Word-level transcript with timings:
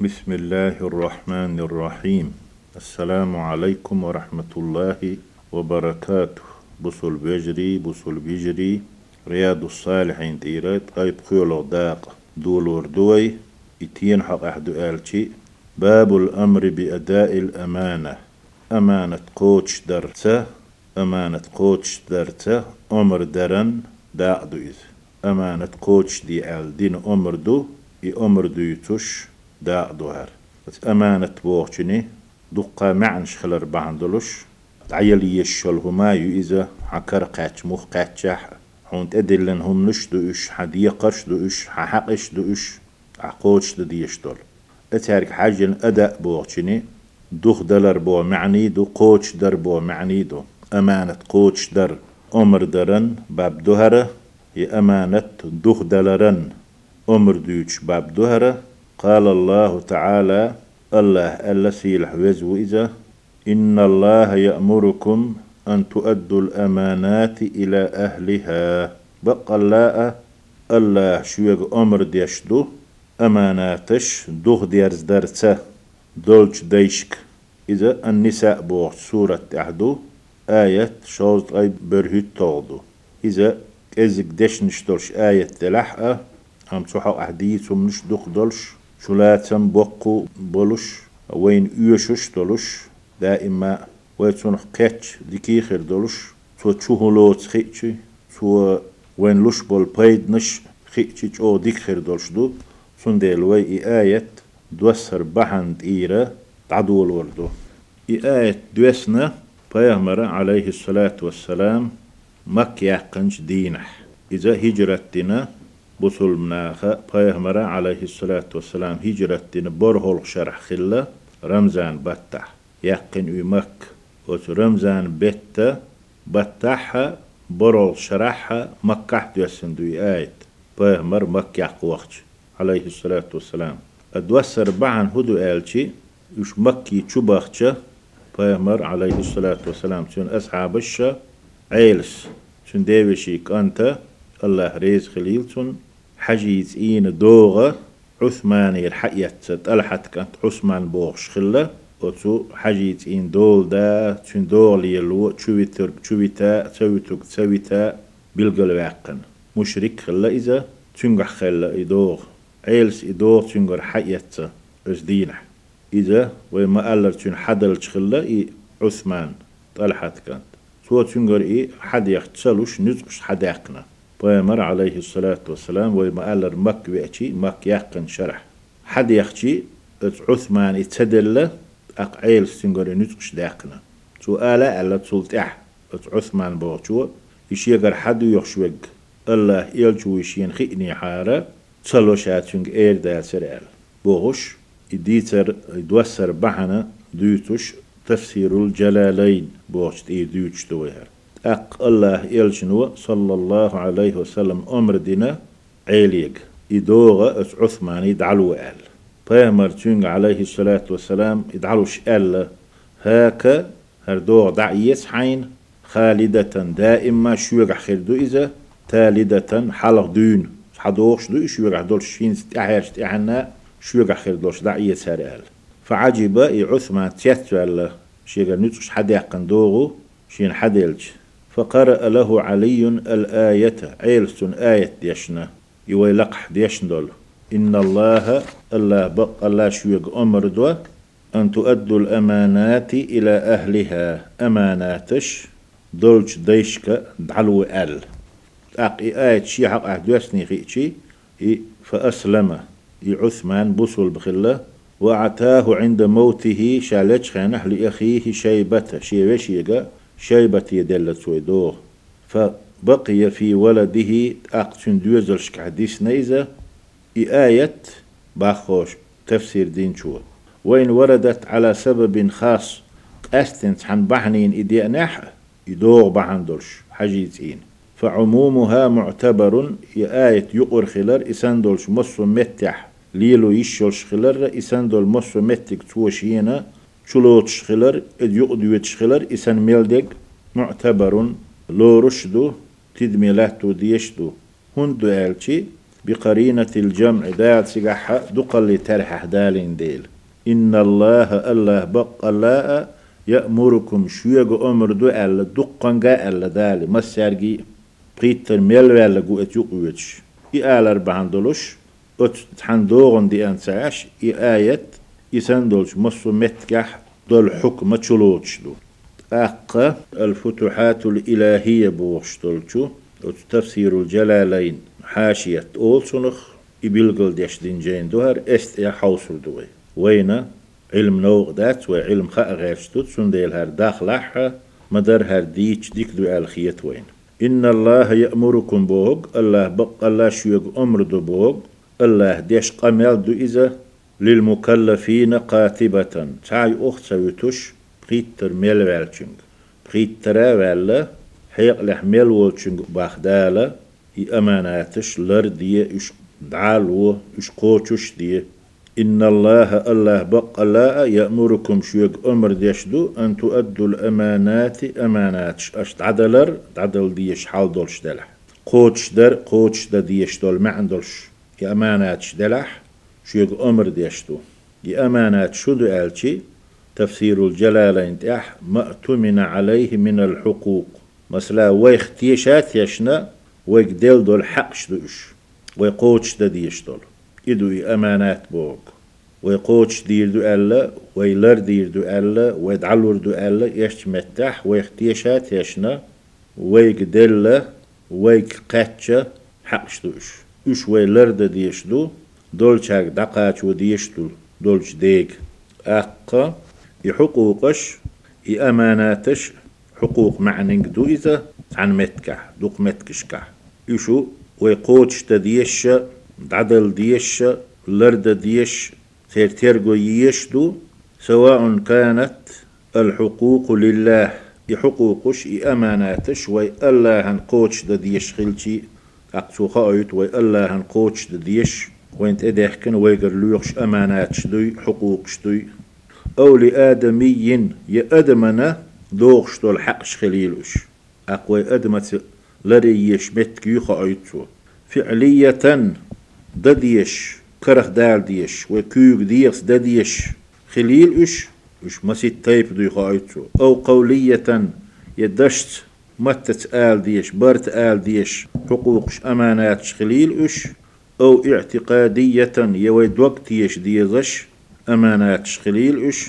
بسم 0.00 0.32
الله 0.32 0.76
الرحمن 0.80 1.60
الرحيم 1.60 2.32
السلام 2.76 3.36
عليكم 3.36 4.04
ورحمة 4.04 4.52
الله 4.56 5.16
وبركاته 5.52 6.42
بصل 6.80 7.16
بجري 7.16 7.78
بصل 7.78 8.14
بجري 8.14 8.80
رياض 9.28 9.64
الصالحين 9.64 10.40
تيرات 10.40 10.82
قيد 10.96 11.14
خيولو 11.28 11.62
داق 11.62 12.16
دول 12.36 12.68
وردوي 12.68 13.34
اتين 13.82 14.22
حق 14.22 14.44
أحدو 14.44 14.72
آلتي 14.72 15.30
باب 15.78 16.16
الأمر 16.16 16.68
بأداء 16.68 17.38
الأمانة 17.38 18.16
أمانة 18.72 19.20
قوتش 19.36 19.80
درته 19.88 20.46
أمانة 20.98 21.42
قوتش 21.54 22.00
درته 22.10 22.64
أمر 22.92 23.22
درن 23.22 23.80
داقدو 24.14 24.56
إذ 24.56 24.76
أمانة 25.24 25.68
قوتش 25.80 26.24
دي 26.26 26.44
آل 26.44 26.76
دين 26.76 26.94
أمر 26.94 27.34
دو 27.34 27.66
إي 28.04 28.12
أمر 28.20 28.46
دو 28.46 28.60
يتوش 28.60 29.28
داقدو 29.62 30.08
هر 30.10 30.28
أمانة 30.86 31.34
بوغشني 31.44 32.04
دقا 32.52 32.92
معنش 32.92 33.36
خلر 33.36 33.64
بعندلوش 33.64 34.44
عيل 34.92 35.24
يشل 35.24 35.76
هما 35.84 36.12
إذا 36.12 36.68
حكر 36.90 37.24
قاتش 37.24 37.66
مخ 37.66 37.84
قاتشاح 37.84 38.50
هون 38.92 39.10
تدلن 39.10 39.60
هم 39.60 39.88
نش 39.88 40.06
دو 40.06 40.30
إش 40.30 40.48
حدي 40.48 40.88
قرش 40.88 41.24
دو 41.24 41.46
إش 41.46 41.66
حقش 41.66 42.34
دو 42.34 42.52
إش 42.52 42.78
عقوش 43.20 43.74
دو 43.74 43.84
ديشتول 43.84 44.36
أتارك 44.92 45.30
حاجة 45.30 45.76
أداء 45.82 46.18
بوغشني 46.22 46.82
دوخ 47.32 47.62
دلر 47.62 47.98
بو 47.98 48.22
معني 48.22 48.68
دو 48.68 48.84
قوش 48.84 49.36
در 49.36 49.54
بو 49.54 49.80
معني 49.80 50.22
دو. 50.22 50.44
أمانة 50.72 51.16
قوش 51.28 51.68
در 51.74 51.96
أمر 52.34 52.64
درن 52.64 53.16
باب 53.30 53.70
هي 54.56 54.78
أمانة 54.78 55.30
دوخ 55.44 55.82
دلرن 55.82 56.50
أمر 57.08 57.36
دوش 57.36 57.78
باب 57.78 58.14
دهرة 58.14 58.62
قال 58.98 59.26
الله 59.26 59.80
تعالى 59.80 60.54
الله 60.94 61.28
ألا 61.28 61.70
سيلح 61.70 62.14
وزو 62.14 62.56
إذا 62.56 62.90
إن 63.48 63.78
الله 63.78 64.36
يأمركم 64.36 65.34
أن 65.68 65.88
تؤدوا 65.88 66.40
الأمانات 66.40 67.42
إلى 67.42 67.82
أهلها. 67.94 68.96
بقى 69.22 69.56
الله 69.56 70.14
الله 70.70 71.22
شويق 71.22 71.74
أمر 71.74 72.02
ديشدو 72.02 72.66
أماناتش 73.20 74.30
دوغ 74.30 74.64
ديرز 74.64 75.00
درسة 75.02 75.58
دولج 76.16 76.64
ديشك. 76.64 77.18
إذا 77.68 78.08
النساء 78.08 78.60
بوغ 78.60 78.92
سورة 78.92 79.40
تحدو 79.50 79.98
آية 80.50 80.92
شوز 81.04 81.44
أي 81.54 81.72
برهيت 81.90 82.26
تغدو. 82.36 82.80
إذا 83.24 83.58
إزك 83.98 84.24
دش 84.24 84.62
نشترش 84.62 85.12
آية 85.12 85.44
تلحقة 85.44 86.20
هم 86.72 86.82
تحو 86.82 87.10
أحديثم 87.10 87.86
نش 87.86 88.02
دوغ 88.10 88.28
دولش. 88.28 88.72
شلاتم 89.06 89.68
بقو 89.68 90.26
بولش 90.36 90.84
وين 91.30 91.70
يوشش 91.78 92.30
دولش 92.36 92.80
دائما 93.20 93.86
ويتون 94.18 94.56
قيتش 94.56 95.16
ديكي 95.30 95.60
خير 95.60 95.80
دولش 95.80 96.16
تو 96.62 96.72
تشوهو 96.72 97.10
لو 97.10 97.32
تخيتشي 97.32 97.94
تو 98.38 98.78
وين 99.18 99.36
لوش 99.42 99.62
بول 99.62 99.84
بايد 99.84 100.30
نش 100.30 100.60
خيتشي 100.86 101.30
أو 101.40 101.56
ديك 101.56 101.78
خير 101.78 101.98
دولش 101.98 102.30
دو 102.30 102.52
سنديل 103.04 103.42
وي 103.42 103.86
آية 104.00 104.26
دوسر 104.72 105.22
بحند 105.22 105.82
إيرا 105.84 106.32
تعدو 106.68 107.04
الوردو 107.04 107.48
آية 108.10 108.60
دوسنا 108.74 109.34
بيامر 109.74 110.24
عليه 110.24 110.68
الصلاة 110.68 111.16
والسلام 111.22 111.90
مك 112.46 112.82
يقنش 112.82 113.40
دينح. 113.40 114.00
إذا 114.32 114.52
هجرتنا 114.54 115.48
بصل 116.00 116.28
مناخة 116.28 116.98
بيامر 117.14 117.58
عليه 117.58 118.02
الصلاة 118.02 118.44
والسلام 118.54 118.96
هجرتنا 119.04 119.70
برهول 119.70 120.26
شرح 120.26 120.60
خلا 120.60 121.06
رمزان 121.44 121.98
بتح 122.04 122.52
يقن 122.84 123.42
مك 123.42 123.78
وت 124.28 124.50
رمزان 124.50 125.18
بتا 125.18 125.80
بتحها 126.26 127.18
برول 127.50 127.96
شرحها 127.96 128.70
مكة 128.84 129.30
دوسن 129.36 129.74
دوي 129.74 130.16
آية 130.16 130.32
بيامر 130.78 131.24
مك 131.24 131.58
يقوخش 131.58 132.22
عليه 132.60 132.86
الصلاة 132.86 133.24
والسلام. 133.34 133.76
أدوسر 134.14 134.70
بعن 134.70 135.06
هدو 135.06 135.36
آلشي 135.36 135.90
يش 136.38 136.58
مكي 136.58 137.00
تشبخشة 137.00 137.76
بيامر 138.38 138.82
عليه 138.82 139.18
الصلاة 139.18 139.58
والسلام. 139.66 140.04
تون 140.04 140.28
أصحاب 140.28 140.76
الشا 140.76 141.16
عيلس 141.72 142.28
تون 142.72 142.84
ديوشيك 142.84 143.50
أنت 143.50 143.98
الله 144.44 144.76
ريز 144.76 145.08
خليل 145.08 145.44
حجيز 146.26 146.76
إين 146.76 147.18
دوغة 147.18 147.76
عثماني 148.22 148.86
الحقية 148.86 149.34
تلحت 149.64 150.06
كانت 150.06 150.28
عثمان 150.44 150.88
بوغش 150.88 151.28
خلة 151.30 151.70
وتو 152.00 152.44
حجيت 152.54 153.08
إن 153.08 153.30
دول 153.30 153.68
دا 153.68 154.12
تون 154.12 154.46
دول 154.46 154.84
يلو 154.84 155.30
تشويتر 155.30 155.90
تشويتا 156.02 156.68
تسويتوك 156.68 157.24
تسويتا 157.24 157.98
بالقل 158.36 158.70
واقن. 158.70 159.18
مشرك 159.56 160.00
خلة 160.00 160.28
إذا 160.28 160.64
تنجح 161.00 161.28
خلة 161.28 161.80
إدوغ 161.80 162.20
عيلس 162.68 163.04
إدوغ 163.04 163.52
تنجر 163.52 163.80
حقية 163.80 164.50
أس 164.86 165.00
دينح. 165.00 165.42
إذا 165.92 166.32
وما 166.52 166.92
ألر 166.92 167.12
تون 167.12 167.36
حدل 167.36 167.76
تخلة 167.76 168.20
إي 168.20 168.46
عثمان. 168.82 169.32
طلحت 169.76 170.18
كانت. 170.26 170.42
سوى 170.88 171.04
تنجر 171.04 171.40
إي 171.40 171.68
حد 171.80 172.08
يختسلوش 172.08 172.80
نزقش 172.80 173.20
حد 173.20 173.44
بيامر 174.22 174.60
عليه 174.60 174.96
الصلاة 174.98 175.40
والسلام 175.48 175.96
وما 175.96 176.32
ألر 176.32 176.56
مك 176.56 176.90
بيأتي 176.90 177.32
مك 177.32 177.66
يقن 177.66 178.06
شرح. 178.06 178.44
حد 178.84 179.10
يختي 179.10 179.62
عثمان 180.28 180.76
اتدل 180.76 181.48
أق 181.98 182.16
عيل 182.22 182.48
سنجر 182.48 182.94
نزقش 182.94 183.34
داقنا 183.34 183.80
سؤال 184.20 184.62
على 184.62 184.98
تسلتح 184.98 185.58
عثمان 186.12 186.58
بوغشو 186.58 187.08
يشيغر 187.50 187.94
حد 187.94 188.22
يخشوق 188.22 188.70
الله 189.28 189.68
يلجو 189.74 190.18
يشين 190.18 190.52
خيني 190.52 190.94
حارة 190.94 191.46
تسلو 191.84 192.14
شاتشنج 192.14 192.68
اير 192.68 192.96
دال 192.96 193.24
سرال 193.24 193.60
بوغش 194.04 194.56
إديتر 194.94 195.56
يدوسر 195.74 196.30
بحنا 196.30 196.88
ديوتش 197.14 197.74
تفسير 198.06 198.64
الجلالين 198.64 199.50
بوغش 199.68 200.04
إي 200.10 200.24
ديوتش 200.24 200.66
دوهر 200.66 201.06
أق 201.46 201.82
الله 201.82 202.24
يلشنو 202.30 202.96
صلى 202.96 203.34
الله 203.34 203.78
عليه 203.78 204.14
وسلم 204.16 204.64
أمر 204.72 204.96
دينا 204.96 205.38
عيليق 205.88 206.32
إدوغة 206.72 207.40
أس 207.40 207.54
عثمان 207.60 208.04
يدعلو 208.04 208.54
آل. 208.54 208.80
بيامر 209.30 209.70
تشنج 209.70 210.04
عليه 210.04 210.40
الصلاة 210.40 210.84
والسلام 210.90 211.44
يدعلوش 211.54 212.00
آل. 212.08 212.48
هاكا 213.02 213.70
هردوغ 214.08 214.50
دعيس 214.50 215.06
حين 215.06 215.50
خالدة 215.84 216.54
دائما 216.78 217.34
شوغ 217.34 217.72
خيردو 217.74 218.14
إذا 218.14 218.50
تالدة 218.88 219.72
حلق 219.72 220.06
دون 220.06 220.50
حدوغش 220.78 221.30
دو 221.30 221.46
شوغ 221.46 221.82
دول 221.82 222.02
شين 222.02 222.34
ستعيش 222.34 222.90
تعنى 222.90 223.46
شوغ 223.80 224.14
خير 224.14 224.34
دوش 224.34 224.62
دعية 224.62 224.94
سارال 224.94 225.40
فعجب 225.84 226.38
عثمان 226.70 227.16
تيتوال 227.16 227.90
شيغا 228.26 228.56
نتوش 228.56 228.90
حد 228.90 229.10
يقن 229.10 229.46
دوغو 229.46 229.94
شين 230.28 230.52
حديلج 230.52 231.02
فقرأ 231.56 232.08
له 232.08 232.40
علي 232.42 232.88
الآية 232.88 233.76
عيلستون 234.00 234.54
آية 234.54 234.92
ديشنا 235.02 235.48
يوي 235.88 236.12
لقح 236.12 236.52
ديشندول 236.52 237.08
إن 237.52 237.76
الله 237.76 238.42
الله 238.72 239.06
بق 239.06 239.44
الله 239.44 239.68
شويق 239.68 240.16
أمر 240.16 240.46
دوا 240.46 240.72
أن 241.34 241.50
تؤدوا 241.50 241.98
الأمانات 241.98 242.94
إلى 242.94 243.30
أهلها. 243.30 244.26
أماناتش 244.40 245.46
دولش 245.94 246.38
ديشك 246.38 247.02
دعلو 247.18 247.62
أل. 247.62 248.00
أقي 248.78 249.30
آية 249.30 249.44
شي 249.44 249.68
حق 249.68 249.86
أهدوسني 249.86 250.44
غيتشي 250.44 250.92
فأسلم. 251.84 252.58
عثمان 253.06 253.72
بوصل 253.72 254.10
بخلة 254.10 254.60
وأعتاه 255.00 255.74
عند 255.74 256.02
موته 256.02 256.80
شالج 256.82 257.30
خانح 257.30 257.66
لأخيه 257.66 258.32
شيبة 258.32 258.98
شيبة 259.00 259.36
شيبة 259.36 259.86
يدل 260.72 261.16
سويدوه 261.16 261.76
فبقي 262.28 263.30
في 263.30 263.54
ولده 263.54 264.34
أقتن 264.52 264.98
دوزل 264.98 265.38
حديث 265.58 266.02
نيزة 266.02 266.46
آية 267.16 267.74
باخوش 268.36 268.96
تفسير 269.26 269.68
دين 269.68 269.94
شو. 269.94 270.18
وين 270.64 270.90
وردت 270.90 271.46
على 271.46 271.74
سبب 271.74 272.30
خاص 272.30 272.80
أستنت 273.34 273.84
عن 273.84 274.06
بحنين 274.06 274.52
إدي 274.58 274.82
نح 274.82 275.32
يدوغ 275.66 276.08
بحندلش 276.08 276.66
حجيزين. 276.90 277.58
فعمومها 277.96 278.88
معتبر 278.88 279.72
آية 279.96 280.48
يقر 280.54 280.86
خلر 280.86 281.30
إساندولش 281.30 281.88
مصو 281.88 282.24
متح 282.24 282.88
ليلو 283.14 283.50
يشولش 283.50 284.04
خلر 284.04 284.58
إساندول 284.58 285.04
مصو 285.04 285.40
متك 285.40 285.82
توشينا 285.82 286.66
شلوتش 287.06 287.62
خلر 287.62 288.02
إد 288.20 288.36
يقدويتش 288.36 288.96
خلر 288.96 289.26
إسان 289.32 289.56
ميلدك 289.56 290.06
معتبر 290.54 291.14
لو 291.70 291.98
رشدو 291.98 292.52
تدمي 292.96 293.32
لاتو 293.32 293.72
ديشدو. 293.72 294.32
هندو 294.76 295.08
آلشي 295.08 295.64
بقرينة 296.04 296.72
الجمع 296.76 297.30
دال 297.30 297.68
سيقحة 297.68 298.18
دقل 298.36 298.78
ترحح 298.78 299.24
دالين 299.24 299.76
ديل. 299.76 300.02
إن 300.48 300.74
الله 300.74 301.28
الله 301.52 301.84
بق 301.84 302.24
الله 302.24 302.86
يأمركم 303.28 304.08
شوية 304.08 304.70
أمر 304.70 304.92
دو 304.92 305.08
ألا 305.08 305.42
دقنقا 305.42 306.28
ألا 306.28 306.48
دالي 306.48 306.86
مسارجي 306.86 307.60
قيتر 308.22 308.60
ميل 308.60 308.92
ولا 308.92 309.20
قو 309.20 309.42
اتيوقوش 309.42 310.02
إي 310.54 310.78
آلر 310.78 310.98
بهندلوش 310.98 311.76
أت 312.20 312.36
تحندوغن 312.58 313.28
دي 313.28 313.48
أنساش 313.48 314.06
إي 314.22 314.78
آية 315.36 315.42
إسندولش 315.42 315.96
مصو 315.96 316.32
متكح 316.32 316.98
دول 317.30 317.52
حكم 317.56 317.96
تشلوش 317.96 318.60
دو. 318.64 318.72
أقا 319.32 319.96
الفتوحات 320.16 321.06
الإلهية 321.06 321.88
بوغشتولشو 321.88 322.88
تفسير 323.50 324.00
الجلالين 324.00 324.80
حاشية 325.04 325.66
أولسونخ 325.76 326.48
إبلغل 326.84 327.34
ديش 327.34 327.62
دين 327.62 328.08
دوهر 328.08 328.40
إست 328.48 328.78
يا 328.78 328.90
حوصل 328.90 329.40
دوي. 329.44 329.64
وينا؟ 329.96 330.46
علم 330.94 331.20
نوغ 331.20 331.50
دات 331.50 331.90
وعلم 331.90 332.26
خاء 332.28 332.54
غيرشتوت 332.54 333.08
سنديل 333.08 333.52
هر 333.52 333.64
داخلح 333.64 334.52
مدر 334.90 335.24
هر 335.24 335.40
ديش 335.40 335.90
ديك 335.90 336.10
دو 336.16 336.24
ألخيت 336.24 336.84
وين 336.84 337.04
إن 337.42 337.64
الله 337.64 338.12
يأمركم 338.12 338.86
بوغ 338.86 339.18
الله 339.36 339.68
بق 339.68 340.04
الله 340.04 340.28
شويق 340.28 340.78
أمر 340.78 341.02
دو 341.02 341.20
بوغ 341.20 341.56
الله 342.00 342.40
ديش 342.40 342.72
قمال 342.72 343.22
دو 343.22 343.32
إذا 343.32 343.76
للمكلفين 344.20 345.34
قاتبة. 345.34 346.26
تعي 346.48 346.76
أخت 346.80 347.04
سويتوش 347.04 347.74
بريتر 348.08 348.52
ميل 348.52 348.86
والچنگ 348.86 349.36
بريتر 349.90 350.36
ولا 350.36 351.06
حيق 351.56 351.80
لح 351.82 352.04
ميل 352.04 352.30
والچنگ 352.30 352.80
باخدالا 352.88 353.72
i 354.18 354.34
أماناتش 354.34 355.20
لر 355.20 355.48
دي 355.48 355.96
إش 355.96 356.12
دعالو 356.50 357.18
إش 357.38 357.50
قوتش 357.50 358.12
دي 358.18 358.42
إن 358.98 359.22
الله 359.22 359.76
الله 359.92 360.22
بق 360.22 360.62
لا 360.62 361.04
يأمركم 361.04 361.82
شويق 361.82 362.28
أمر 362.28 362.52
ديشدو 362.52 363.12
أن 363.18 363.36
تؤدوا 363.36 363.88
الأمانات 363.88 364.84
أماناتش. 364.84 365.76
أشت 365.76 366.02
عدلر 366.02 366.56
عدل 366.76 367.14
ديش 367.14 367.46
حال 367.46 367.72
دولش 367.72 368.00
دلح. 368.00 368.28
قوتش 368.66 369.08
در 369.08 369.34
قوتش 369.34 369.86
دا 369.86 370.00
ديش 370.00 370.38
دول 370.38 370.62
ما 370.62 370.70
عندولش 370.70 371.28
يا 371.62 371.72
أماناتش 371.72 372.34
دلح. 372.34 372.85
شويق 373.26 373.62
أمر 373.62 373.88
ديشدو 373.88 374.38
يا 374.84 375.06
أمانات 375.06 375.54
شو 375.54 375.74
دو 375.74 375.86
ألشي 375.86 376.40
تفسير 376.96 377.46
الجلالين 377.46 378.18
تح 378.18 378.56
ما 378.68 378.88
اؤتمن 378.88 379.38
عليه 379.38 379.96
من 379.96 380.20
الحقوق. 380.20 380.86
مثلا 381.30 381.70
ويختيشات 381.70 382.76
يشنا 382.76 383.30
ويقدل 383.66 384.24
دول 384.24 384.44
حقش 384.44 384.90
دوش. 384.90 385.28
ويقوتش 385.76 386.36
دا 386.36 386.46
ديش 386.46 386.82
دول 386.82 386.98
إدو 387.48 387.94
أمانات 387.94 388.42
بوغ 388.50 388.76
ويقوتش 389.42 390.02
دير 390.02 390.28
دو 390.28 390.40
ألا 390.40 390.90
ويلر 391.16 391.58
دير 391.58 391.88
دو 391.88 392.02
ألا 392.02 392.54
ويدعلور 392.54 393.16
دو 393.16 393.30
ألا 393.30 393.66
يشت 393.84 394.08
متح 394.08 394.66
ويختيشات 394.66 395.52
يشنا 395.52 396.02
ويقدل 396.58 397.62
ويك 398.10 398.60
قاتشا 398.68 399.26
حقش 399.64 400.00
دوش. 400.04 400.34
إش 400.68 400.88
ويلر 400.88 401.30
دا 401.30 401.46
ديش 401.46 401.86
دو 401.86 402.10
دولشاك 402.60 403.06
دقاش 403.06 403.64
وديش 403.64 404.10
دول 404.16 404.30
دولش 404.60 404.94
ديك 404.94 405.30
أقا 405.86 406.58
يحقوقش 407.04 407.80
يأماناتش 408.46 409.52
حقوق 410.00 410.40
معنينك 410.40 410.86
دو 410.86 411.04
إذا 411.04 411.42
عن 411.76 411.96
متكح 411.96 412.50
دوق 412.60 412.80
متكشكح 412.80 413.48
يشو 413.88 414.26
ويقوتش 414.60 415.22
تديش 415.22 415.88
دعدل 416.38 416.94
ديش 416.94 417.44
لرد 417.88 418.28
ديش 418.28 418.92
تيرتيرغو 419.32 419.94
يشدو 419.94 420.74
سواء 421.20 421.78
كانت 421.78 422.38
الحقوق 422.96 423.72
لله 423.72 424.32
يحقوقش 424.68 425.46
أماناتش 425.46 426.48
وي 426.48 426.72
الله 426.82 427.20
هنقوتش 427.30 427.84
دا 427.84 427.96
ديش 427.96 428.34
خلشي 428.34 428.82
أقصو 429.34 429.68
خايت 429.68 430.14
وي 430.14 430.26
الله 430.38 430.76
هنقوتش 430.76 431.28
دا 431.32 431.36
ديش 432.16 432.22
وين 432.22 432.36
تدحكن 432.36 432.94
ويقر 432.94 433.32
لوخش 433.32 433.78
أماناتش 433.78 434.46
دوي 434.46 434.74
حقوقش 434.78 435.38
دوي 435.44 435.66
أو 436.38 436.56
لآدمي 436.56 437.70
يأدمنا 437.88 438.82
دوغش 439.12 439.60
دول 439.60 439.80
حقش 439.80 440.16
خليلوش. 440.16 440.78
أقوى 441.28 441.74
أدمت 441.74 442.22
لري 442.64 443.08
يشمت 443.08 443.58
كيوخا 443.58 444.04
أيتسو 444.04 444.44
فعلية 444.88 445.94
دديش 446.56 447.36
كره 447.60 447.86
دال 447.86 448.24
ديش 448.24 448.70
وكيوك 448.70 449.20
ديش 449.20 449.60
دديش 449.60 450.26
خليل 450.72 451.22
إش 451.22 451.48
إش 451.86 452.04
مسيت 452.04 452.44
تايب 452.44 452.76
ديخا 452.76 453.10
أيتسو 453.10 453.44
أو 453.60 453.74
قولية 453.74 454.70
يدشت 455.18 455.84
متت 456.18 456.74
آل 456.74 457.02
ديش 457.02 457.30
برت 457.30 457.68
آل 457.68 458.02
ديش 458.02 458.46
حقوقش 458.70 459.20
أمانات 459.26 459.86
خليل 459.86 460.44
إش 460.44 460.68
أو 461.20 461.44
اعتقادية. 461.46 462.52
يويد 462.58 463.18
وقت 463.18 463.52
يش 463.52 463.78
ديزش 463.78 464.46
أمانات 464.88 465.48
خليل 465.48 466.04
إش 466.04 466.26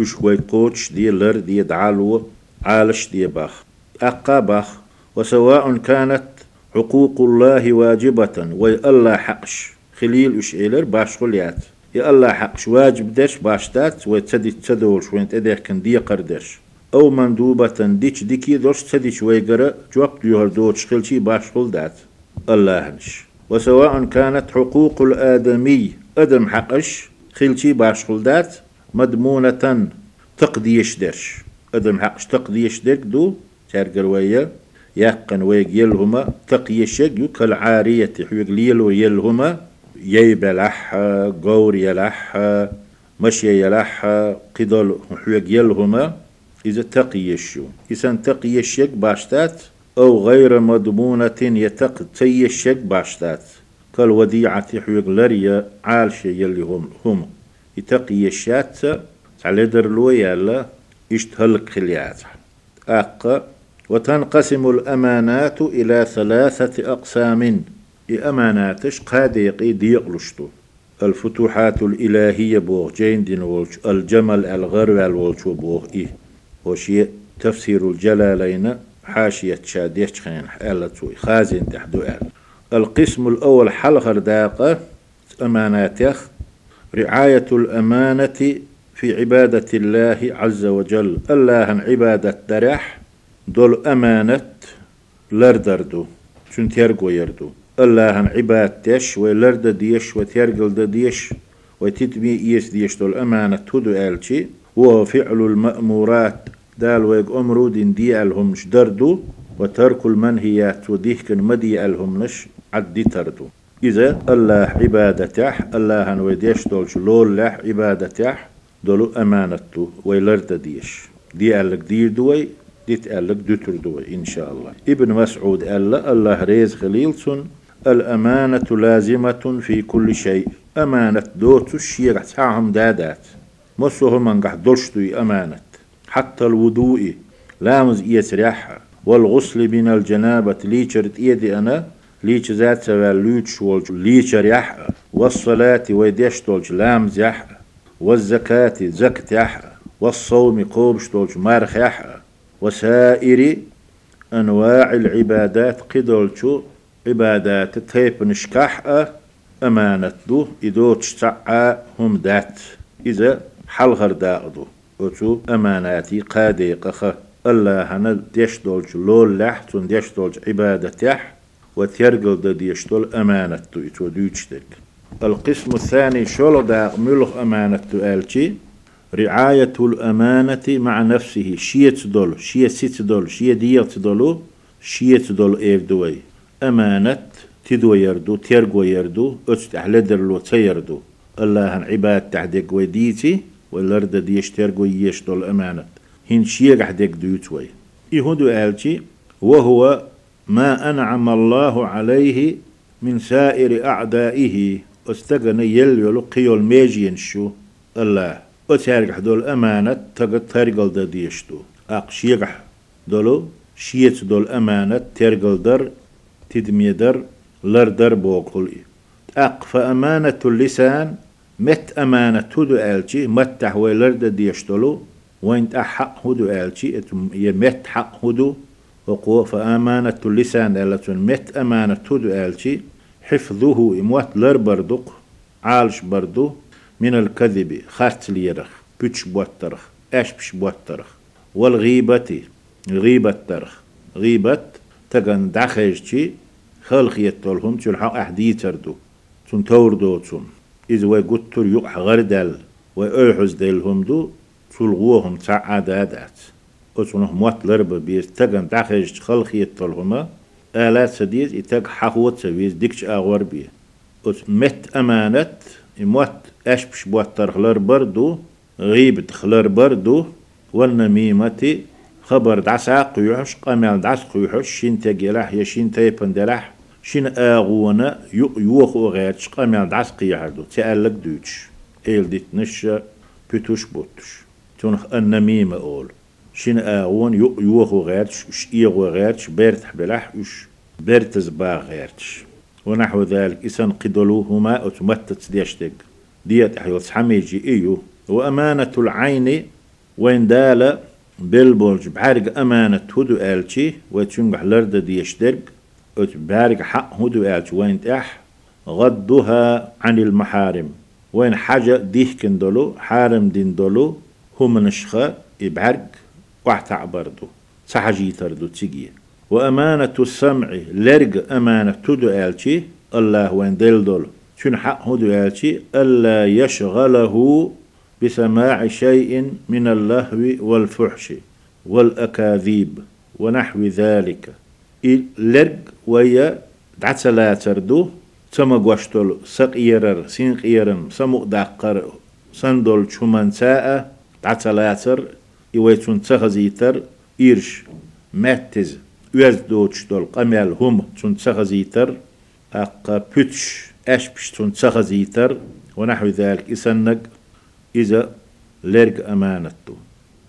إش 0.00 0.20
ويد 0.20 0.40
قوتش 0.50 0.92
دي 0.92 1.10
لر 1.10 1.36
دي 1.36 1.62
دعالو 1.62 2.28
عالش 2.62 3.08
دي 3.08 3.26
باخ. 3.26 3.62
أقا 4.02 4.40
باخ 4.40 4.68
وسواء 5.16 5.76
كانت 5.76 6.28
حقوق 6.74 7.20
الله 7.20 7.72
واجبة 7.72 8.48
وي 8.52 8.74
الله 8.74 9.16
حقش. 9.16 9.72
خليل 9.98 10.38
إش 10.38 10.54
إيلر 10.54 10.84
باش 10.84 11.16
خليات. 11.16 11.64
يا 11.94 12.10
الله 12.10 12.32
حقش 12.32 12.68
واجب 12.68 13.14
دش 13.14 13.36
باشتات 13.36 14.08
ويتسدي 14.08 14.50
تسدولش 14.50 15.12
وين 15.12 15.28
تدير 15.28 15.58
كن 15.58 15.82
دي 15.82 15.96
قردش 15.96 16.58
أو 16.94 17.10
مندوبة 17.10 17.78
ديش 17.80 18.24
ديكي 18.24 18.56
دوش 18.56 18.82
تدي 18.82 19.10
شوي 19.10 19.40
قرأ 19.40 19.74
جواب 19.94 20.20
ديوهر 20.22 20.46
دوش 20.46 20.86
خلشي 20.86 21.18
باش 21.18 21.42
خلدات. 21.54 21.96
الله 22.48 22.88
نش 22.88 23.27
وسواء 23.50 24.04
كانت 24.04 24.50
حقوق 24.50 25.02
الآدمي 25.02 25.92
أدم 26.18 26.48
حقش 26.48 27.08
خلشي 27.32 27.72
باش 27.72 28.04
خلدات 28.04 28.56
مدمونة 28.94 29.88
تقديش 30.38 30.98
درش. 30.98 31.36
أدم 31.74 32.00
حقش 32.00 32.26
تقديش 32.26 32.80
درك 32.80 32.98
دو 32.98 33.34
تارقر 33.72 34.06
ويا 34.06 34.50
يقن 34.96 35.42
ويق 35.42 35.68
يلهما 35.72 36.28
تقيشك 36.48 37.18
يكل 37.18 37.52
عارية 37.52 38.12
حيق 38.30 38.50
ليلو 38.50 38.90
يلهما 38.90 39.60
ييبلح 40.02 40.94
قور 41.42 41.74
يلح 41.74 42.36
مشي 43.20 43.62
يلح 43.62 44.06
قدل 44.60 44.96
حيق 45.24 45.44
يلهما 45.48 46.16
إذا 46.66 46.82
تقيشو 46.82 47.64
إذا 47.90 48.12
تقيشك 48.14 48.90
باشتات 48.90 49.62
أو 49.98 50.28
غير 50.28 50.60
مضمونة 50.60 51.40
يتق 51.42 52.06
تيشك 52.14 52.76
باشتات. 52.76 53.42
كالوديعة 53.96 54.80
حيق 54.80 55.08
لريا 55.08 55.68
عالشة 55.84 56.28
يلي 56.28 56.62
هم 56.62 56.90
هم. 57.04 57.26
يتقيشات 57.76 58.78
على 59.44 59.66
درلو 59.66 60.10
يلا 60.10 60.66
اشتهلك 61.12 61.68
خليات. 61.68 62.22
أقا 62.88 63.46
وتنقسم 63.88 64.70
الأمانات 64.70 65.62
إلى 65.62 66.06
ثلاثة 66.14 66.92
أقسام. 66.92 67.62
أماناتش 68.10 69.00
قاديقي 69.00 69.72
ديقلشتو 69.72 70.48
الفتوحات 71.02 71.82
الإلهية 71.82 72.58
بوغ 72.58 72.92
جين 72.92 73.24
دين 73.24 73.42
ولش 73.42 73.78
الجمل 73.86 74.46
الغر 74.46 74.90
والولش 74.90 75.42
بوغ 75.42 75.86
إيه 75.94 76.06
وشي 76.64 77.06
تفسير 77.40 77.90
الجلالين 77.90 78.76
حاشية 79.08 79.60
شاديش 79.64 80.20
خين 80.20 80.42
ألتوي 80.62 81.14
خازن 81.16 81.66
تحدو 81.66 82.02
أل. 82.02 82.20
القسم 82.72 83.28
الأول 83.28 83.70
حلغر 83.70 84.18
داقة 84.18 84.78
أماناتيخ 85.42 86.28
رعاية 86.94 87.46
الأمانة 87.52 88.58
في 88.94 89.20
عبادة 89.20 89.66
الله 89.74 90.18
عز 90.22 90.64
وجل. 90.66 91.18
الله 91.30 91.82
عبادة 91.88 92.38
درح 92.48 93.00
دول 93.48 93.86
أمانة 93.86 94.50
لردردو 95.32 96.06
چون 96.56 96.68
تيرغو 96.68 97.08
يردو. 97.08 97.50
الله 97.80 98.30
عباد 98.36 98.70
تش 98.82 99.18
ولرد 99.18 99.66
ديش 99.66 100.16
وتيرغل 100.16 100.90
ديش 100.90 101.34
وتتبي 101.80 102.54
إيس 102.54 102.70
ديش 102.70 102.96
دول 102.96 103.14
أمانة 103.14 103.56
تدو 103.56 103.90
آلشي 103.90 104.46
وهو 104.76 105.04
فعل 105.04 105.32
المأمورات 105.32 106.48
دال 106.78 107.04
ويق 107.04 107.36
أمرو 107.36 107.68
دين 107.68 107.94
دي 107.94 108.22
ألهم 108.22 108.54
دردو 108.72 109.20
وترك 109.58 110.06
المنهيات 110.06 110.90
وديه 110.90 111.16
كن 111.28 111.38
مدي 111.42 111.84
ألهم 111.84 112.22
نش 112.22 112.46
عدي 112.72 113.04
تردو. 113.04 113.46
إذا 113.84 114.22
الله 114.28 114.64
عبادته 114.82 115.54
الله 115.74 116.22
وديش 116.22 116.68
دول 116.68 116.86
لول 116.96 117.36
لح 117.36 117.58
عبادته 117.64 118.34
دولو 118.84 119.12
أمانته 119.16 119.90
ويلرد 120.04 120.52
ديش. 120.52 121.08
دي 121.34 121.60
ألك 121.60 121.78
دير 121.78 122.08
دوي 122.08 122.48
ديت 122.86 123.06
ألك 123.06 123.36
دوتر 123.36 123.76
دوي 123.76 124.14
إن 124.14 124.24
شاء 124.24 124.52
الله. 124.52 124.72
ابن 124.88 125.12
مسعود 125.12 125.62
ألا 125.62 126.12
الله 126.12 126.44
ريز 126.44 126.74
خليلسون 126.74 127.48
الأمانة 127.86 128.68
لازمة 128.70 129.58
في 129.60 129.82
كل 129.82 130.14
شيء. 130.14 130.48
أمانة 130.76 131.24
دوت 131.36 131.74
الشيء 131.74 132.18
تعهم 132.18 132.72
دادات. 132.72 133.24
مصوه 133.78 134.18
من 134.18 134.40
قح 134.40 134.54
دلشتوي 134.54 135.20
أمانة. 135.20 135.67
حتى 136.08 136.46
الوضوء 136.46 137.14
لامز 137.60 138.02
يسرح 138.02 138.78
والغسل 139.06 139.68
من 139.68 139.88
الجنابة 139.88 140.56
ليشرت 140.64 141.18
إيدي 141.18 141.58
أنا؟ 141.58 141.86
ليش 142.24 142.52
ذات 142.52 142.82
سوال 142.82 143.16
ليش 143.16 143.62
والج 143.62 143.92
ليشر 143.92 144.44
يح 144.44 144.76
والصلاة 145.12 145.84
ويديش 145.90 146.40
تولج 146.40 146.72
لامز 146.72 147.18
يح 147.18 147.46
والزكاة 148.00 148.74
زكت 148.80 149.32
يح 149.32 149.60
والصوم 150.00 150.64
قوبش 150.64 151.08
تولج 151.08 151.38
مارخ 151.38 151.76
يح 151.76 152.06
وسائر 152.60 153.56
أنواع 154.32 154.92
العبادات 154.92 155.80
قدولشو 155.80 156.62
عبادات 157.06 157.78
تيب 157.78 158.22
نشكح 158.22 158.82
أمانة 159.62 160.12
دو 160.26 160.48
إدو 160.64 160.94
تشتعى 160.94 161.76
هم 161.98 162.16
دات. 162.16 162.60
إذا 163.06 163.40
حلغر 163.68 164.12
داقدو 164.12 164.66
وتو 164.98 165.40
أماناتي 165.48 166.20
قادي 166.20 166.74
قخ 166.74 167.14
الله 167.46 167.82
هنا 167.82 168.22
ديش 168.34 168.58
دولج 168.58 168.96
لول 168.96 169.38
لح 169.38 169.62
تون 169.62 169.86
ديش 169.86 170.12
دولج 170.16 170.38
عبادة 170.46 170.92
يح 171.02 171.34
وتيرقل 171.76 172.40
دا 172.40 172.52
ديش 172.52 172.86
دول 172.86 173.14
أمانة 173.14 173.62
دو 173.74 173.80
إتو 173.86 174.08
ديوشتك 174.08 174.68
القسم 175.22 175.70
الثاني 175.74 176.26
شولو 176.26 176.60
داق 176.60 176.98
ملخ 176.98 177.36
أمانة 177.36 177.88
آلتي 177.94 178.54
رعاية 179.14 179.72
الأمانة 179.80 180.66
مع 180.68 181.02
نفسه 181.02 181.56
شيت 181.56 182.06
دول 182.06 182.40
شيت 182.40 182.70
ست 182.70 183.02
دول 183.02 183.30
شيت 183.30 183.56
ديت 183.56 183.98
دولو 183.98 184.42
شيت 184.80 185.32
دول 185.32 185.58
إيف 185.58 185.82
دوي 185.82 186.16
أمانة 186.62 187.18
تدو 187.66 187.94
يردو 187.94 188.36
تيرقو 188.36 188.82
يردو 188.82 189.36
أتت 189.48 189.74
أحلدر 189.74 190.16
لو 190.16 190.38
تيردو 190.38 191.00
الله 191.40 191.60
عباد 191.90 192.30
تحدق 192.30 192.72
وديتي 192.72 193.40
والأرض 193.72 194.16
ديش 194.16 194.50
تيرقو 194.50 194.84
يش 194.84 195.22
دول 195.22 195.44
أمانة. 195.44 195.84
هن 196.30 196.44
شيق 196.44 196.82
حدق 196.82 197.10
دوتوي 197.16 197.66
يهودو 198.12 198.48
آلتي 198.48 199.02
وهو 199.42 200.02
ما 200.48 200.90
أنعم 200.90 201.28
الله 201.28 201.86
عليه 201.86 202.56
من 203.02 203.18
سائر 203.18 203.84
أعدائه. 203.86 204.78
أستغنى 205.10 205.64
يلو 205.78 206.20
قيول 206.20 206.62
ميجين 206.62 207.16
شو 207.16 207.50
الله 207.96 208.38
أتارجح 208.70 209.18
دول 209.18 209.44
أمانة 209.44 210.00
تقد 210.16 210.42
ترقل 210.52 210.88
دا 210.92 211.04
ديشتو 211.04 211.58
أق 211.90 212.10
شيرح 212.10 212.52
دولو 213.08 213.48
شيت 213.76 214.24
دول 214.24 214.48
أمانة 214.48 215.00
ترقل 215.14 215.56
در 215.66 215.90
تدمي 216.50 216.92
در 216.92 217.16
لر 217.64 217.88
در 217.88 218.14
بوقل 218.14 218.68
اللسان 220.44 221.16
مت 221.60 221.92
أمانة 221.98 222.48
هدو 222.58 222.76
آلتي 222.76 223.26
مت 223.26 223.60
تحوي 223.60 223.94
لر 223.94 224.12
دا 224.12 224.28
ديشتولو 224.28 225.02
وين 225.42 225.76
أحق 225.76 226.26
هدو 226.26 226.50
آلتي 226.50 227.02
يمت 227.34 227.86
حق 227.86 228.24
هدو 228.24 228.54
وقوة 229.06 229.44
فأمانة 229.44 230.18
اللسان 230.26 230.76
ألتون. 230.76 231.16
مت 231.16 231.56
أمانة 231.56 232.00
هدو 232.10 232.28
آلتي 232.28 232.80
حفظه 233.22 234.00
إموات 234.00 234.36
لر 234.36 234.56
بردق 234.56 235.12
عالش 235.64 236.00
بردو 236.00 236.52
من 237.00 237.14
الكذب 237.14 237.82
خارت 237.88 238.30
ليرخ 238.30 238.68
بيتش 239.00 239.24
بوترخ 239.24 239.88
اش 240.14 240.32
بش 240.32 240.52
بوترخ 240.52 241.06
والغيبة 241.54 242.42
غيبة 242.90 243.34
ترخ. 243.48 243.80
غيبة 244.16 244.60
تغن 245.10 245.50
دخيجتي 245.50 246.32
خلق 246.84 247.18
يتولهم 247.18 247.76
تلحق 247.76 248.14
أحدي 248.16 248.52
تردو 248.52 248.94
تون 249.50 249.64
توردو 249.64 250.18
تون 250.88 250.96
إذا 250.96 251.06
ويقتر 251.06 251.66
يقح 251.66 251.98
غردل 251.98 252.56
ويأحز 252.96 253.52
ديلهم 253.52 254.02
دو 254.02 254.30
تلغوهم 254.78 255.36
تعادادات 255.36 256.38
أتونه 256.96 257.32
موت 257.32 257.66
لرب 257.66 257.94
بيز 257.94 258.26
تغن 258.26 258.68
دخيجت 258.68 259.18
خلق 259.18 259.54
يتولهم 259.54 260.26
آلات 260.76 261.10
سديز 261.10 261.54
إتاق 261.54 261.86
حقوت 261.86 262.38
سويز 262.38 262.72
ديكش 262.72 263.04
أغور 263.04 263.42
بيه. 263.42 263.68
مت 264.48 264.96
أمانة 264.96 265.50
موت 266.00 266.30
اش 266.66 266.84
بش 266.84 267.04
بوتر 267.08 267.78
بردو 267.78 268.38
غيب 268.80 269.30
خلر 269.30 269.68
بردو 269.68 270.26
والنميمة 270.72 271.78
خبر 272.22 272.58
دعسا 272.58 273.02
قيوحش 273.02 273.56
قامل 273.56 274.00
دعس 274.00 274.24
قيوحش 274.24 274.68
شين 274.70 275.00
تجلح 275.00 275.54
يا 275.54 275.64
شين 275.64 275.90
تيبن 275.90 276.32
دلح 276.32 276.77
شين 277.10 277.26
آغونا 277.38 278.18
يوخ 278.32 278.96
غيرش 278.96 279.48
قامل 279.48 279.88
دعس 279.88 280.10
قيوحدو 280.10 280.62
تألق 280.62 281.14
دوتش. 281.24 281.66
إيل 282.08 282.30
ديت 282.30 282.44
نش 282.54 282.86
بتوش 283.52 283.84
بوتش. 283.84 284.40
تونخ 284.78 285.14
النميمة 285.14 285.76
أول. 285.76 286.08
شين 286.54 286.78
آغون 286.78 287.34
يوخ 287.60 287.94
غيرش 287.94 288.46
اش 288.48 288.68
إيغو 288.74 289.06
غيرش 289.06 289.50
بيرتح 289.50 289.96
بلح 289.96 290.32
اش 290.40 290.66
بيرتز 291.00 291.48
با 291.48 291.76
غيرش 291.76 292.44
ونحو 292.86 293.22
ذلك 293.22 293.64
إسان 293.64 293.92
قدلوهما 293.92 294.86
أتمتت 294.86 295.52
ديشتك 295.52 295.92
ديت 296.46 296.76
أحيوس 296.76 297.10
حميجي 297.10 297.68
إيو. 297.68 298.02
وأمانة 298.28 298.92
العين 298.98 299.66
وين 300.18 300.46
دال 300.46 300.98
بلبولج 301.38 302.08
بحارق 302.08 302.58
أمانة 302.58 303.00
هدو 303.16 303.36
آلتي 303.36 303.94
ويتشنق 304.12 304.62
لرد 304.62 304.96
ديشترق 304.96 305.58
بحارق 306.20 306.82
حق 306.82 307.20
هدو 307.20 307.44
آلتي 307.44 307.76
وين 307.76 308.00
تح 308.00 308.40
غضها 308.88 309.92
عن 310.00 310.18
المحارم. 310.18 310.88
وين 311.32 311.54
حاجة 311.54 311.96
ديهكن 311.96 312.58
دولو 312.58 312.94
حارم 312.98 313.48
دين 313.48 313.74
دولو 313.74 314.16
هم 314.60 314.78
نشخة 314.78 315.34
إبعرق 315.62 316.06
وحتع 316.64 317.04
بردو 317.04 317.46
سحجي 317.86 318.32
تردو 318.32 318.66
تيجي. 318.66 319.10
وأمانة 319.50 320.14
السمع 320.18 320.68
لرق 320.94 321.52
أمانة 321.52 321.90
تدو 322.04 322.28
آلتي 322.28 322.82
الله 323.14 323.52
وين 323.52 323.76
دل 323.76 324.04
دولو 324.04 324.26
شن 324.62 324.76
حق 324.76 325.08
هدو 325.08 325.32
آلتي 325.32 325.80
ألا 325.94 326.46
يشغله 326.46 327.72
بسماع 328.22 328.86
شيء 328.86 329.52
من 329.68 329.86
اللهو 329.88 330.70
والفحش 330.70 331.32
والأكاذيب 331.86 332.98
ونحو 333.38 333.86
ذلك. 333.86 334.54
لرق 335.38 335.78
ويا 336.12 336.48
دعتلا 337.02 337.54
تردو 337.54 338.00
سما 338.52 338.76
قوشتل 338.84 339.28
سقيرر 339.44 340.18
سين 340.34 340.54
قيرن 340.62 341.02
سمو 341.10 341.44
داقر 341.44 341.96
سندول 342.60 343.12
شمان 343.12 343.50
ساء 343.50 343.86
دعتلاتر 344.44 345.18
إويتون 345.76 346.22
تخزيتر 346.22 346.94
إيرش 347.40 347.84
ماتز 348.42 348.90
üez 349.34 349.56
doğuçdol 349.70 350.24
qamel 350.32 350.70
hum 350.80 350.96
tun 351.18 351.34
تخزيتر 351.34 352.08
أق 352.72 353.06
بتش 353.36 353.90
أش 354.08 354.28
بش 354.28 354.50
تون 354.50 354.72
تخزيتر 354.72 355.56
ونحو 355.96 356.26
ذلك 356.26 356.70
إسنق 356.70 357.18
إذا 357.96 358.30
لرق 358.84 359.28
أمانته 359.28 359.96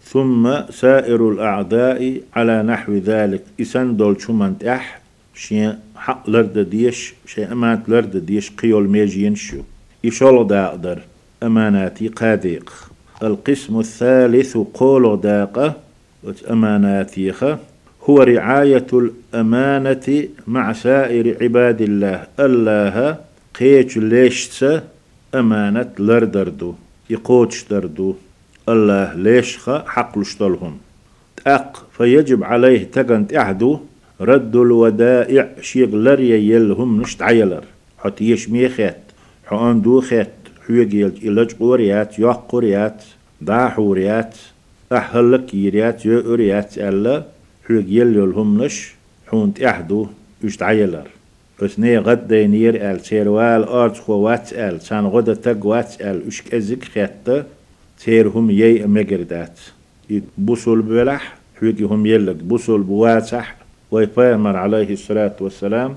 ثم 0.03 0.43
سائر 0.69 1.29
الأعداء 1.31 2.21
على 2.33 2.63
نحو 2.63 2.93
ذلك 2.93 3.43
إسن 3.61 3.97
دول 3.97 4.21
شمنت 4.21 4.63
أح 4.63 4.98
شيء 5.39 5.75
حق 5.95 6.29
لرد 6.29 6.57
ديش 6.69 7.13
شيء 7.25 7.51
أمانت 7.51 7.89
لرد 7.89 8.25
ديش 8.25 8.51
قيول 8.51 8.89
ميجين 8.89 9.35
شو 9.35 9.61
إشال 10.05 10.47
داقدر 10.47 10.99
أماناتي 11.43 12.07
قاديق 12.07 12.73
القسم 13.23 13.79
الثالث 13.79 14.57
قول 14.57 15.21
داقة 15.21 15.73
أماناتيخة 16.51 17.59
هو 18.03 18.21
رعاية 18.21 18.87
الأمانة 18.93 20.27
مع 20.47 20.73
سائر 20.73 21.37
عباد 21.41 21.81
الله. 21.81 22.27
الله 22.39 23.17
قيش 23.59 23.97
ليش 23.97 24.65
أمانة 25.35 25.91
لردردو 25.99 26.73
يقوتش 27.09 27.65
دردو. 27.69 28.15
الله 28.69 29.13
ليش 29.13 29.57
حق 29.67 30.17
لشتلهم 30.17 30.77
تأق 31.45 31.87
فيجب 31.97 32.43
عليه 32.43 32.83
تقنت 32.83 33.33
أحدو 33.33 33.79
رد 34.21 34.55
الودائع 34.55 35.49
شيغ 35.61 35.95
لريا 35.95 36.37
يلهم 36.37 37.01
نشت 37.01 37.21
عيلر. 37.21 37.63
حتى 37.97 38.23
يشمي 38.23 38.69
خيت 38.69 38.95
حقان 39.45 39.81
دو 39.81 40.01
خيت 40.01 40.27
حيوغيل 40.67 41.11
إلج 41.23 41.51
قوريات 41.53 42.19
يوح 42.19 42.35
قوريات. 42.35 43.03
دا 43.41 43.69
حوريات. 43.69 44.35
أحلك 44.91 45.53
يريات 45.53 46.05
يؤريات 46.05 46.77
ألا. 46.77 47.25
حيوغ 47.67 47.83
يلهم 47.87 48.63
نش. 48.63 48.95
حونت 49.27 49.61
أحدو 49.61 50.07
يشت 50.43 50.63
عيلر. 50.63 51.07
اسني 51.61 51.97
غد 51.97 52.27
دينير 52.27 52.91
أل 52.91 53.01
سيروال 53.01 53.63
آرت 53.63 53.97
خو 53.97 54.13
وات 54.13 54.53
أل 54.53 54.81
سان 54.81 55.05
غدا 55.05 55.33
تق 55.33 55.65
وات 55.65 56.01
أل. 56.01 56.27
إشك 56.27 56.53
ازك 56.55 56.83
خيطة 56.83 57.45
سيرهم 57.97 58.51
يي 58.51 58.85
مجردات 58.85 59.59
بوصل 60.37 60.81
بلح 60.81 61.37
حيوكي 61.59 61.83
هم 61.83 62.05
يلك 62.05 62.35
بوصل 62.35 62.81
بواتح 62.81 63.58
ويبامر 63.91 64.55
عليه 64.57 64.93
الصلاة 64.93 65.35
والسلام 65.39 65.95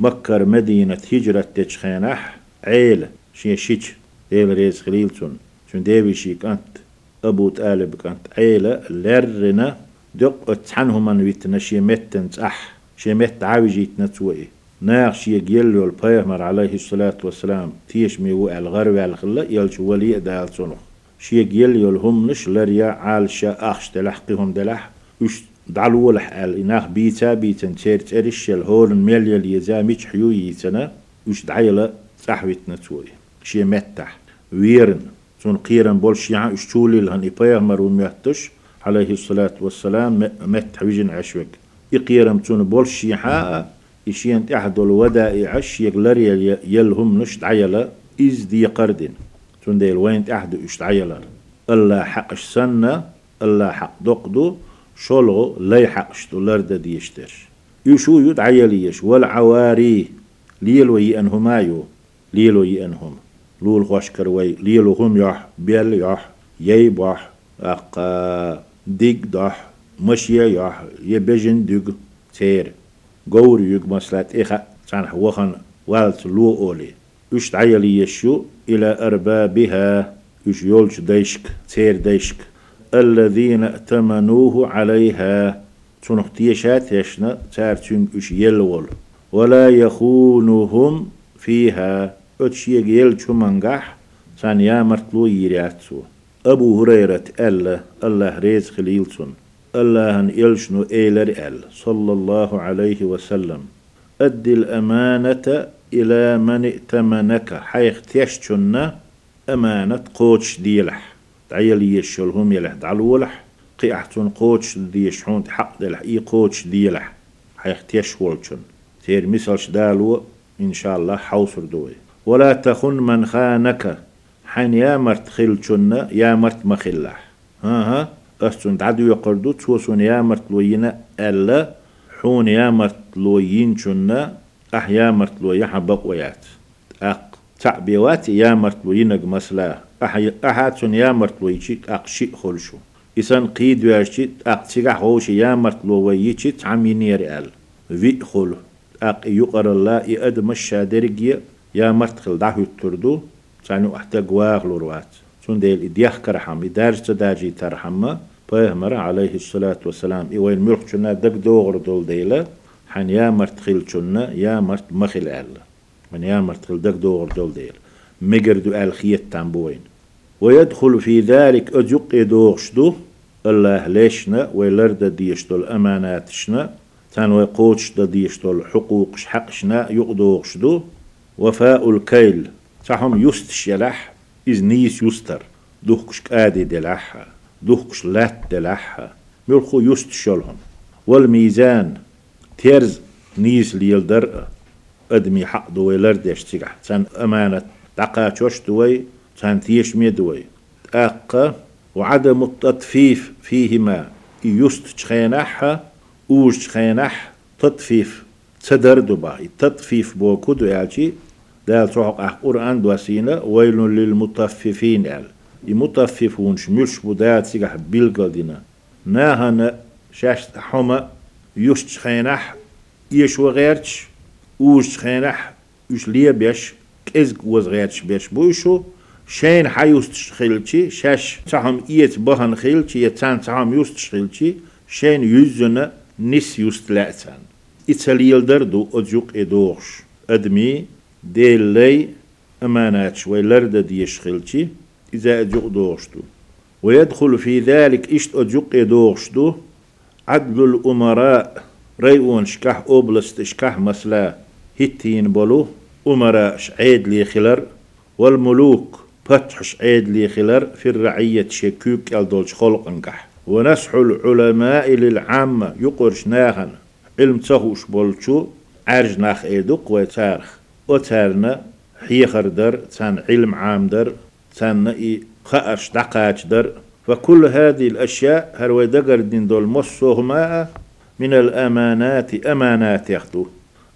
مكر 0.00 0.44
مدينة 0.44 0.98
هجرة 1.12 1.46
تشخينح 1.54 2.36
عيل 2.64 3.06
شي 3.34 3.56
شيش 3.56 3.94
ديل 4.30 4.54
ريز 4.54 4.80
خليلتون 4.80 5.38
شون 5.72 5.82
ديبي 5.82 6.14
شيك 6.14 6.44
أنت 6.44 6.78
أبو 7.24 7.48
تالب 7.48 7.94
كأنت 7.94 8.18
عيلة 8.38 8.82
لرنا 8.90 9.76
دق 10.14 10.50
اتحنهم 10.50 11.04
من 11.04 11.20
ويتنا 11.20 11.58
شي 11.58 11.80
متن 11.80 12.28
أح 12.42 12.74
شي 12.96 13.14
مت 13.14 13.42
عاوجيت 13.42 13.90
نتوئي 13.98 14.48
ناغ 14.80 15.12
شي 15.12 15.40
جيلو 15.40 15.84
البيغمر 15.84 16.42
عليه 16.42 16.74
الصلاة 16.74 17.18
والسلام 17.24 17.72
تيش 17.88 18.20
ميو 18.20 18.48
الغرب 18.48 18.96
على 18.96 19.12
الخلا 19.12 19.46
يلش 19.50 19.80
ولي 19.80 20.20
دال 20.20 20.48
صنخ 20.54 20.78
شي 21.18 21.44
جيلو 21.44 21.90
الهم 21.90 22.30
نش 22.30 22.48
لريا 22.48 22.86
عالشا 22.86 23.70
أخش 23.70 23.88
تلحقهم 23.88 24.52
دلح 24.52 24.90
وش 25.20 25.42
دعلو 25.68 26.10
لح 26.10 26.32
آل 26.32 26.60
إناخ 26.60 26.86
بيتا 26.86 27.34
بيتا 27.34 27.74
تير 27.82 28.00
ترش 28.00 28.50
الهول 28.50 28.94
ميليا 28.94 29.38
ليزا 29.38 29.82
ميش 29.82 30.06
حيو 30.06 30.30
يتنا 30.30 30.92
وش 31.26 31.44
دعيلا 31.44 31.92
تحويت 32.26 32.58
نتوي 32.68 33.04
شي 33.42 33.64
متح 33.64 34.16
ويرن. 34.52 35.00
تون 35.42 35.56
قيرن 35.56 35.98
بول 35.98 36.16
شيعة 36.16 36.52
اشتولي 36.52 37.00
لهن 37.00 37.24
إبايغمر 37.24 37.80
وميهتش 37.82 38.50
عليه 38.86 39.10
الصلاة 39.10 39.54
والسلام 39.60 40.30
مت 40.46 40.82
ويجن 40.82 41.10
عشوك. 41.10 41.46
يقيرم 41.92 42.38
تون 42.38 42.64
بول 42.64 42.86
شيعة. 42.86 43.68
إشيان 44.08 44.46
تحدو 44.46 44.84
الودائع 44.84 45.60
يقلر 45.80 46.18
يلهم 46.66 47.22
نشت 47.22 47.44
عيلا 47.44 47.88
إز 48.20 48.42
دي 48.42 48.66
قردن. 48.66 49.12
تون 49.64 49.78
ديل 49.78 49.96
وين 49.96 50.24
تحدو 50.24 50.58
اشت 50.64 50.82
عيلا 50.82 51.18
الله 51.70 52.02
حقش 52.02 52.44
سنة 52.44 53.04
الله 53.42 53.70
حق 53.70 53.94
دقدو. 54.00 54.56
شلغو 54.98 55.56
لا 55.60 55.78
يحقش 55.78 56.28
لرد 56.32 56.72
ديشتر 56.72 57.32
يشو 57.86 58.20
يد 58.20 58.40
عيليش 58.40 59.04
والعواري 59.04 60.06
ليلو 60.62 60.98
يأنهمايو 60.98 61.84
ليلو 62.34 62.62
يأنهم. 62.62 63.16
لول 63.62 63.86
خوش 63.86 64.10
كروي 64.10 64.52
ليلو 64.52 64.92
هم 64.92 65.16
يح 65.16 65.48
بيل 65.58 65.94
يح 65.94 66.30
ييب 66.60 66.98
يح 66.98 67.30
أق 67.60 67.94
ديك 68.86 69.26
دح 69.26 69.68
مشي 70.00 70.54
يح 70.54 70.84
يبجن 71.04 71.66
ديك 71.66 71.84
تير. 72.34 72.72
قور 73.30 73.60
يق 73.60 73.86
مسلات 73.86 74.36
إخا 74.36 74.62
تنح 74.88 75.14
وخن 75.14 75.52
والت 75.86 76.26
لو 76.26 76.56
أولي. 76.56 76.90
يشت 77.32 77.54
عيلي 77.54 77.98
يشو 77.98 78.44
إلى 78.68 78.98
أربابها 79.00 80.14
يش 80.46 80.62
يولش 80.62 81.00
ديشك 81.00 81.40
تير 81.68 81.96
ديشك. 81.96 82.36
الذين 82.94 83.64
ائتمنوه 83.64 84.68
عليها. 84.68 85.62
تنختيشات 86.02 86.92
يشنا 86.92 87.38
تارتون 87.54 88.08
اش 88.16 88.32
يلول. 88.32 88.86
ولا 89.32 89.68
يخونهم 89.68 91.08
فيها. 91.38 92.14
اتشيق 92.40 92.84
يل 92.88 93.20
شمنقح 93.20 93.96
سان 94.36 94.60
يا 94.60 94.82
مرتلو 94.82 95.26
يرياتسو. 95.26 96.00
أبو 96.46 96.84
هريرة 96.84 97.24
ألا 97.40 97.80
الله 98.04 98.38
ريز 98.38 98.70
خليلسون. 98.70 99.34
الله 99.74 100.20
أن 100.20 100.32
يلشنو 100.36 100.86
إيلر 100.92 101.28
أل. 101.28 101.60
صلى 101.72 102.12
الله 102.12 102.60
عليه 102.60 103.02
وسلم. 103.02 103.60
أدي 104.20 104.52
الأمانة 104.52 105.66
إلى 105.94 106.38
من 106.38 106.64
ائتمنك. 106.64 107.54
حيخ 107.54 108.02
تيشتنا 108.02 108.96
أمانة 109.48 110.04
قوتش 110.14 110.60
ديلح. 110.60 111.17
تعيل 111.50 111.82
يشلهم 111.82 112.52
يلح 112.52 112.72
دعلولح 112.72 113.44
قي 113.78 113.94
أحتون 113.94 114.28
قوتش 114.28 114.78
ديشحون 114.78 115.44
حق 115.48 115.80
دلح. 115.80 116.00
إي 116.00 116.18
قوتش 116.18 116.66
ديلح 116.66 117.12
حيخ 117.58 117.82
تيشولشن 117.88 118.56
تير 119.04 119.26
مثلش 119.26 119.70
دالو 119.70 120.22
إن 120.60 120.72
شاء 120.72 120.98
الله 120.98 121.16
حوصر 121.16 121.62
دوي. 121.62 121.92
ولا 122.26 122.52
تخن 122.52 122.94
من 122.94 123.26
خانك. 123.26 123.98
حين 124.46 124.74
يا 124.74 124.96
مرت 124.96 125.28
خلشن 125.28 126.08
يا 126.12 126.34
مرت 126.34 126.66
مخلح 126.66 127.24
ها 127.64 127.82
ها. 127.82 128.08
أستون 128.42 128.76
دعدو 128.76 129.06
يقردو 129.06 129.52
توسون 129.52 130.00
يا 130.00 130.22
مرت 130.22 130.42
لوينا 130.50 131.00
ألا. 131.20 131.74
حون 132.20 132.48
يا 132.48 132.70
مرت 132.70 132.96
لوين 133.16 133.76
شن 133.76 134.28
أح 134.74 134.90
يا 134.90 135.10
مرت 135.10 135.42
لوي 135.42 135.66
حبق 135.66 136.06
ويات. 136.06 136.44
أق. 137.02 137.38
تعبيوات 137.60 138.28
يا 138.28 138.54
مرت 138.54 138.76
لوينك 138.84 139.24
مسلا. 139.24 139.87
أح 140.02 140.30
أحاتون 140.44 140.94
يا 140.94 141.12
مرت 141.12 141.34
لويشي 141.42 141.78
أق 141.88 142.06
شيء 142.06 142.36
خلشو. 142.36 142.76
إسان 143.18 143.46
قيد 143.46 143.84
ويرشي 143.84 144.30
أق 144.46 144.62
تيغا 144.66 144.92
هوش 144.92 145.28
يا 145.28 145.54
مرت 145.54 145.84
لويشي 145.84 146.50
تعمينير 146.52 147.38
أل 147.38 147.50
في 147.88 148.20
خلو 148.20 148.56
أق 149.02 149.20
يقر 149.26 149.72
الله 149.72 149.96
إأد 149.96 150.40
مشا 150.40 150.84
درجية 150.84 151.40
يا 151.74 151.92
مرت 151.92 152.18
خل 152.18 152.38
دعو 152.38 152.64
تردو 152.82 153.20
سانو 153.64 153.96
أحتاج 153.96 154.30
واغلو 154.30 154.76
روات 154.76 155.12
سون 155.46 155.60
ديل 155.60 155.82
إدياخ 155.82 156.18
كرحم 156.18 156.64
إدارج 156.64 157.00
تداجي 157.02 157.50
ترحم. 157.50 158.14
بيهمر 158.52 158.94
عليه 158.94 159.34
الصلاة 159.34 159.80
والسلام. 159.86 160.26
إوين 160.36 160.58
ملك 160.58 160.88
شنا 160.88 161.12
دق 161.12 161.36
دوغر 161.36 161.76
دول 161.76 162.06
ديلا. 162.06 162.46
حن 162.88 163.10
يا 163.10 163.30
مرت 163.30 163.60
خل 163.60 163.84
شنا 163.88 164.32
يا 164.32 164.60
مرت 164.60 164.84
مخل 164.90 165.28
أل. 165.28 165.46
من 166.12 166.22
يا 166.22 166.40
مرت 166.40 166.64
خل 166.64 166.80
دق 166.80 166.96
دوغر 166.96 167.28
دول 167.36 167.52
ديل 167.54 167.72
مجر 168.22 168.58
دو 168.58 168.74
آل 168.74 168.92
خيت 168.92 169.22
تنبوين 169.32 169.80
ويدخل 170.40 171.00
في 171.00 171.20
ذلك 171.20 171.76
أجق 171.76 172.22
دوغشدو 172.22 172.94
الله 173.46 173.86
ليشنا 173.86 174.50
ويلرد 174.54 175.04
ديشتو 175.16 175.56
الأماناتشنا 175.56 176.74
تان 177.14 177.32
ويقوتش 177.32 177.92
ديشتو 178.00 178.52
الحقوق 178.52 179.16
حقشنا 179.16 179.92
يقدوغشدو 179.92 180.82
وفاء 181.38 181.90
الكيل. 181.90 182.50
تحهم 182.86 183.28
يستش 183.28 183.68
يلح. 183.68 184.12
إز 184.48 184.62
نيس 184.62 185.02
يستر. 185.02 185.42
دوخكش 185.82 186.20
كآدي 186.20 186.64
دلحها 186.64 187.26
دوخكش 187.62 188.04
لات 188.04 188.40
دلحها 188.50 189.14
ملخو 189.48 189.80
يستشلهم 189.80 190.56
والميزان. 191.06 191.94
تيرز 192.58 193.00
نيس 193.38 193.74
ليلدر 193.74 194.46
أدمي 195.10 195.46
حق 195.46 195.70
دوي 195.70 195.96
لردش 195.96 196.44
تيجح 196.44 196.76
تان 196.84 197.04
أمانة 197.20 197.62
تقاتشوش 197.96 198.60
دوي. 198.66 199.04
تان 199.40 199.60
تيش 199.60 199.96
ميدوي. 199.96 200.44
أقا 200.94 201.54
وعدم 201.94 202.42
التطفيف 202.42 203.32
فيهما. 203.42 204.10
يست 204.44 204.86
تخينحها 204.86 205.84
اوش 206.30 206.66
تخينح 206.66 207.32
تطفيف. 207.58 208.24
تدر 208.66 208.98
دبا 209.00 209.38
التطفيف 209.40 210.16
بوكو 210.16 210.52
يالشي 210.64 211.12
دال 211.68 211.88
صحق 211.94 212.20
أح 212.20 212.32
قرآن 212.42 212.82
دوسينا 212.82 213.42
ويل 213.42 213.76
للمطففين 213.78 215.06
ال. 215.06 215.24
يمطففون 215.66 216.56
شمش 216.56 216.98
بدات 217.04 217.46
سيجح 217.46 217.76
بيلقلدنا 217.76 218.62
ناهنا 219.06 219.78
شاش 220.12 220.40
حما 220.56 221.08
يوش 221.56 221.98
خينح 221.98 222.54
يش 223.12 223.38
وغيرش 223.38 224.06
اوش 224.60 224.98
خينح 224.98 225.52
يش 225.90 226.08
ليه 226.08 226.30
بيش 226.30 226.74
كز 227.06 227.34
وز 227.44 227.68
غيرش 227.68 228.00
بيش 228.00 228.28
بوشو 228.28 228.82
شين 229.28 229.68
حيوست 229.68 230.12
خيلتي 230.12 230.90
شاش 230.90 231.40
تهم 231.50 231.84
إيت 231.90 232.18
بهن 232.18 232.54
خيلتي 232.54 233.02
يتان 233.02 233.40
تهم 233.40 233.74
يوست 233.74 233.98
خيلتي 233.98 234.54
شين 234.88 235.24
يزنا 235.24 235.92
نس 236.18 236.58
يوست 236.58 236.90
لأتان 236.90 237.38
إتاليل 237.90 238.46
دردو 238.46 238.88
أجوك 238.94 239.36
إدوش 239.36 240.02
أدمي 240.30 240.84
ديل 241.24 241.62
لي 241.62 242.08
أمانات 242.62 243.16
شوي 243.16 243.42
لرد 243.42 243.76
ديش 243.76 244.20
خيلتي 244.20 244.68
إذا 245.14 245.40
أجوك 245.40 245.64
دوشتو 245.64 246.20
ويدخل 246.82 247.38
في 247.38 247.60
ذلك 247.60 248.12
إشت 248.12 248.34
أجوك 248.34 248.74
إدوشتو 248.76 249.54
عدل 250.28 250.64
الأمراء 250.64 251.64
ريون 252.00 252.44
شكح 252.46 252.84
أوبلست 252.88 253.42
شكح 253.42 253.78
مسلا 253.78 254.36
هتين 254.80 255.32
بلو 255.32 255.68
أمراء 256.06 256.56
شعيد 256.56 257.08
لي 257.08 257.24
خلر 257.24 257.66
والملوك 258.18 259.07
فتح 259.28 259.62
شعيد 259.62 260.08
لي 260.08 260.28
خلر 260.28 260.66
في 260.66 260.88
الرعية 260.88 261.48
شكوك 261.48 262.12
يلدولش 262.12 262.54
خلق 262.54 262.88
انكح 262.88 263.28
ونسح 263.46 263.94
العلماء 263.94 264.90
للعامة 264.90 265.74
يقرش 265.80 266.26
ناهن 266.26 266.70
علم 267.18 267.38
تهوش 267.38 267.84
بولشو 267.84 268.46
عرج 268.88 269.18
ناخ 269.18 269.44
ايدوق 269.44 269.92
ويتارخ. 269.92 270.58
وتارنا 270.88 271.60
حيخر 272.08 272.46
در 272.48 272.76
تان 272.76 273.18
علم 273.28 273.54
عام 273.54 273.86
در 273.86 274.12
تان 274.56 274.88
اي 274.88 275.22
خأرش 275.44 275.90
دقاج 275.90 276.46
در. 276.50 276.66
فكل 277.06 277.46
هذه 277.46 277.88
الأشياء 277.88 278.54
هروي 278.58 278.86
دقر 278.86 279.20
دين 279.20 279.46
دول 279.46 279.64
مصوهما 279.66 280.66
من 281.18 281.34
الأمانات 281.34 282.46
أمانات 282.46 283.10
يخدو. 283.10 283.46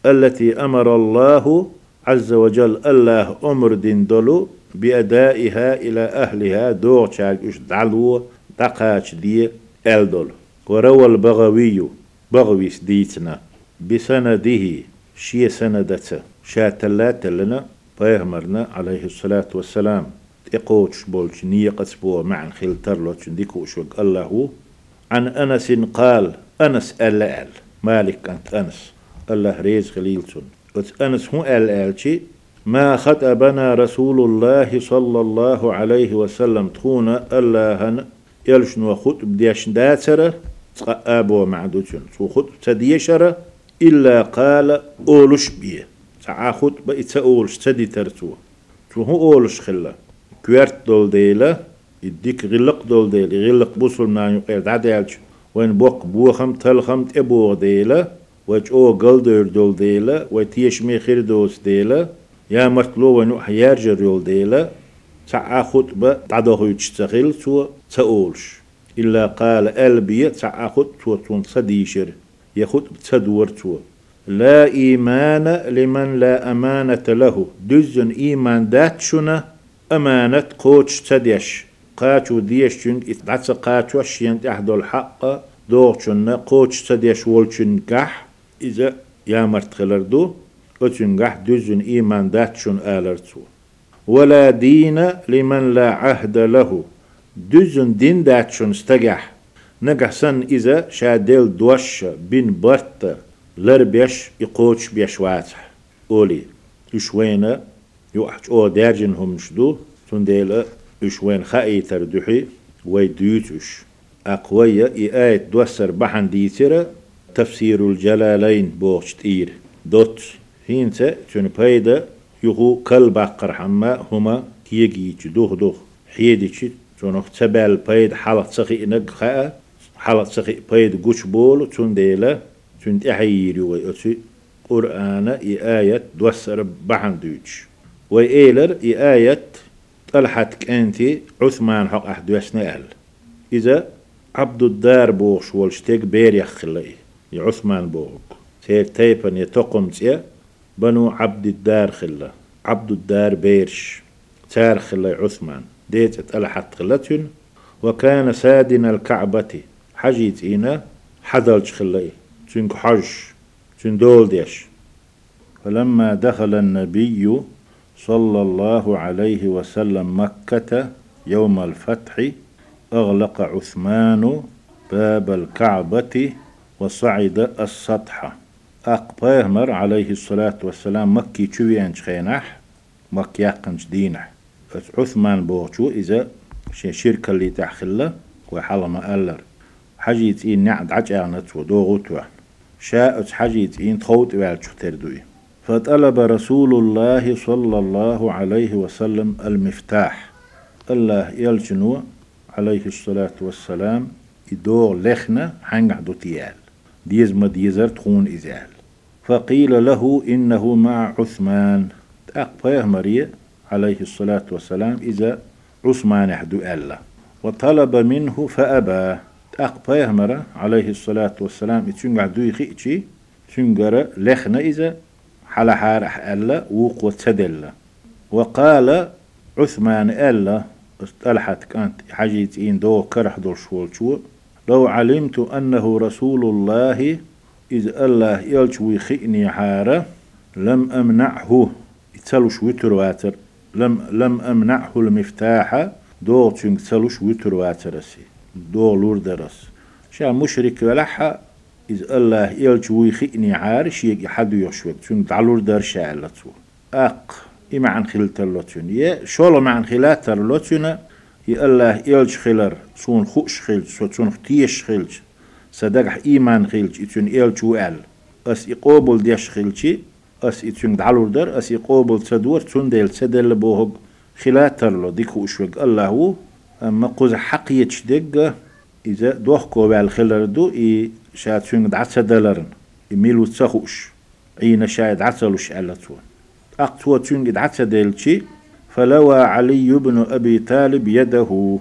التي 0.06 0.64
أمر 0.64 0.96
الله 0.96 1.70
عز 2.06 2.32
وجل 2.32 2.80
الله 2.86 3.36
أمر 3.44 3.74
دين 3.74 4.06
دولو 4.06 4.48
بأدائها 4.74 5.74
إلى 5.74 6.00
أهلها 6.00 6.72
دور 6.72 7.10
شاك 7.10 7.40
إش 7.44 7.58
دعلو 7.58 8.26
دقاش 8.58 9.14
دي 9.14 9.50
ألدول. 9.86 10.30
وروى 10.66 11.06
البغوي 11.06 11.88
بغويس 12.32 12.78
ديتنا. 12.78 13.40
بسنده 13.80 14.64
شي 15.16 15.48
سندتا 15.48 16.22
شاتلات 16.44 17.26
لنا 17.26 17.66
بيغمرنا 18.00 18.68
عليه 18.74 19.04
الصلاة 19.04 19.48
والسلام. 19.54 20.06
إقوش 20.54 21.04
بولش 21.04 21.44
نيقص 21.44 21.94
بو 21.94 22.22
مع 22.22 22.50
خلتر 22.50 22.98
لوش 22.98 23.28
ديكو 23.28 23.64
شوك 23.64 23.98
الله. 23.98 24.50
عن 25.10 25.28
أنس 25.28 25.72
قال 25.94 26.34
أنس 26.60 26.94
أل 27.00 27.46
مالك 27.82 28.28
أنت 28.28 28.54
أنس. 28.54 28.92
الله 29.30 29.60
ريز 29.60 29.90
خليلتون 29.90 30.42
أنس 31.00 31.34
هو 31.34 31.44
أل 31.44 31.70
أل 31.70 31.94
ما 32.66 32.96
خطبنا 32.96 33.74
رسول 33.74 34.20
الله 34.20 34.80
صلى 34.80 35.20
الله 35.20 35.74
عليه 35.74 36.14
وسلم. 36.14 36.68
تخونا 36.68 37.26
الله 37.32 38.04
يلشن 38.48 38.82
وخطب 38.82 39.36
ديش 39.36 39.68
داتر 39.68 40.32
أبو 40.86 41.46
معدوتون 41.46 42.00
سو 42.18 42.28
خطب 42.28 42.48
تديشر 42.62 43.34
إلا 43.82 44.22
قال 44.22 44.82
أولش 45.08 45.48
بيه. 45.48 45.86
تعا 46.24 46.52
خطبة 46.52 47.00
إتسا 47.00 47.20
أولش 47.20 47.58
تدي 47.58 47.86
ترتو 47.86 48.28
تو 48.94 49.02
هو 49.02 49.32
أولش 49.32 49.60
خلا. 49.60 49.94
كوارت 50.46 50.86
دول 50.86 51.10
ديلا. 51.10 51.56
يديك 52.02 52.44
غلق 52.44 52.82
دول 52.82 53.10
ديلا. 53.10 53.48
غلق 53.48 53.70
بوصل 53.76 54.08
ما 54.08 54.30
يقير 54.36 54.60
دعدالش 54.60 55.18
وين 55.54 55.72
بوق 55.72 56.06
بوخم 56.06 56.52
تلخم 56.52 57.04
تبوغ 57.04 57.54
ديلا. 57.54 58.08
وج 58.48 58.72
أو 58.72 58.92
دول 58.92 59.76
ديلا. 59.76 60.26
وتيش 60.30 60.82
ميخير 60.82 61.20
دوس 61.20 61.60
ديلا. 61.64 62.08
يا 62.52 62.68
مرتلو 62.68 63.08
ونو 63.18 63.40
حيارجر 63.40 64.02
يول 64.02 64.24
ديلا 64.24 64.68
تعا 65.28 65.62
خطبة 65.62 66.12
تعدوه 66.28 66.68
يتشتغل 66.70 67.34
تو 67.34 67.66
تأولش. 67.94 68.42
إلا 68.98 69.26
قال 69.26 69.68
ألبية 69.68 70.32
تون 71.26 71.42
صديشر. 71.42 72.08
يخط 72.56 72.86
تدور 73.10 73.48
تو. 73.48 73.78
لا 74.28 74.64
إيمان 74.64 75.46
لمن 75.76 76.20
لا 76.20 76.50
أمانة 76.50 77.06
له. 77.08 77.46
دزن 77.68 78.10
إيمان 78.10 78.70
داتشنا 78.70 79.44
أمانة 79.92 80.48
قوتش 80.58 81.00
تديش. 81.00 81.64
قاتو 81.96 82.38
ديش 82.38 82.88
جن 82.88 83.00
إتعتس 83.08 83.50
قاتو 83.50 84.00
الشين 84.00 84.40
تحدو 84.40 84.74
الحق. 84.74 85.20
دوغشن 85.68 86.30
قوتش 86.30 86.88
تديش 86.88 87.26
والشن 87.26 87.78
كح 87.86 88.26
إذا 88.62 88.96
يا 89.26 89.46
مرت 89.46 89.74
خلردو 90.82 90.94
أتنجح 90.94 91.36
دزن 91.46 91.80
إيمان 91.80 92.30
داتشن 92.30 92.78
آلرتو 92.78 93.40
ولا 94.06 94.50
دين 94.50 94.98
لمن 95.28 95.74
لا 95.74 95.90
عهد 95.90 96.38
له 96.38 96.84
دزن 97.36 97.96
دين 97.96 98.24
داتشن 98.24 98.70
استجح 98.70 99.32
نجحسن 99.82 100.42
إذا 100.42 100.90
شادل 100.90 101.56
دوش 101.56 102.04
بين 102.30 102.60
برت 102.60 103.16
لر 103.58 103.82
بيش 103.84 104.30
يقوتش 104.40 104.88
بيش 104.88 105.20
واتح 105.20 105.70
أولي 106.10 106.42
يشوينا 106.94 107.60
يوحش 108.14 108.50
أو 108.50 108.68
دارجن 108.68 109.14
هم 109.14 109.38
شدو 109.38 109.76
تنديلا 110.10 110.64
يشوين 111.02 111.44
خائي 111.44 111.80
تردحي 111.80 112.44
ويديوتش 112.84 113.82
أقوية 114.26 114.92
إي 114.96 115.06
آية 115.24 115.36
دوسر 115.52 115.90
بحن 115.90 116.28
ديترة 116.28 116.86
تفسير 117.34 117.90
الجلالين 117.90 118.68
بوغش 118.80 119.14
تير 119.14 119.48
دوت 119.86 120.22
هينتا 120.68 121.14
تون 121.32 121.48
بايدا 121.58 122.04
يغو 122.42 122.76
كل 122.76 123.10
باقر 123.10 123.52
حما 123.52 124.06
هما 124.12 124.44
كيجي 124.70 125.16
دوخ 125.24 125.54
دوخ 125.54 125.76
حيدي 126.16 126.72
تونخ 127.00 127.30
تبال 127.30 127.76
بايد 127.76 128.12
حالة 128.12 128.42
سخي 128.50 128.84
إنك 128.84 129.10
خاء 129.10 129.60
حالة 129.96 130.24
سخي 130.24 130.56
بايد 130.70 131.02
قوش 131.02 131.26
بول 131.26 131.70
تون 131.70 131.94
ديلا 131.94 132.38
تون 132.84 133.00
تحييري 133.00 133.60
ويأتي 133.60 134.18
قرآن 134.68 135.28
إي 135.28 135.78
آية 135.78 136.02
دوسر 136.14 136.66
بحن 136.86 137.18
دوتش 137.22 137.66
وإيلر 138.10 138.76
إي 138.84 139.12
آية 139.14 139.42
طلحت 140.12 140.54
كأنتي 140.54 141.20
عثمان 141.42 141.88
حق 141.88 142.06
أحد 142.06 142.30
يسنأل 142.30 142.82
إذا 143.52 143.88
عبد 144.34 144.62
الدار 144.62 145.10
بوغش 145.10 145.54
والشتيك 145.54 146.00
بير 146.00 146.34
يخلي 146.34 146.94
عثمان 147.34 147.88
بوغ 147.88 148.10
تير 148.66 148.84
تيبن 148.84 149.36
يتقم 149.36 149.88
تيا 149.88 150.24
بنو 150.78 151.10
عبد 151.10 151.46
الدار 151.46 151.90
خلا. 151.90 152.30
عبد 152.64 152.90
الدار 152.90 153.34
بيرش. 153.34 154.02
تار 154.50 154.78
خلا 154.78 155.16
عثمان. 155.24 155.62
ديت 155.90 156.20
طلحت 156.20 156.74
خلتن 156.74 157.26
وكان 157.82 158.32
سادن 158.32 158.84
الكعبة. 158.84 159.60
حجيت 159.94 160.44
إنا. 160.44 160.84
حدلش 161.22 161.72
خلي. 161.72 162.10
تنك 162.54 162.72
حج. 162.72 163.04
تن 163.80 163.96
دول 163.96 164.28
ديش. 164.28 164.66
فلما 165.64 166.14
دخل 166.14 166.54
النبي 166.54 167.40
صلى 167.98 168.42
الله 168.42 168.98
عليه 168.98 169.46
وسلم 169.46 170.20
مكة 170.20 170.88
يوم 171.26 171.60
الفتح 171.60 172.28
أغلق 172.92 173.40
عثمان 173.40 174.42
باب 174.92 175.30
الكعبة 175.30 176.32
وصعد 176.80 177.38
السطح. 177.60 178.32
أقباهمر 178.86 179.70
عليه 179.70 180.10
الصلاة 180.10 180.58
والسلام 180.62 181.16
مكي 181.16 181.46
تشوي 181.46 181.92
خينح 181.92 182.58
مكي 183.12 183.42
يقنش 183.42 183.86
دينح. 183.86 184.32
عثمان 184.98 185.46
بوغشو 185.46 185.90
إذا 185.90 186.28
شركة 186.72 187.30
اللي 187.30 187.50
وحالا 188.52 188.86
ما 188.86 189.14
ألر. 189.14 189.40
حجيت 189.98 190.44
إن 190.44 190.58
نعد 190.58 190.92
عجانت 190.92 191.56
ودوغوتوا 191.56 192.20
شاءت 192.80 193.30
حجيت 193.30 193.80
إن 193.80 193.98
تخوت 193.98 194.34
والشو 194.34 194.70
تردوي. 194.80 195.22
فطلب 195.66 196.18
رسول 196.18 196.74
الله 196.74 197.36
صلى 197.36 197.78
الله 197.78 198.32
عليه 198.32 198.74
وسلم 198.74 199.36
المفتاح. 199.44 200.30
الله 200.90 201.30
يلجنو 201.30 202.02
عليه 202.58 202.86
الصلاة 202.86 203.34
والسلام 203.40 204.08
يدور 204.52 204.96
لخنا 204.96 205.54
حنق 205.62 206.00
دوتيال 206.00 206.61
ديز 207.06 207.32
ديزر 207.32 207.88
تخون 207.88 208.26
إزال 208.26 208.66
فقيل 209.24 209.84
له 209.84 210.22
إنه 210.28 210.74
مع 210.74 211.14
عثمان. 211.18 211.88
أقفاه 212.36 212.82
مريا 212.82 213.30
عليه 213.72 214.00
الصلاة 214.00 214.44
والسلام 214.50 214.96
إذا 215.02 215.38
عثمان 215.84 216.30
يحدو 216.30 216.58
ألا. 216.58 216.98
وطلب 217.42 217.96
منه 217.96 218.46
فأبى. 218.46 219.18
أقفاه 219.60 220.12
مرة 220.12 220.42
عليه 220.56 220.90
الصلاة 220.90 221.34
والسلام 221.40 221.88
يتشنقع 221.88 222.26
دوي 222.26 222.52
خيتشي 222.52 223.02
تشنقر 223.48 224.06
لخنا 224.16 224.58
إذا 224.58 224.96
حلا 225.48 225.74
حارح 225.74 226.26
ألا 226.26 226.64
وقوة 226.70 227.12
تدل 227.12 227.70
وقال 228.30 229.08
عثمان 229.58 230.10
ألا 230.10 230.62
استلحت 231.02 231.64
كانت 231.64 231.94
حاجيت 232.10 232.58
إن 232.58 232.78
دو 232.78 233.02
كرح 233.02 233.38
دو 233.38 233.54
شوال 233.54 233.94
شو 233.96 234.18
لو 234.68 234.86
علمت 234.86 235.38
أنه 235.38 235.98
رسول 235.98 236.44
الله 236.44 237.18
إذ 237.72 237.88
الله 237.96 238.40
يلشوي 238.40 238.98
خئني 238.98 239.48
حارة 239.48 240.06
لم 240.56 240.92
أمنعه. 240.92 241.70
يتسلوش 242.14 242.62
وتر 242.62 242.92
واتر. 242.92 243.34
لم 243.74 244.06
لم 244.10 244.40
أمنعه 244.40 244.92
المفتاح. 244.96 245.88
دو 246.22 246.50
تشنك 246.50 246.80
تسلوش 246.80 247.22
وتر 247.22 247.54
واترسي 247.54 248.20
دو 248.72 248.94
لور 248.94 249.18
درس. 249.18 249.68
شا 250.10 250.32
مشرك 250.32 250.82
ولحا 250.82 251.38
إذ 251.90 252.12
الله 252.12 252.50
يلشوي 252.50 253.10
خئني 253.10 253.52
عارش 253.52 254.04
يجي 254.04 254.28
حد 254.28 254.52
يشوك 254.52 254.96
تشنك 255.02 255.28
تعلور 255.28 255.60
درشا 255.60 256.12
ألتو 256.12 256.50
أق. 256.94 257.34
إما 257.74 257.88
عن 257.88 258.06
خلت 258.06 258.40
اللوتون 258.40 258.90
يا 258.90 259.24
شولو 259.24 259.60
مع 259.60 259.82
خلات 259.82 260.28
اللوتون 260.28 260.96
يا 261.48 261.64
الله 261.64 262.02
يلش 262.06 262.38
خلر 262.38 262.76
سون 262.96 263.24
خوش 263.24 263.60
خلج 263.60 263.84
سون 264.12 264.30
ختيش 264.30 264.84
خلج 264.84 265.12
صدق 265.72 266.26
إيمان 266.26 266.66
خلج 266.66 267.00
يتون 267.00 267.28
يلش 267.28 267.64
وعل 267.64 267.96
أس 268.46 268.68
يقوبل 268.68 269.22
ديش 269.22 269.50
خلجي 269.50 270.00
أس 270.42 270.64
يتون 270.64 270.96
دعلور 270.96 271.28
در 271.28 271.58
أس 271.58 271.70
يقوبل 271.70 272.22
تدور 272.22 272.60
تون 272.60 272.88
ديل 272.88 273.08
تدل 273.08 273.54
بوهق 273.54 273.90
خلات 274.38 274.84
اللو 274.84 275.10
ديكو 275.10 275.44
أشوك 275.44 275.78
الله 275.78 276.06
هو 276.06 276.34
أما 276.82 277.06
قوز 277.06 277.34
حق 277.34 277.72
يتشدق 277.72 278.54
إذا 279.06 279.30
دوخ 279.30 279.66
كوبال 279.66 280.10
خلر 280.10 280.44
دو 280.44 280.70
إي 280.70 281.10
شاتون 281.34 281.88
دعت 281.88 282.18
دلرن 282.18 282.66
يميلو 283.10 283.44
تسخوش 283.44 284.10
عين 284.62 284.86
شايد 284.86 285.22
عتلوش 285.22 285.72
على 285.72 285.94
تون 285.94 286.16
أقتوى 286.80 287.18
تنجد 287.18 287.56
عتسى 287.56 287.84
ديلشي 287.84 288.42
فلوى 288.94 289.40
علي 289.40 289.92
بن 289.92 290.26
أبي 290.30 290.58
طالب 290.58 291.08
يده. 291.08 291.78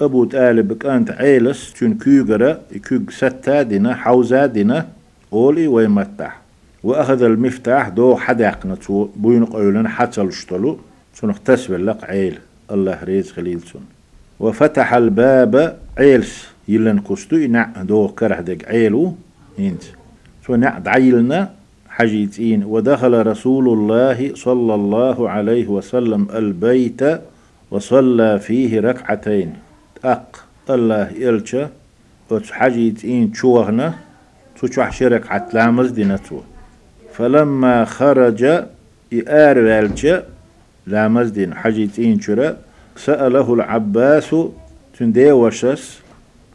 أبو 0.00 0.24
طالب 0.24 0.72
كانت 0.72 1.10
عيلس 1.10 1.72
تن 1.72 1.94
كيغرا 1.94 2.58
كيغ 2.88 3.00
ستا 3.10 3.62
دينا 3.62 3.94
حوزا 3.94 4.46
دينا 4.46 4.86
أولي 5.32 5.66
ويمتح 5.66 6.40
وأخذ 6.82 7.22
المفتاح 7.22 7.88
دو 7.88 8.16
حداق 8.16 8.66
نتو 8.66 9.08
بوين 9.16 9.44
قولن 9.44 9.88
حتى 9.88 10.22
لشتلو 10.22 10.78
سنخ 11.14 11.38
تسوي 11.40 11.76
لق 11.76 12.04
عيل. 12.04 12.38
الله 12.70 12.98
ريز 13.04 13.32
خليلسون 13.32 13.82
وفتح 14.40 14.94
الباب 14.94 15.78
عيلس 15.98 16.48
يلن 16.68 16.98
كستو 16.98 17.36
نع 17.36 17.70
دو 17.82 18.08
كره 18.08 18.40
دق 18.40 18.68
عيلو 18.68 19.14
إنت. 19.58 19.82
سو 20.46 20.54
نع 20.54 20.78
دعيلنا 20.78 21.50
حجيتين 21.98 22.64
ودخل 22.64 23.26
رسول 23.26 23.68
الله 23.68 24.34
صلى 24.34 24.74
الله 24.74 25.30
عليه 25.30 25.66
وسلم 25.66 26.28
البيت 26.34 27.02
وصلى 27.70 28.38
فيه 28.38 28.80
ركعتين. 28.80 29.54
أق 30.04 30.44
الله 30.70 31.10
إلشا 31.28 31.70
وتحجيتين 32.30 33.32
تشوهنا 33.32 33.94
تشوح 34.62 34.92
شرك 34.92 35.32
عتلامز 35.32 35.90
دينتو. 35.90 36.40
فلما 37.12 37.84
خرج 37.84 38.44
إيار 39.12 39.58
والجا 39.58 40.26
لامز 40.86 41.30
دين. 41.30 41.54
حجيتين 41.54 42.20
شرا 42.20 42.56
سأله 42.96 43.54
العباس 43.54 44.36
تندي 44.98 45.32
وشس 45.32 46.00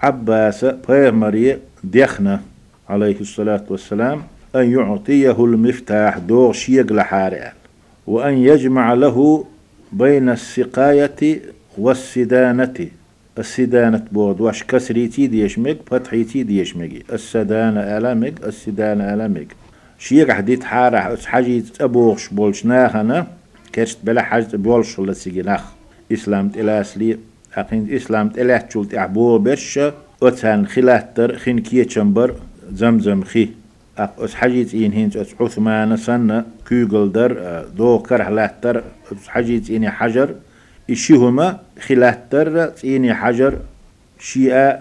عباس 0.01 0.65
بيغمري 0.65 1.57
ديخنا 1.83 2.41
عليه 2.89 3.19
الصلاة 3.21 3.65
والسلام. 3.69 4.23
أن 4.55 4.71
يعطيه 4.71 5.45
المفتاح 5.45 6.17
دور 6.17 6.53
شيق 6.53 6.93
لحارئ 6.93 7.47
وأن 8.07 8.33
يجمع 8.33 8.93
له 8.93 9.45
بين 9.91 10.29
السقاية 10.29 11.41
والسدانة. 11.77 12.87
السدانة 13.39 14.05
بود 14.11 14.41
واش 14.41 14.63
كسريتي 14.63 15.27
ديشمك 15.27 15.77
فتحيتي 15.85 16.43
ديشمك 16.43 16.91
السدانة 17.13 17.79
ألمك 17.97 18.33
السدانة 18.43 19.13
ألمك 19.13 19.47
شيق 19.99 20.31
حديت 20.31 20.63
حارة 20.63 21.17
حاجي 21.25 21.63
أبوغش 21.81 22.27
بولش 22.27 22.65
ناخنا 22.65 23.27
كرشت 23.75 23.97
بلا 24.03 24.21
حاجة 24.21 24.47
بولش 24.53 24.99
لسيجي 24.99 25.41
ناخ. 25.41 25.63
إسلام 26.11 26.49
تلاسلي 26.49 27.17
أقين 27.55 27.93
إسلام 27.95 28.29
تلاتشولت 28.29 28.95
أعبو 28.95 29.37
برش 29.37 29.79
أتان 30.23 30.67
خلاتر 30.67 31.37
خين 31.37 31.59
كية 31.59 31.87
زمزم 32.71 33.23
خي. 33.23 33.49
أس 33.97 34.35
حاجيت 34.35 34.73
إن 34.73 34.93
هنت 34.93 35.15
أس 35.17 35.35
عثمان 35.41 35.97
سنة 35.97 36.45
كوغل 36.67 37.11
در 37.11 37.63
دو 37.77 37.99
كره 37.99 38.29
لاتر 38.29 38.83
أس 39.11 39.27
حاجيت 39.27 39.69
إني 39.69 39.89
حجر 39.89 40.29
إشيهما 40.89 41.59
خلاتر 41.87 42.71
إني 42.85 43.13
حجر 43.13 43.57
شيئا 44.19 44.79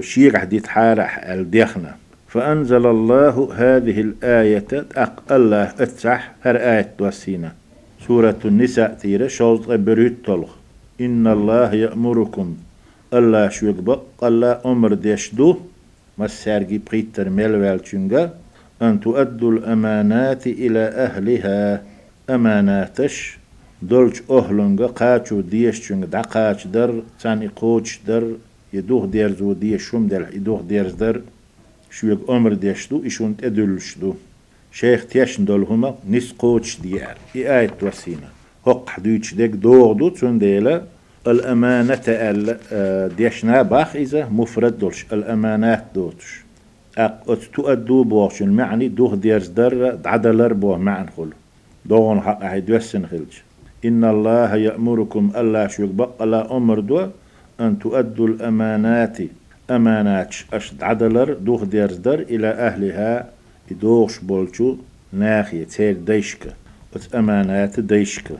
شيء 0.00 0.36
حديت 0.38 0.66
حارح 0.66 1.18
الديخنا 1.24 1.96
فأنزل 2.28 2.86
الله 2.86 3.48
هذه 3.54 4.00
الآية 4.00 4.70
أق 4.96 5.32
الله 5.32 5.62
أتسح 5.62 6.32
هر 6.42 6.56
آية 6.56 6.88
توسينا 6.98 7.52
سورة 8.06 8.40
النساء 8.44 8.98
تيرة 9.02 9.26
شوز 9.26 9.60
بريت 9.70 10.16
طلق 10.26 10.58
إن 11.00 11.26
الله 11.26 11.74
يأمركم. 11.74 12.56
الله 13.14 13.48
شو 13.48 13.66
يقبق 13.66 14.02
الله 14.24 14.60
أمر 14.66 14.94
ديشدو 14.94 15.56
مسارجي 16.18 16.80
بريتر 16.90 17.28
ملوال 17.28 17.82
چونغا 17.82 18.41
أن 18.82 19.00
تؤدوا 19.00 19.52
الأمانات 19.52 20.46
إلى 20.46 20.78
أهلها. 20.78 21.82
أماناتش 22.30 23.38
دولش 23.82 24.22
أهلنغا 24.30 24.86
قاچو 24.86 25.40
ديش 25.40 25.80
چونغ 25.80 26.04
دا 26.04 26.22
قاچ 26.22 26.66
در 26.74 26.90
تاني 27.20 27.48
قوچ 27.48 27.88
در 28.06 28.24
يدوخ 28.72 29.04
ديرزو 29.06 29.52
ديش 29.52 29.82
شوم 29.82 30.06
دل 30.06 30.24
يدوخ 30.36 30.60
ديرز 30.62 30.94
در 30.94 31.20
شو 31.90 32.06
يق 32.06 32.30
أمر 32.30 32.52
ديشدو 32.52 33.02
إشون 33.06 33.36
تدلشدو 33.36 34.14
شيخ 34.72 35.06
تيشن 35.06 35.44
دول 35.44 35.62
هما 35.62 35.94
نس 36.10 36.32
قوچ 36.32 36.80
ديار. 36.82 37.16
إي 37.36 37.60
آية 37.60 37.70
توسينا 37.80 38.28
هق 38.66 38.88
حدوش 38.88 39.34
ديك 39.34 39.50
دوغدو 39.50 40.08
تون 40.08 40.38
ديلا. 40.38 40.82
الأمانة 41.26 42.02
ال 42.08 42.58
آه، 42.72 43.08
ديشنا 43.08 43.62
باخ 43.62 43.96
إذا 43.96 44.28
مفرد 44.28 44.78
دولش. 44.78 45.06
الأمانات 45.12 45.84
دوتش. 45.94 46.41
تؤدو 47.52 48.04
بوش 48.04 48.42
المعني 48.42 48.88
دوه 48.88 49.16
ديرز 49.16 49.48
در 49.48 49.98
عدلر 50.04 50.52
بوه 50.52 50.78
معن 50.78 51.06
خل 51.16 51.30
دوغن 51.86 52.20
حق 52.20 52.44
عيد 52.44 52.70
وسن 52.70 53.06
خلج 53.06 53.32
إن 53.84 54.04
الله 54.04 54.56
يأمركم 54.56 55.32
ألا 55.36 55.68
شوك 55.68 55.90
بق 55.90 56.22
لا 56.22 56.56
أمر 56.56 56.80
دو 56.80 57.06
أن 57.60 57.78
تؤدوا 57.78 58.28
الأمانات. 58.28 59.18
أمانات 59.70 60.36
أشد 60.52 60.82
عدلر 60.82 61.32
دوه 61.32 61.64
ديرز 61.64 61.96
در 61.96 62.20
إلى 62.20 62.46
أهلها 62.46 63.28
دوغش 63.70 64.18
بولشو 64.18 64.76
ناخية 65.12 65.64
تير 65.64 65.92
ديشك. 65.92 66.54
أمانات 67.14 67.80
ديشك. 67.80 68.32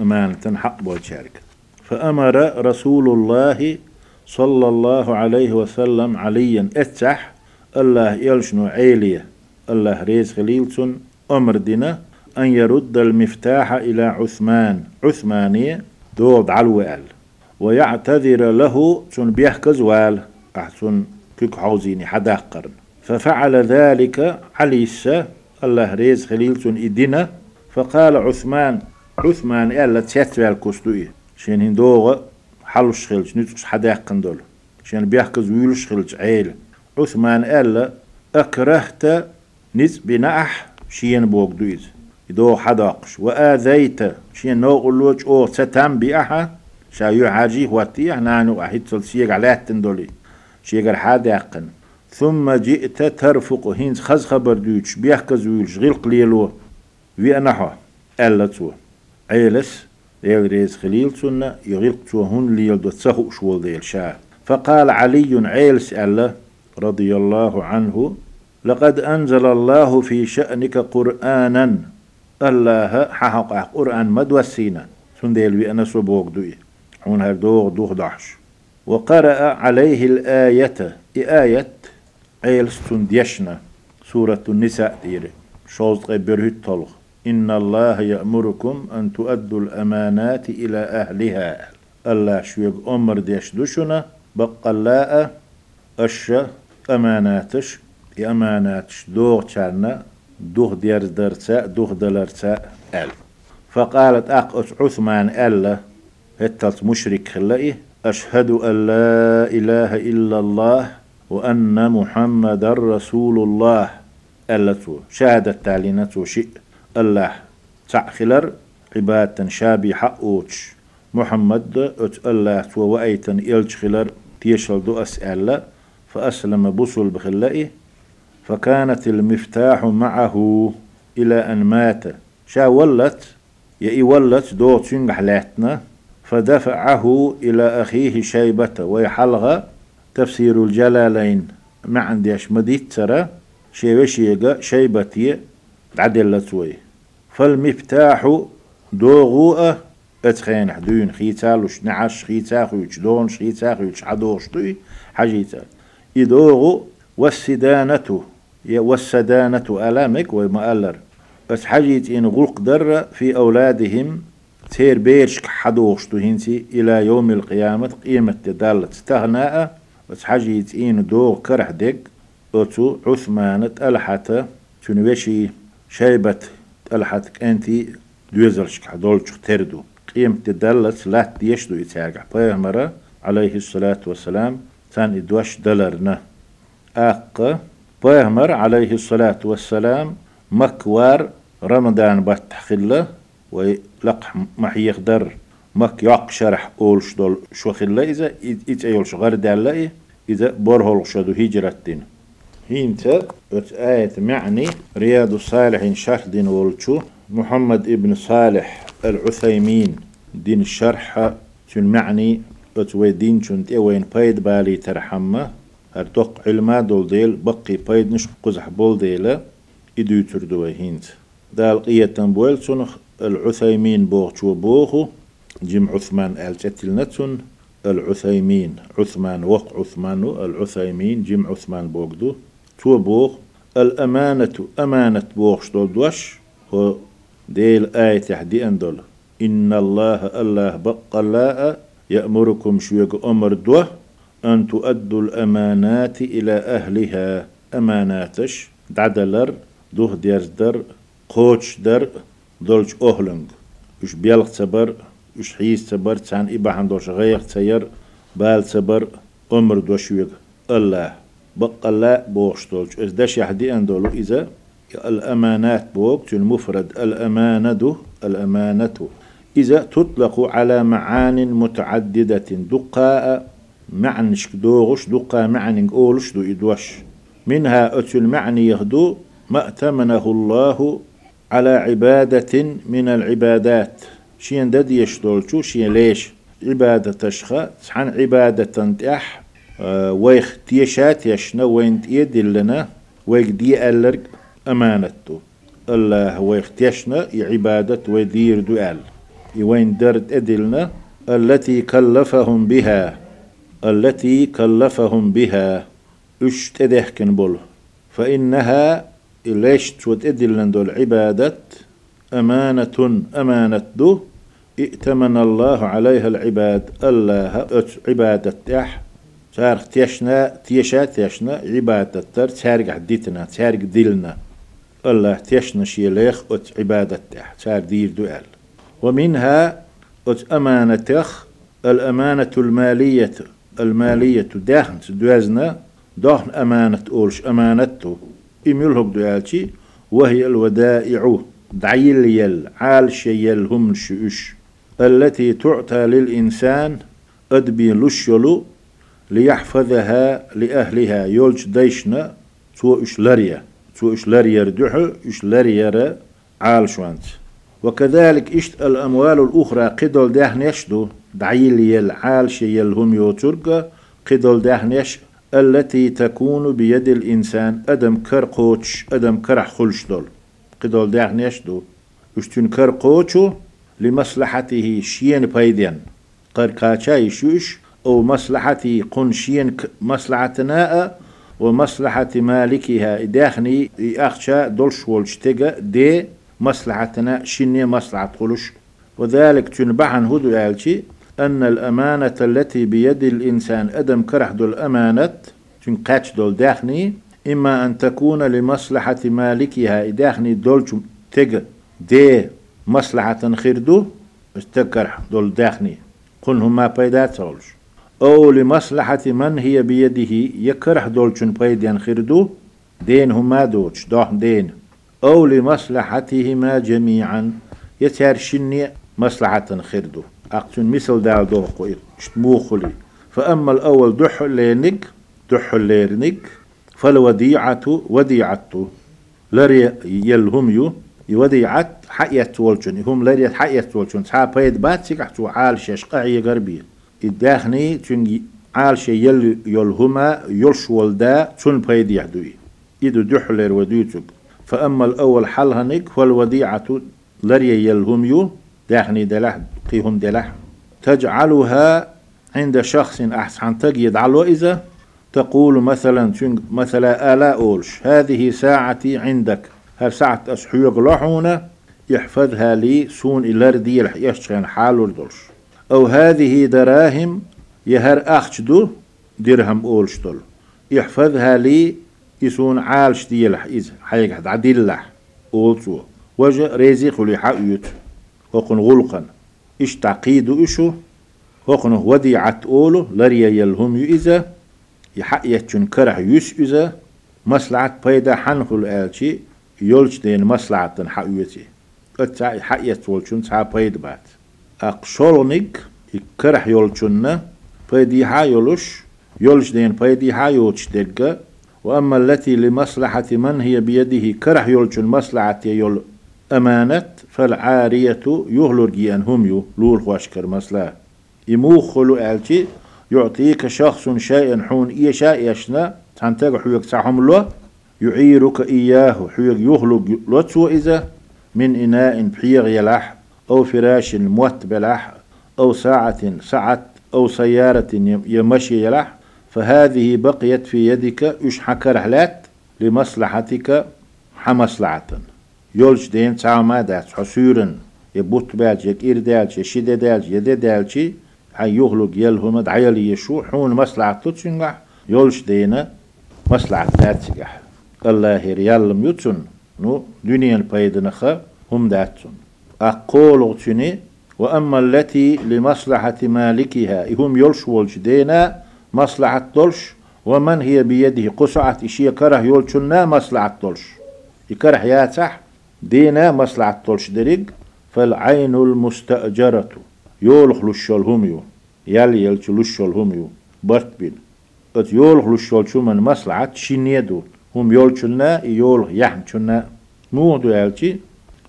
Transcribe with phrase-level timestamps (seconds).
[0.00, 1.40] أمانة حق بولشارك
[1.84, 3.78] فأمر رسول الله
[4.26, 6.68] صلى الله عليه وسلم عليا.
[6.76, 7.31] أتح
[7.76, 9.24] الله يلشنو عيلية.
[9.70, 11.98] الله ريز خليلتون أمر دينا
[12.38, 14.84] أن يرد المفتاح إلى عثمان.
[15.04, 15.84] عثمانية
[16.16, 17.00] دود علوال.
[17.60, 20.22] ويعتذر له تون بيحكز وال.
[20.56, 21.04] أحسن
[21.36, 22.70] كيك حوزيني حدا قرن
[23.02, 25.26] ففعل ذلك عليسة
[25.64, 27.28] الله ريز خليلتون إدنا
[27.74, 28.78] فقال عثمان
[29.18, 32.18] عثمان إلا تيتوال كستوية شين هندوغ
[32.64, 34.38] حلوش خلج نتوش حدا يقن دول.
[34.84, 36.52] شين بيحكز ويلوش خلج عيل.
[36.98, 37.90] عثمان ألا
[38.34, 39.26] أكرهت
[39.74, 41.88] نز بناح شين بوك دويز
[42.30, 43.20] يدو حداقش.
[43.20, 44.00] وآذيت
[44.34, 46.50] شين نوغ اللوج أو ستام بيأحا
[46.92, 50.06] شايو حاجي واتيه نانو أحيد سلسيق عليه تندولي
[50.64, 51.66] شيقر حدا يقن
[52.10, 56.52] ثم جئت ترفق هينز خز خبر دوش بيحكز ويلش غير قليلو.
[57.18, 57.68] ويأنحو.
[58.20, 58.70] ألا تو
[59.30, 59.86] عيلس.
[60.22, 64.16] ديل ريز خليل سنة يغلق توهن ليل دو تسهو شوال ديل شاة.
[64.46, 66.34] فقال علي عيل سأله
[66.78, 68.16] رضي الله عنه
[68.64, 71.76] لقد أنزل الله في شأنك قرآنا
[72.42, 74.86] الله حقق قرآن مدوسينا.
[75.20, 76.54] سنديل بأنا سبوك دوي
[77.00, 78.36] حون هر دوغ دحش
[78.86, 80.96] وقرأ عليه الآية.
[81.16, 81.68] آية
[82.44, 83.58] عيل سنديشنا.
[84.04, 85.30] سورة النساء ديري.
[85.68, 86.88] شوز غير طلق
[87.26, 91.68] إن الله يأمركم أن تؤدوا الأمانات إلى أهلها.
[92.06, 94.04] الله شويق أمر ديش دوشنا.
[94.36, 95.40] بقلاء
[95.98, 96.32] أش
[96.90, 97.78] أماناتش
[98.18, 99.42] أماناتش دوغ
[100.40, 102.58] دوغ درسا دوغ دلرسا
[102.94, 103.10] أل.
[103.70, 105.78] فقالت أق عثمان ألا
[106.40, 110.90] هتلت مشرك خلائي أشهد أن لا إله إلا الله
[111.30, 113.90] وأن محمد رسول الله.
[114.50, 116.48] ألا تو شهدت تعلينته شيء.
[116.96, 117.32] الله
[117.88, 118.52] تعخلر
[118.96, 120.72] عبادة شابي حقوش
[121.14, 122.26] محمد أت
[122.74, 125.62] تو وأيتن إلج خلر تيشل دو أسأل
[126.14, 127.68] فأسلم بصل بخلائه
[128.44, 130.72] فكانت المفتاح معه
[131.18, 132.04] إلى أن مات.
[132.46, 133.34] شا ولت
[133.80, 135.80] يأي ولت دو تنجح لاتنا
[136.24, 139.60] فدفعه إلى أخيه شيبة ويحلغ
[140.14, 141.48] تفسير الجلالين.
[141.84, 143.28] ما عنديش مديت ترى
[143.72, 145.38] شيبة شيبتي
[145.98, 146.74] عدلت وي.
[147.32, 148.42] فالمفتاح
[148.92, 149.74] دوغوء
[150.24, 154.76] اتخين حدون خيتالوش نعش خيتاخوش دونش خيتاخوش عدوش توي
[155.14, 155.62] حاجيتا.
[156.16, 158.22] إدوغو والسدانة.
[158.68, 160.96] والسدانة ألامك ومألر
[161.50, 164.22] بس حاجيت إن غلق در في أولادهم
[164.70, 169.78] تير بيرشك حدوش هنسي إلى يوم القيامة قيمة دالت استغناء
[170.10, 171.96] بس حاجيت إن دو كرح دق
[172.54, 174.32] أتو عثمان ألحت
[174.86, 175.50] تنوشي
[175.88, 176.38] شيبة
[176.92, 177.88] ألحتك أنتي
[178.32, 179.82] دوزلشك حدولشك تردو
[180.14, 182.92] قيمة دالت لا يشدو يتاقع بيهمرة
[183.24, 184.71] عليه الصلاة والسلام.
[184.94, 186.20] تان إدوش دلرنا
[186.96, 187.60] أق
[188.04, 190.16] بيهمر عليه الصلاة والسلام
[190.52, 191.30] مكوار
[191.62, 193.06] رمضان بتحخله
[193.52, 195.32] ويلقح محي يقدر
[195.74, 198.32] مك يق شرح أولش دول شو خلا إذا
[198.68, 199.90] إذا يولش غير دالله
[200.28, 202.02] إذا برهول شدو هجرتين.
[202.68, 203.06] هينت
[203.52, 207.00] ات آية معني رياض الصالحين شرح دين ولشو
[207.30, 209.96] محمد ابن صالح العثيمين
[210.34, 211.32] دين الشرح
[211.74, 212.40] تن معني؟
[212.76, 215.50] ات ويدين تنت وين بايد بالي ترحمه
[215.94, 219.40] هرتوق علما دول ديل بقي بايد نش قزح بول ديلا
[219.98, 221.04] إدو تردو هينت
[221.56, 225.08] دال قية بويل سنخ العثيمين بوغ بوغو
[225.62, 227.38] جم عثمان آل نتسن
[227.86, 232.34] العثيمين عثمان وق عثمان العثيمين جم عثمان بوغدو
[232.78, 233.32] تو بوغ
[233.76, 236.38] الأمانة أمانة بوغ شدول دوش
[236.74, 236.96] هو
[237.48, 238.96] ديل آية تحدي أندول
[239.42, 243.86] إن الله الله بقلاء يأمركم شويق أمر دوه
[244.44, 247.46] أن تؤدوا الأمانات إلى أهلها.
[247.74, 249.50] أماناتش دعدلر
[249.92, 250.82] دوه ديرزدر
[251.28, 252.02] قوش در
[252.60, 253.46] دولش أهلنج
[254.02, 254.88] وش بيلغ تبر
[255.38, 257.82] وش حيس تبر تان إبا عندوش غير تير
[258.36, 259.02] بال تبر
[259.52, 260.30] أمر دوشويق
[260.70, 261.12] الله.
[261.56, 264.48] بقى الله بوش دولش إذ داش يحدي أندولو إذا؟
[264.94, 269.08] الأمانات بوك المفرد الأمانة الأمانة
[269.56, 273.48] إذا تطلق على معان متعددة دقاء
[273.92, 276.92] معنش دوغش دقا معنى أولش دو إدوش.
[277.46, 279.16] منها أتل معني يهدو
[279.50, 281.00] ما أتمنه الله
[281.52, 284.02] على عبادة من العبادات.
[284.38, 289.42] شين دد يشتولشو شين ليش؟ عبادة تشخى عن عبادة تح
[289.80, 292.88] آه ويخ تيشات يشنا وين تيدلنا
[293.26, 294.20] ويك دي ألرق
[294.68, 295.40] أمانته
[295.88, 298.96] الله ويخ تيشنا عبادة ويدير دوال
[299.56, 300.90] وين درت أدلنا؟
[301.28, 303.18] التي كلفهم بها.
[303.84, 305.86] التي كلفهم بها.
[306.42, 307.58] اشتدهكن بول
[308.10, 309.04] فإنها
[309.46, 311.58] ليش تود إدلن دول عبادة
[312.32, 314.20] أمانة أمانة دو.
[314.78, 316.90] ائتمن الله عليها العباد.
[317.04, 317.66] الله
[318.08, 319.00] عبادة تح
[319.56, 322.48] تارخ تيشنا تيشا تيشنا عبادة تر.
[322.48, 324.36] تارق عديتنا تارق دلنا
[325.06, 326.42] الله تيشنا شيليخ
[326.78, 328.46] عبادة تح تار دير دوال.
[329.02, 329.82] ومنها
[330.52, 331.46] أمانتخ
[331.84, 333.34] الأمانة المالية
[333.80, 335.80] المالية داخن دوازنا
[336.16, 338.18] داخن أمانة أولش أمانته
[338.66, 339.70] إميلهم دوالتي
[340.12, 341.40] وهي الودائع
[341.72, 344.54] دعيل يل عال شيل هم شؤش
[345.00, 346.98] التي تعطى للإنسان
[347.52, 348.64] أدبي لشلو
[349.30, 351.26] ليحفظها لأهلها.
[351.26, 352.34] يولج ديشنا
[352.80, 353.62] تو إش لريا
[353.98, 356.16] تو إش لريا ردحو إش لريا
[356.60, 357.22] عال شوانت
[357.82, 361.08] وكذلك إشت الأموال الأخرى قدل دهنش دو.
[361.34, 363.92] دعيل يل عال شيل هم يوترق
[364.30, 365.18] قدل دهنش
[365.54, 367.82] التي تكون بيد الإنسان.
[367.88, 370.24] أدم كر قوتش أدم كرح خلش دول.
[370.82, 371.82] قدول داغنيش دو.
[372.38, 373.52] إشتون كر قوتشو
[374.00, 376.00] لمصلحته شين بايدين
[376.54, 381.14] قر كاچا يشوش أو مصلحتي قن شين مصلحتنا
[381.60, 386.24] ومصلحة مالكها داخني أخشى دولش والشتغا دي
[386.62, 388.72] مصلحتنا شيني مصلحة قلش
[389.18, 391.02] وذلك تنبعن هدو يالشي
[391.40, 395.34] أن الأمانة التي بيد الإنسان أدم كرح دول أمانة
[395.84, 397.14] تنقاتش دول داخني؟
[397.52, 400.84] إما أن تكون لمصلحة مالكها داخني دول
[401.32, 401.60] تج
[402.00, 402.46] دي
[402.86, 404.06] مصلحة خيردو
[404.56, 405.96] استكرح دول داخني.
[406.42, 407.74] قل هما بيدات سولش
[408.22, 410.32] أو لمصلحة من هي بيده
[410.68, 412.50] يكرح دول شن بيدان خيردو
[413.06, 414.81] دين هما دوش دوح دين.
[415.24, 417.52] أو لمصلحتهما جميعا.
[418.00, 420.22] يتارشني مصلحة خيردو.
[420.52, 422.90] أقتن مثل دال دور قويل شتموخلي
[423.30, 425.06] فأما الأول دح لينك
[425.50, 426.38] دح ليرنك
[426.96, 428.88] فالوديعة وديعته
[429.52, 430.92] لري يلهم يو
[431.28, 436.38] يوديعت حقيت ولجن هم لري حقيت ولجن سا بيد بات سيكحتو عال شش قعي
[437.24, 438.40] الداخني تن
[438.74, 442.52] عال شي يل يلهما يلش ولدا تن بيد يحدوي
[443.04, 444.22] إدو دحلر وديتك
[444.72, 447.00] فأما الأول حلهنك فالوديعة
[447.42, 448.50] لري يلهم يو
[448.90, 449.58] داخني دلح
[449.92, 450.52] قيهم دلح.
[451.02, 452.08] تجعلها
[452.54, 453.78] عند شخص أحسن.
[453.78, 454.84] تجد على إذا
[455.32, 456.32] تقول مثلا
[456.70, 459.68] مثلا آلاء أولش هذه ساعتي عندك.
[459.96, 461.62] هل ساعة أسحيق لحونة
[462.10, 465.36] يحفظها لي سون إلاردي يشتغن حال وردلش.
[465.90, 467.42] أو هذه دراهم
[467.86, 468.88] يهر أخشدو
[469.38, 470.40] درهم أولش دول.
[470.90, 471.94] يحفظها لي
[472.42, 475.10] يسون عالش ديلح إذ حيك حد عدلح
[475.54, 476.00] أولتو.
[476.38, 477.86] وجه ريزيق لحايوت
[478.52, 479.24] وقن غلقا
[479.82, 480.92] إش تعقيد إشو.
[481.66, 483.06] وقن وديعة أولو.
[483.14, 484.52] لريا يلهم يإذا
[485.16, 486.98] يحقيتشن كره يس إذا
[487.46, 489.38] مصلحة بيدا حنخل آلشي.
[489.80, 491.64] يولش دين مصلحة حقيتي
[492.20, 494.20] أتسا حقيت ولشن سا بيد بات.
[494.80, 495.84] أقشولنك
[496.14, 497.40] يكره يولشن.
[497.92, 499.02] بيدي ها يولش.
[499.40, 501.38] يولش دين بيدي ها يولش دقة
[501.84, 506.02] وأما التي لمصلحة من هي بيده كره يولشن مصلحة يول
[506.52, 510.92] أمانة فالعارية يهلرجي أنهم يو لول خوشكر مصلحة.
[511.48, 512.66] يموخلو ألتي
[513.12, 517.48] يعطيك شخص شيئا حون إيا شاء يشنا تنتج حيوك سعهم له
[518.00, 521.08] يعيرك إياه حيوك يهلق لتسو إذا
[521.54, 523.14] من إناء بحيغ يلح
[523.50, 525.14] أو فراش موت بلح
[525.58, 526.82] أو ساعة سعت
[527.14, 527.86] أو سيارة
[528.26, 529.21] يمشي يلح.
[529.54, 532.46] فهذه بقيت في يدك إشحك رحلات
[532.80, 533.86] لمصلحتك
[534.36, 535.06] حمصلحة.
[535.74, 537.76] يولش دين تعما دات حسورن.
[538.14, 541.14] يبوت بالج يكير دالج يشيد دالج يد دالجي
[541.54, 544.78] هاي يغلق يلهم دعيلي يشو حون مصلحة تتشنجح
[545.08, 545.90] يولش دينا
[546.50, 547.60] مصلحة تاتشجح
[548.06, 549.46] الله ريالم يتون
[549.80, 551.40] نو دنيا البيدنخة
[551.72, 552.34] هم داتون
[552.80, 553.98] أقول تني
[554.38, 558.62] وأما التي لمصلحة مالكها هم يلش ولش دينا
[558.94, 559.94] مصلحة دولش
[560.26, 563.82] ومن هي بيده قصعة إشي كره يولشنا مصلحة دولش
[564.50, 565.40] يكره ياتح
[565.82, 567.44] دينا مصلحة دولش دريق
[567.92, 569.68] فالعين المستأجرة.
[570.22, 571.42] يولخ لشول هميو
[571.86, 573.28] يال يلش لشول هميو
[573.62, 574.14] برت بين.
[574.76, 577.22] أت يولخ شو من مصلحة شينيدو
[577.54, 579.68] هم يولشنا يولخ يحمشنا
[580.12, 580.96] مودو يالشي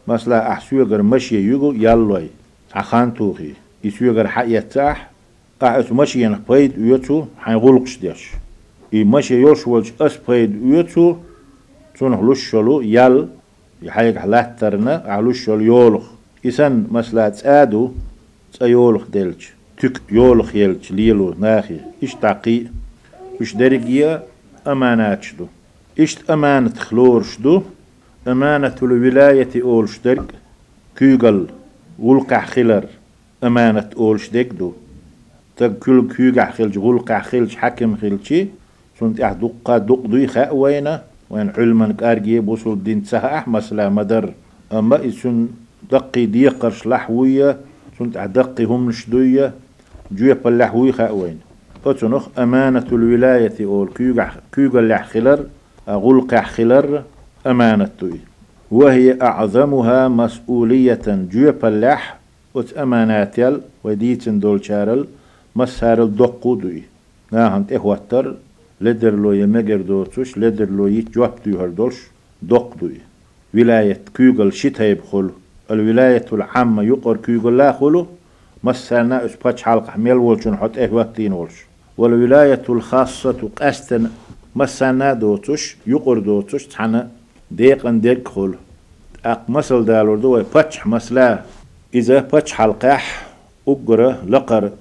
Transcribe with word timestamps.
مثلا 0.08 0.52
أحسوغر 0.52 1.02
مشي 1.02 1.39
يوغو 1.39 1.72
يالوي. 1.72 2.28
عخان 2.76 3.14
توخي 3.14 3.54
يسوغر 3.84 4.28
حقيتاح 4.28 5.12
قاعد 5.62 5.93
مشي 5.93 6.24
ين 6.24 6.39
بيد 6.49 6.80
ويتو 6.80 7.26
حين 7.38 7.56
غلقش 7.56 7.97
ديش 7.97 8.30
إي 8.93 9.04
مشي 9.04 9.41
يوش 9.41 9.68
ولش 9.68 9.93
أس 10.01 10.18
بيد 10.28 10.64
ويتو 10.64 11.16
تونه 11.99 12.32
لشلو 12.32 12.82
يال 12.82 13.28
يحيق 13.82 14.18
حلاترنا 14.18 15.04
علوش 15.06 15.47
يولخ. 15.47 16.04
إسان 16.45 16.88
مثلا 16.91 17.30
تسادو 17.30 17.91
تسيولخ 18.54 19.08
ديلش. 19.08 19.54
تك 19.78 20.01
يولخ 20.12 20.56
يلش 20.56 20.91
ليلو 20.91 21.36
ناخي. 21.39 21.80
إش 22.04 22.16
تعقي؟ 22.16 22.62
إش 23.41 23.56
درجية 23.56 24.24
أمانات 24.68 25.24
شدو. 25.24 25.47
إش 25.99 26.18
أمانة 26.30 26.74
خلور 26.74 27.24
شدو؟ 27.24 27.62
أمانة 28.28 28.76
الولاية 28.84 29.62
أولش 29.62 29.97
درج 30.06 30.26
كيغل 30.97 31.47
ولقع 31.99 32.45
خلر. 32.45 32.86
أمانة 33.43 33.89
أولش 33.97 34.30
دو. 34.30 34.74
تك 35.58 35.80
كل 35.80 36.08
كيغع 36.08 36.51
خلج 36.51 36.78
ولقع 36.78 37.22
خلج 37.22 37.56
حكم 37.56 37.95
خلجي 37.95 38.47
سنت 38.99 39.22
أح 39.22 39.32
دقا 39.32 39.78
دق 39.78 40.01
دوي 40.08 40.28
خاء 40.28 40.56
وينا. 40.56 41.04
وين 41.30 41.49
علما 41.58 41.93
كارجي 41.93 42.39
بوصل 42.39 42.74
الدين 42.74 43.04
تسها 43.04 43.43
مثلا 43.47 43.89
مدر. 43.89 44.34
أما 44.74 45.08
إسن 45.08 45.47
دقي 45.91 46.26
ديقرش 46.26 46.88
لحوية 46.88 47.58
سنت 47.99 48.18
دقي 48.18 48.64
هم 48.64 48.89
نشدوية 48.89 49.54
جوية 50.12 50.34
باللحوي 50.45 50.91
خاء 50.91 51.16
وين 51.16 51.39
فتنخ 51.86 52.28
أمانة 52.39 52.86
الولاية 52.91 53.66
أول 53.66 53.89
كيغع 53.95 54.32
كيغع 54.56 54.82
لحخلر 54.82 55.45
أغلق 55.89 56.36
خلر 56.36 57.04
أمانة 57.47 57.89
وهي 58.72 59.22
أعظمها 59.22 60.08
مسؤولية 60.08 61.01
جوب 61.08 61.66
اللح 61.66 62.18
وت 62.54 62.74
أماناتيل 62.74 63.62
وديتن 63.84 64.39
دولشارل 64.39 65.06
مسارل 65.56 66.16
دقودوي 66.16 66.84
ناهنت 67.32 67.74
إخواتر 67.74 68.36
لدر 68.82 69.16
لو 69.16 69.32
يمجر 69.32 69.82
دوتوش 69.82 70.38
لدر 70.38 70.70
لو 70.70 70.88
يتجوب 70.88 71.32
دوهر 71.45 71.68
دولش 71.68 71.97
دقدوي 72.41 72.97
ولاية 73.54 74.01
كيغل 74.16 74.54
شتا 74.54 74.86
يبخل 74.86 75.30
الولاية 75.72 76.26
العامة 76.34 76.84
يقر 76.84 77.18
كيغل 77.18 77.58
لا 77.58 77.72
خلو 77.72 78.08
مسارنا 78.64 79.26
اس 79.26 79.32
باتش 79.43 79.64
حلقة 79.64 79.91
حميل 79.91 80.14
ولشن 80.14 80.58
حط 80.58 80.78
إخواتين 80.78 81.34
ولش. 81.34 81.66
والولاية 81.97 82.62
الخاصة 82.70 83.49
قاستن 83.56 84.10
مسارنا 84.56 85.14
دوتوش 85.14 85.78
يقر 85.88 86.20
دوتوش 86.20 86.66
تحنا 86.68 87.10
ديقن 87.51 88.01
ديك 88.01 88.28
خل 88.28 88.54
أق 89.26 89.49
مسل 89.49 89.86
دالور 89.86 90.18
دو 90.18 90.43
باتش 90.54 90.88
مسلا 90.88 91.41
إذا 91.93 92.20
باتش 92.20 92.54
حلقح 92.54 93.28
أقرأ 93.68 94.18
لقر 94.28 94.72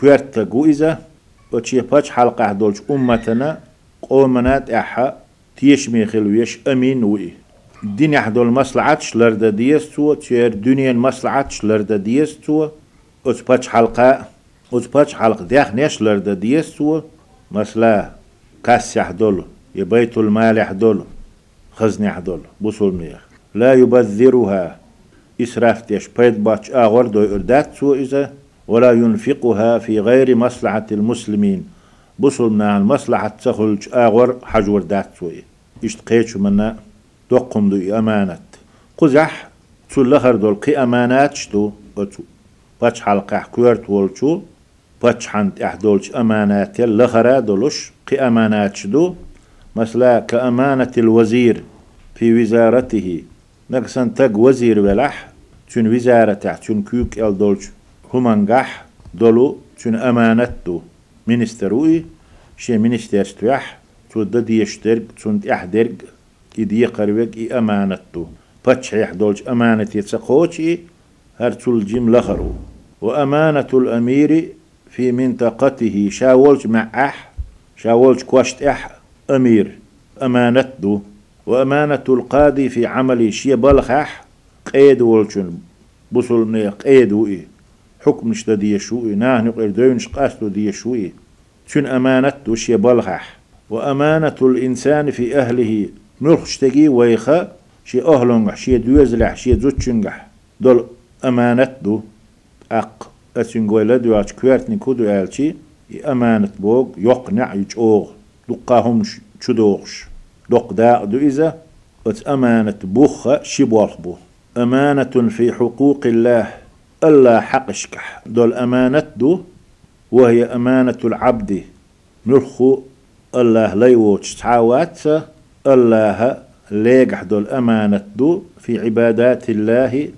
كويرت 0.00 0.48
إذا 0.54 0.98
وشي 1.52 1.80
باتش 1.80 2.10
حلقح 2.10 2.52
دولش 2.52 2.78
أمتنا 2.90 3.60
قومنات 4.02 4.70
أحا 4.70 5.16
تيش 5.56 5.88
ميخل 5.88 6.26
ويش 6.26 6.58
أمين 6.68 7.04
وي. 7.04 7.32
الدنيا 7.84 8.20
حدول 8.20 8.46
مصلحتش 8.46 9.16
لردا 9.16 9.50
ديستو 9.50 10.14
تير 10.14 10.54
دنيا 10.54 10.92
مصلحتش 10.92 11.64
لردا 11.64 11.96
ديستو. 11.96 12.68
أوت 13.26 13.48
باتش 13.48 13.68
حلقة 13.68 14.24
أوت 14.72 14.94
باتش 14.94 15.14
حلقة 15.14 15.44
ديخ 15.44 15.74
نيش 15.74 16.02
لردا 16.02 16.34
ديستو. 16.34 17.00
مسلا 17.52 18.10
كاس 18.64 18.96
يحدول 18.96 19.44
يبيت 19.74 20.18
المال 20.18 20.58
يحدول 20.58 21.04
خزني 21.72 22.10
حدول 22.10 22.40
بوصل 22.60 22.92
ميخ. 22.94 23.26
لا 23.54 23.72
يبذرها 23.74 24.78
إسراف 25.40 25.82
تيش 25.82 26.08
بيت 26.08 26.34
باتش 26.34 26.70
آغور 26.70 27.06
دو 27.06 27.22
إردات 27.22 27.74
سو 27.74 27.94
إذا 27.94 28.32
ولا 28.68 28.92
ينفقها 28.92 29.78
في 29.78 30.00
غير 30.00 30.34
مصلحة 30.36 30.86
المسلمين. 30.92 31.64
بوصل 32.18 32.52
من 32.52 32.62
المصلحة 32.62 33.28
تسخلج 33.28 33.88
آغور 33.94 34.38
حجور 34.42 34.82
دات 34.82 35.08
سو 35.20 35.30
إشتقيتش 35.84 36.36
منا 36.36 36.76
دقم 37.30 37.70
دو 37.70 37.98
أمانة 37.98 38.38
قزح 38.98 39.48
تسلخر 39.90 40.36
دول 40.36 40.54
قي 40.54 40.82
أمانات 40.82 41.34
شدو 41.34 41.72
أتو 41.98 42.22
باتش 42.80 43.00
حلقة 43.00 43.38
كويرت 43.52 43.90
والشو 43.90 44.40
باتش 45.02 45.26
حنت 45.26 45.62
أحدولش 45.62 46.10
أمانات 46.10 46.80
لخرا 46.80 47.40
دولش 47.40 47.92
قي 48.08 48.20
أمانات 48.20 48.76
شدو 48.76 49.14
مثلا 49.76 50.20
كأمانة 50.20 50.92
الوزير 50.98 51.62
في 52.14 52.42
وزارته. 52.42 53.22
نقصن 53.70 54.14
تق 54.14 54.38
وزير 54.38 54.82
بلح 54.82 55.28
تون 55.74 55.94
وزارة 55.94 56.34
تون 56.34 56.82
كيوك 56.82 57.18
ال 57.18 57.56
دولش 58.10 58.14
همانقح 58.14 58.84
دولو 59.14 59.58
تون 59.78 59.94
أمانتو 59.94 60.80
منستروي 61.26 62.04
شي 62.56 62.78
منسترستوح 62.78 63.78
تو 64.10 64.22
ددي 64.22 64.60
يشترك 64.60 65.02
تون 65.22 65.40
احدرق 65.50 65.92
إدي 66.58 66.86
قربك 66.86 67.36
إي 67.36 67.58
أمانتو. 67.58 68.26
بتشح 68.66 69.12
دولش 69.12 69.42
أمانة 69.48 69.88
يتسقوشي 69.94 70.78
هرتول 71.38 71.86
جيم 71.86 72.16
لخرو. 72.16 72.52
وأمانة 73.00 73.68
الأمير 73.74 74.48
في 74.90 75.12
منطقته 75.12 76.08
شاولش 76.10 76.66
مع 76.66 76.88
أح 76.94 77.32
شاولش 77.76 78.22
كواشت 78.22 78.62
إح 78.62 78.90
أمير 79.30 79.78
أمانة 80.22 80.70
دو 80.78 81.00
وأمانة 81.46 82.04
القاضي 82.08 82.68
في 82.68 82.86
عملي 82.86 83.32
شي 83.32 83.56
بلخح 83.56 84.24
قيد 84.74 85.02
ولشن 85.02 85.52
بوصل 86.12 86.52
ني 86.52 86.68
قيد 86.68 87.12
وإيه 87.12 87.49
حكم 88.00 88.30
نشتا 88.30 88.54
دي 88.54 88.78
شوئي 88.78 89.14
ناه 89.14 89.42
نقل 89.42 89.72
دوينش 89.72 90.08
قاستو 90.08 90.48
دي 90.48 90.72
شوئي 90.72 91.12
شن 91.66 91.86
أمانة 91.86 92.32
دو 92.46 92.54
شي 92.54 92.76
بلخح 92.76 93.36
وأمانة 93.70 94.34
الإنسان 94.42 95.10
في 95.10 95.38
أهله. 95.38 95.88
نرخشتكي 96.20 96.88
ويخا 96.88 97.52
شي 97.84 98.02
أهلنغح 98.02 98.56
شي 98.56 98.78
دوزلح 98.78 99.36
شي 99.36 99.54
زوتشنغح 99.54 100.26
دول 100.60 100.86
أمانة 101.24 101.76
دو. 101.82 102.00
أق 102.72 103.10
أسنغويلا 103.36 103.96
دواتش 103.96 104.32
كويرتني 104.32 104.76
كودو 104.76 105.04
آلشي 105.04 105.54
أمانة 106.06 106.52
بوغ 106.58 106.86
يقنع 106.98 107.54
يجوغ. 107.54 108.10
دقاهم 108.48 109.02
شدوغش. 109.40 110.04
دق 110.50 110.72
دا 110.72 111.04
دو 111.04 111.50
أت 112.06 112.22
أمانة 112.22 112.78
بوخ 112.84 113.42
شبوخ 113.42 114.00
بو. 114.00 114.14
أمانة 114.56 115.28
في 115.28 115.52
حقوق 115.52 116.06
الله. 116.06 116.59
ألا 117.04 117.40
حقشكح. 117.40 118.22
دول 118.26 118.54
أمانة 118.54 119.06
دو 119.16 119.40
وهي 120.12 120.44
أمانة 120.44 120.98
العبد. 121.04 121.62
نرخو 122.26 122.80
الله 123.34 123.74
ليوتش 123.74 124.34
تعاوات 124.34 125.00
الله 125.66 126.42
ليقح. 126.70 127.22
دول 127.22 127.48
أمانة 127.48 128.04
دو 128.16 128.42
في 128.58 128.80
عبادات 128.80 129.50
الله. 129.50 130.08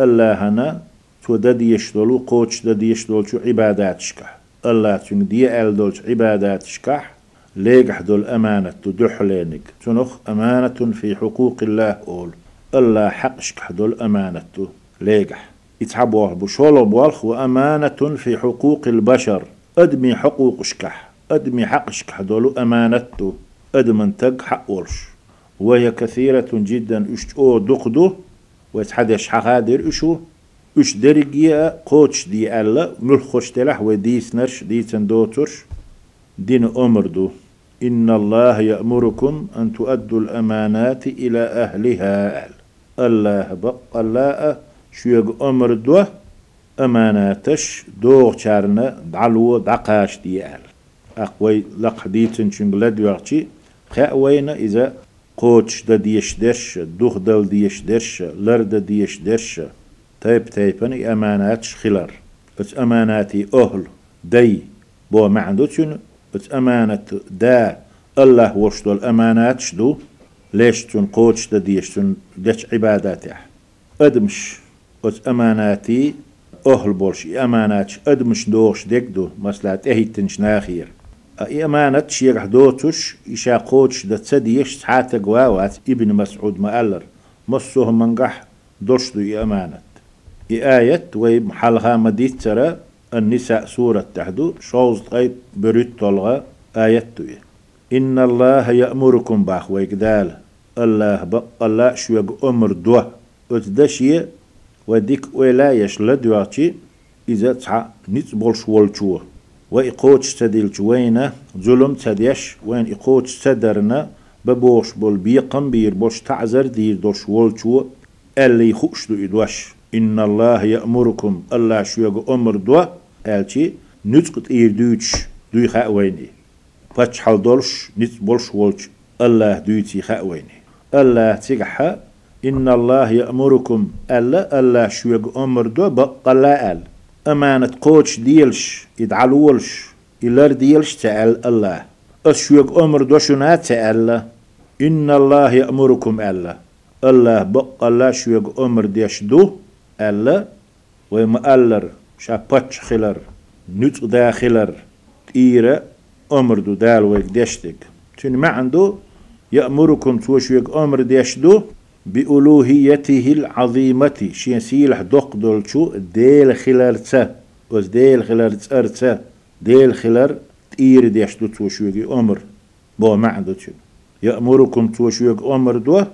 الله 0.00 0.48
هنا 0.48 0.80
تو 1.26 1.36
دد 1.36 1.62
يشدولو 1.62 2.18
قوتش 2.26 2.66
دد 2.66 2.82
يشدول 2.82 3.28
شو 3.28 3.38
عبادات 3.46 4.00
شكح 4.00 4.38
الله 4.66 4.96
تون 4.96 5.28
دي 5.28 5.60
أل 5.60 5.76
دولش 5.76 6.02
عبادات 6.08 6.62
شكح 6.62 7.12
ليقح. 7.56 8.00
دول 8.00 8.24
أمانة 8.24 8.82
دحلينك 8.86 9.60
تنخ 9.84 10.16
أمانة 10.28 10.92
في 10.92 11.16
حقوق 11.16 11.58
الله 11.62 11.96
أول. 12.08 12.30
الله 12.74 13.08
حق 13.08 13.40
شكح 13.40 13.72
دول 13.72 14.00
أمانة 14.00 14.68
ليقح. 15.00 15.51
يتحبوه 15.82 16.34
بشولو 16.34 16.84
بوالخ 16.84 17.24
وأمانة 17.24 18.16
في 18.16 18.38
حقوق 18.38 18.88
البشر. 18.88 19.42
أدمي 19.78 20.14
حقوق 20.14 20.62
شكح. 20.62 21.10
أدمي 21.30 21.66
حق 21.66 21.90
شكح 21.90 22.20
دول 22.20 22.58
أمانة 22.58 23.32
أدمن 23.74 24.16
تق 24.16 24.42
حق 24.42 24.70
ولش 24.70 25.08
وهي 25.60 25.90
كثيرة 25.90 26.50
جدا 26.52 27.06
أشتو 27.14 27.58
دقدو. 27.58 28.12
ويتحدش 28.74 29.28
حقادر 29.28 29.88
أشو. 29.88 30.16
إش 30.78 30.96
درجيا 30.96 31.78
قوتش 31.86 32.28
دي 32.28 32.60
ألا. 32.60 32.92
ملخوش 33.00 33.50
تلح 33.50 33.82
وديس 33.82 34.34
نرش 34.34 34.64
ديتن 34.64 35.06
دوترش. 35.06 35.64
دين 36.38 36.64
أمردو. 36.64 37.30
إن 37.82 38.10
الله 38.10 38.60
يأمركم 38.60 39.46
أن 39.56 39.72
تؤدوا 39.72 40.20
الأمانات 40.20 41.06
إلى 41.06 41.38
أهلها. 41.38 42.48
الله 42.98 43.54
بق 43.62 43.96
الله 43.96 44.56
شويق 44.92 45.42
أمردو 45.42 46.04
أماناتش 46.80 47.84
دوغ 48.02 48.36
شارنا 48.36 49.02
دعلو 49.12 49.58
دقاش 49.58 50.18
دي 50.24 50.44
أهل 50.44 50.60
أقوي 51.18 51.64
لق 51.78 52.08
ديتن 52.08 52.50
شنجلد 52.50 53.00
وقتي 53.00 53.46
خأوينا 53.90 54.54
إذا 54.54 54.94
قوتش 55.36 55.82
دا 55.82 55.96
ديش 55.96 56.34
درش 56.34 56.78
دوغ 56.78 57.18
دل 57.18 57.48
ديش 57.48 57.80
درش 57.80 58.22
لرد 58.22 58.74
ديش 58.86 59.18
درش 59.18 59.60
تايب 60.20 60.44
تايبن 60.44 61.04
أمانات 61.04 61.66
خلر 61.66 62.10
بس 62.58 62.78
أماناتي 62.78 63.46
أهل 63.54 63.84
دي 64.24 64.62
بو 65.10 65.28
معندو 65.28 65.66
تشن 65.66 65.98
بس 66.34 66.52
أمانة 66.54 67.06
دا 67.30 67.76
الله 68.18 68.56
وشدو 68.56 68.92
الأمانات 68.92 69.60
شدو 69.60 69.98
ليش 70.54 70.84
تون 70.84 71.06
قوتش 71.06 71.46
دا 71.46 71.58
ديش 71.58 71.90
تون 71.90 72.16
ديش 72.38 72.66
عباداتي 72.72 73.34
أدمش 74.00 74.61
بس 75.04 75.28
أماناتي 75.28 76.14
أهل 76.66 76.92
بولش 76.92 77.26
أمانات 77.26 77.92
أدمش 78.08 78.50
دوش 78.50 78.86
دو 78.88 79.28
مسلات 79.38 79.88
إهيتنش 79.88 80.40
ناخير 80.40 80.88
أمانة 81.40 82.04
شيرح 82.08 82.44
دوتش 82.44 83.16
إشا 83.32 83.56
قوتش 83.56 84.06
دا 84.06 84.16
تسديش 84.16 84.76
سحاتة 84.76 85.24
قواوات 85.24 85.76
ابن 85.88 86.12
مسعود 86.12 86.60
مألر 86.60 87.02
مصوه 87.48 87.92
منقح 87.92 88.44
دوشدو 88.80 89.42
أمانة 89.42 89.78
آية 90.50 91.04
ويب 91.16 91.52
حلها 91.52 91.96
مديت 91.96 92.42
ترى 92.42 92.76
النساء 93.14 93.66
سورة 93.66 94.06
تحدو 94.14 94.54
شوز 94.60 95.00
قيد 95.00 95.32
بريت 95.56 95.98
طلغة 95.98 96.44
آية 96.76 97.06
توي 97.16 97.36
إن 97.92 98.18
الله 98.18 98.70
يأمركم 98.70 99.44
باخ 99.44 99.70
ويقدال 99.70 100.36
الله 100.78 101.24
بق 101.24 101.44
الله 101.62 101.94
شو 101.94 102.24
أمر 102.44 102.72
دوا 102.72 103.02
اتدشي 103.50 104.22
وديك 104.86 105.26
ولا 105.34 105.72
يشل 105.72 106.16
دواتي 106.16 106.74
إذا 107.28 107.52
تع 107.52 107.86
نيت 108.08 108.34
بولش 108.34 108.68
والشو 108.68 109.20
وإقوتش 109.70 110.34
تديل 110.34 110.72
وينه؟ 110.80 111.32
ظلم 111.58 111.94
تديش. 111.94 112.56
وين 112.66 112.92
إقوتش 112.92 113.38
تدرنا؟ 113.38 114.10
ببوش 114.44 114.92
بول 114.92 115.16
بيقم 115.16 115.70
بير 115.70 115.94
بوش 115.94 116.20
تعزر 116.20 116.66
دير 116.66 116.96
دوش 116.96 117.28
والشو 117.28 117.84
اللي 118.38 118.72
خوش 118.72 119.08
دو 119.08 119.24
إدوش. 119.24 119.74
إن 119.94 120.20
الله 120.20 120.64
يأمركم. 120.64 121.42
الله 121.52 121.82
شو 121.82 122.02
يقو 122.02 122.34
أمر 122.34 122.56
دوا 122.56 122.84
ألشي 123.26 123.72
نتقط 124.06 124.50
إير 124.50 124.70
دوتش 124.70 125.12
دوي 125.54 125.68
خاويني 125.68 126.26
حال 127.18 127.42
دولش 127.42 127.90
نت 127.98 128.10
بولش 128.20 128.54
ولش 128.54 128.90
الله 129.20 129.58
دويتي 129.58 130.02
خاويني 130.02 130.56
الله 130.94 131.34
تيجحا 131.36 132.00
إن 132.44 132.68
الله 132.68 133.10
يأمركم 133.10 133.80
ألا 134.10 134.58
الله 134.58 134.88
شو 134.88 135.08
يقو 135.14 135.44
أمر 135.44 135.66
دوا 135.66 135.88
بقلا 135.88 136.72
أل 136.72 136.80
أمانة 137.26 137.70
قوتش 137.80 138.20
ديلش 138.20 138.86
يدعلولش 138.98 139.68
إلر 140.24 140.52
ديلش 140.52 140.90
تأل 140.94 141.46
الله 141.46 141.78
أس 142.26 142.36
شو 142.36 142.54
يقو 142.54 142.84
أمر 142.84 143.02
دوا 143.02 143.18
شنا 143.18 143.56
تأل 143.56 144.08
إن 144.86 145.10
الله 145.10 145.52
يأمركم 145.52 146.14
ألا 146.20 146.54
الله 147.04 147.42
بقلا 147.42 148.10
شو 148.10 148.30
يقو 148.30 148.66
أمر 148.66 148.84
ديش 148.86 149.22
دو 149.30 149.56
ألا 150.00 150.36
ومألر 151.10 151.84
شابتش 152.18 152.80
خلر 152.80 153.16
نوت 153.78 154.04
داخلر 154.04 154.70
إيرا 155.36 155.74
أمر 156.32 156.58
دو 156.58 156.74
دال 156.74 157.02
ويك 157.10 157.24
ديشتك 157.24 157.76
تون 158.18 158.32
ما 158.42 158.48
عنده 158.48 158.94
يأمركم 159.52 160.18
توشوك 160.18 160.76
أمر 160.76 161.02
ديشدو 161.02 161.62
بألوهيته 162.06 163.32
العظيمة. 163.32 164.28
شين 164.32 164.60
سيلح 164.60 165.00
دق 165.00 165.36
دولشو 165.36 165.92
ديل 166.14 166.56
خلر 166.56 166.94
تسا 166.94 167.34
وز 167.70 167.86
ديل 167.86 168.24
خلر 168.24 168.50
تسر 168.50 168.86
تسا 168.86 169.20
ديل 169.62 169.94
خلر 169.94 170.36
تير 170.76 171.08
ديشدو 171.08 171.46
توشوك 171.46 171.96
أمر. 171.96 172.38
بو 172.98 173.16
ما 173.16 173.28
عنده 173.28 173.56
يأمركم 174.22 174.88
توشوك 174.88 175.42
أمر 175.42 175.76
دو 175.76 176.04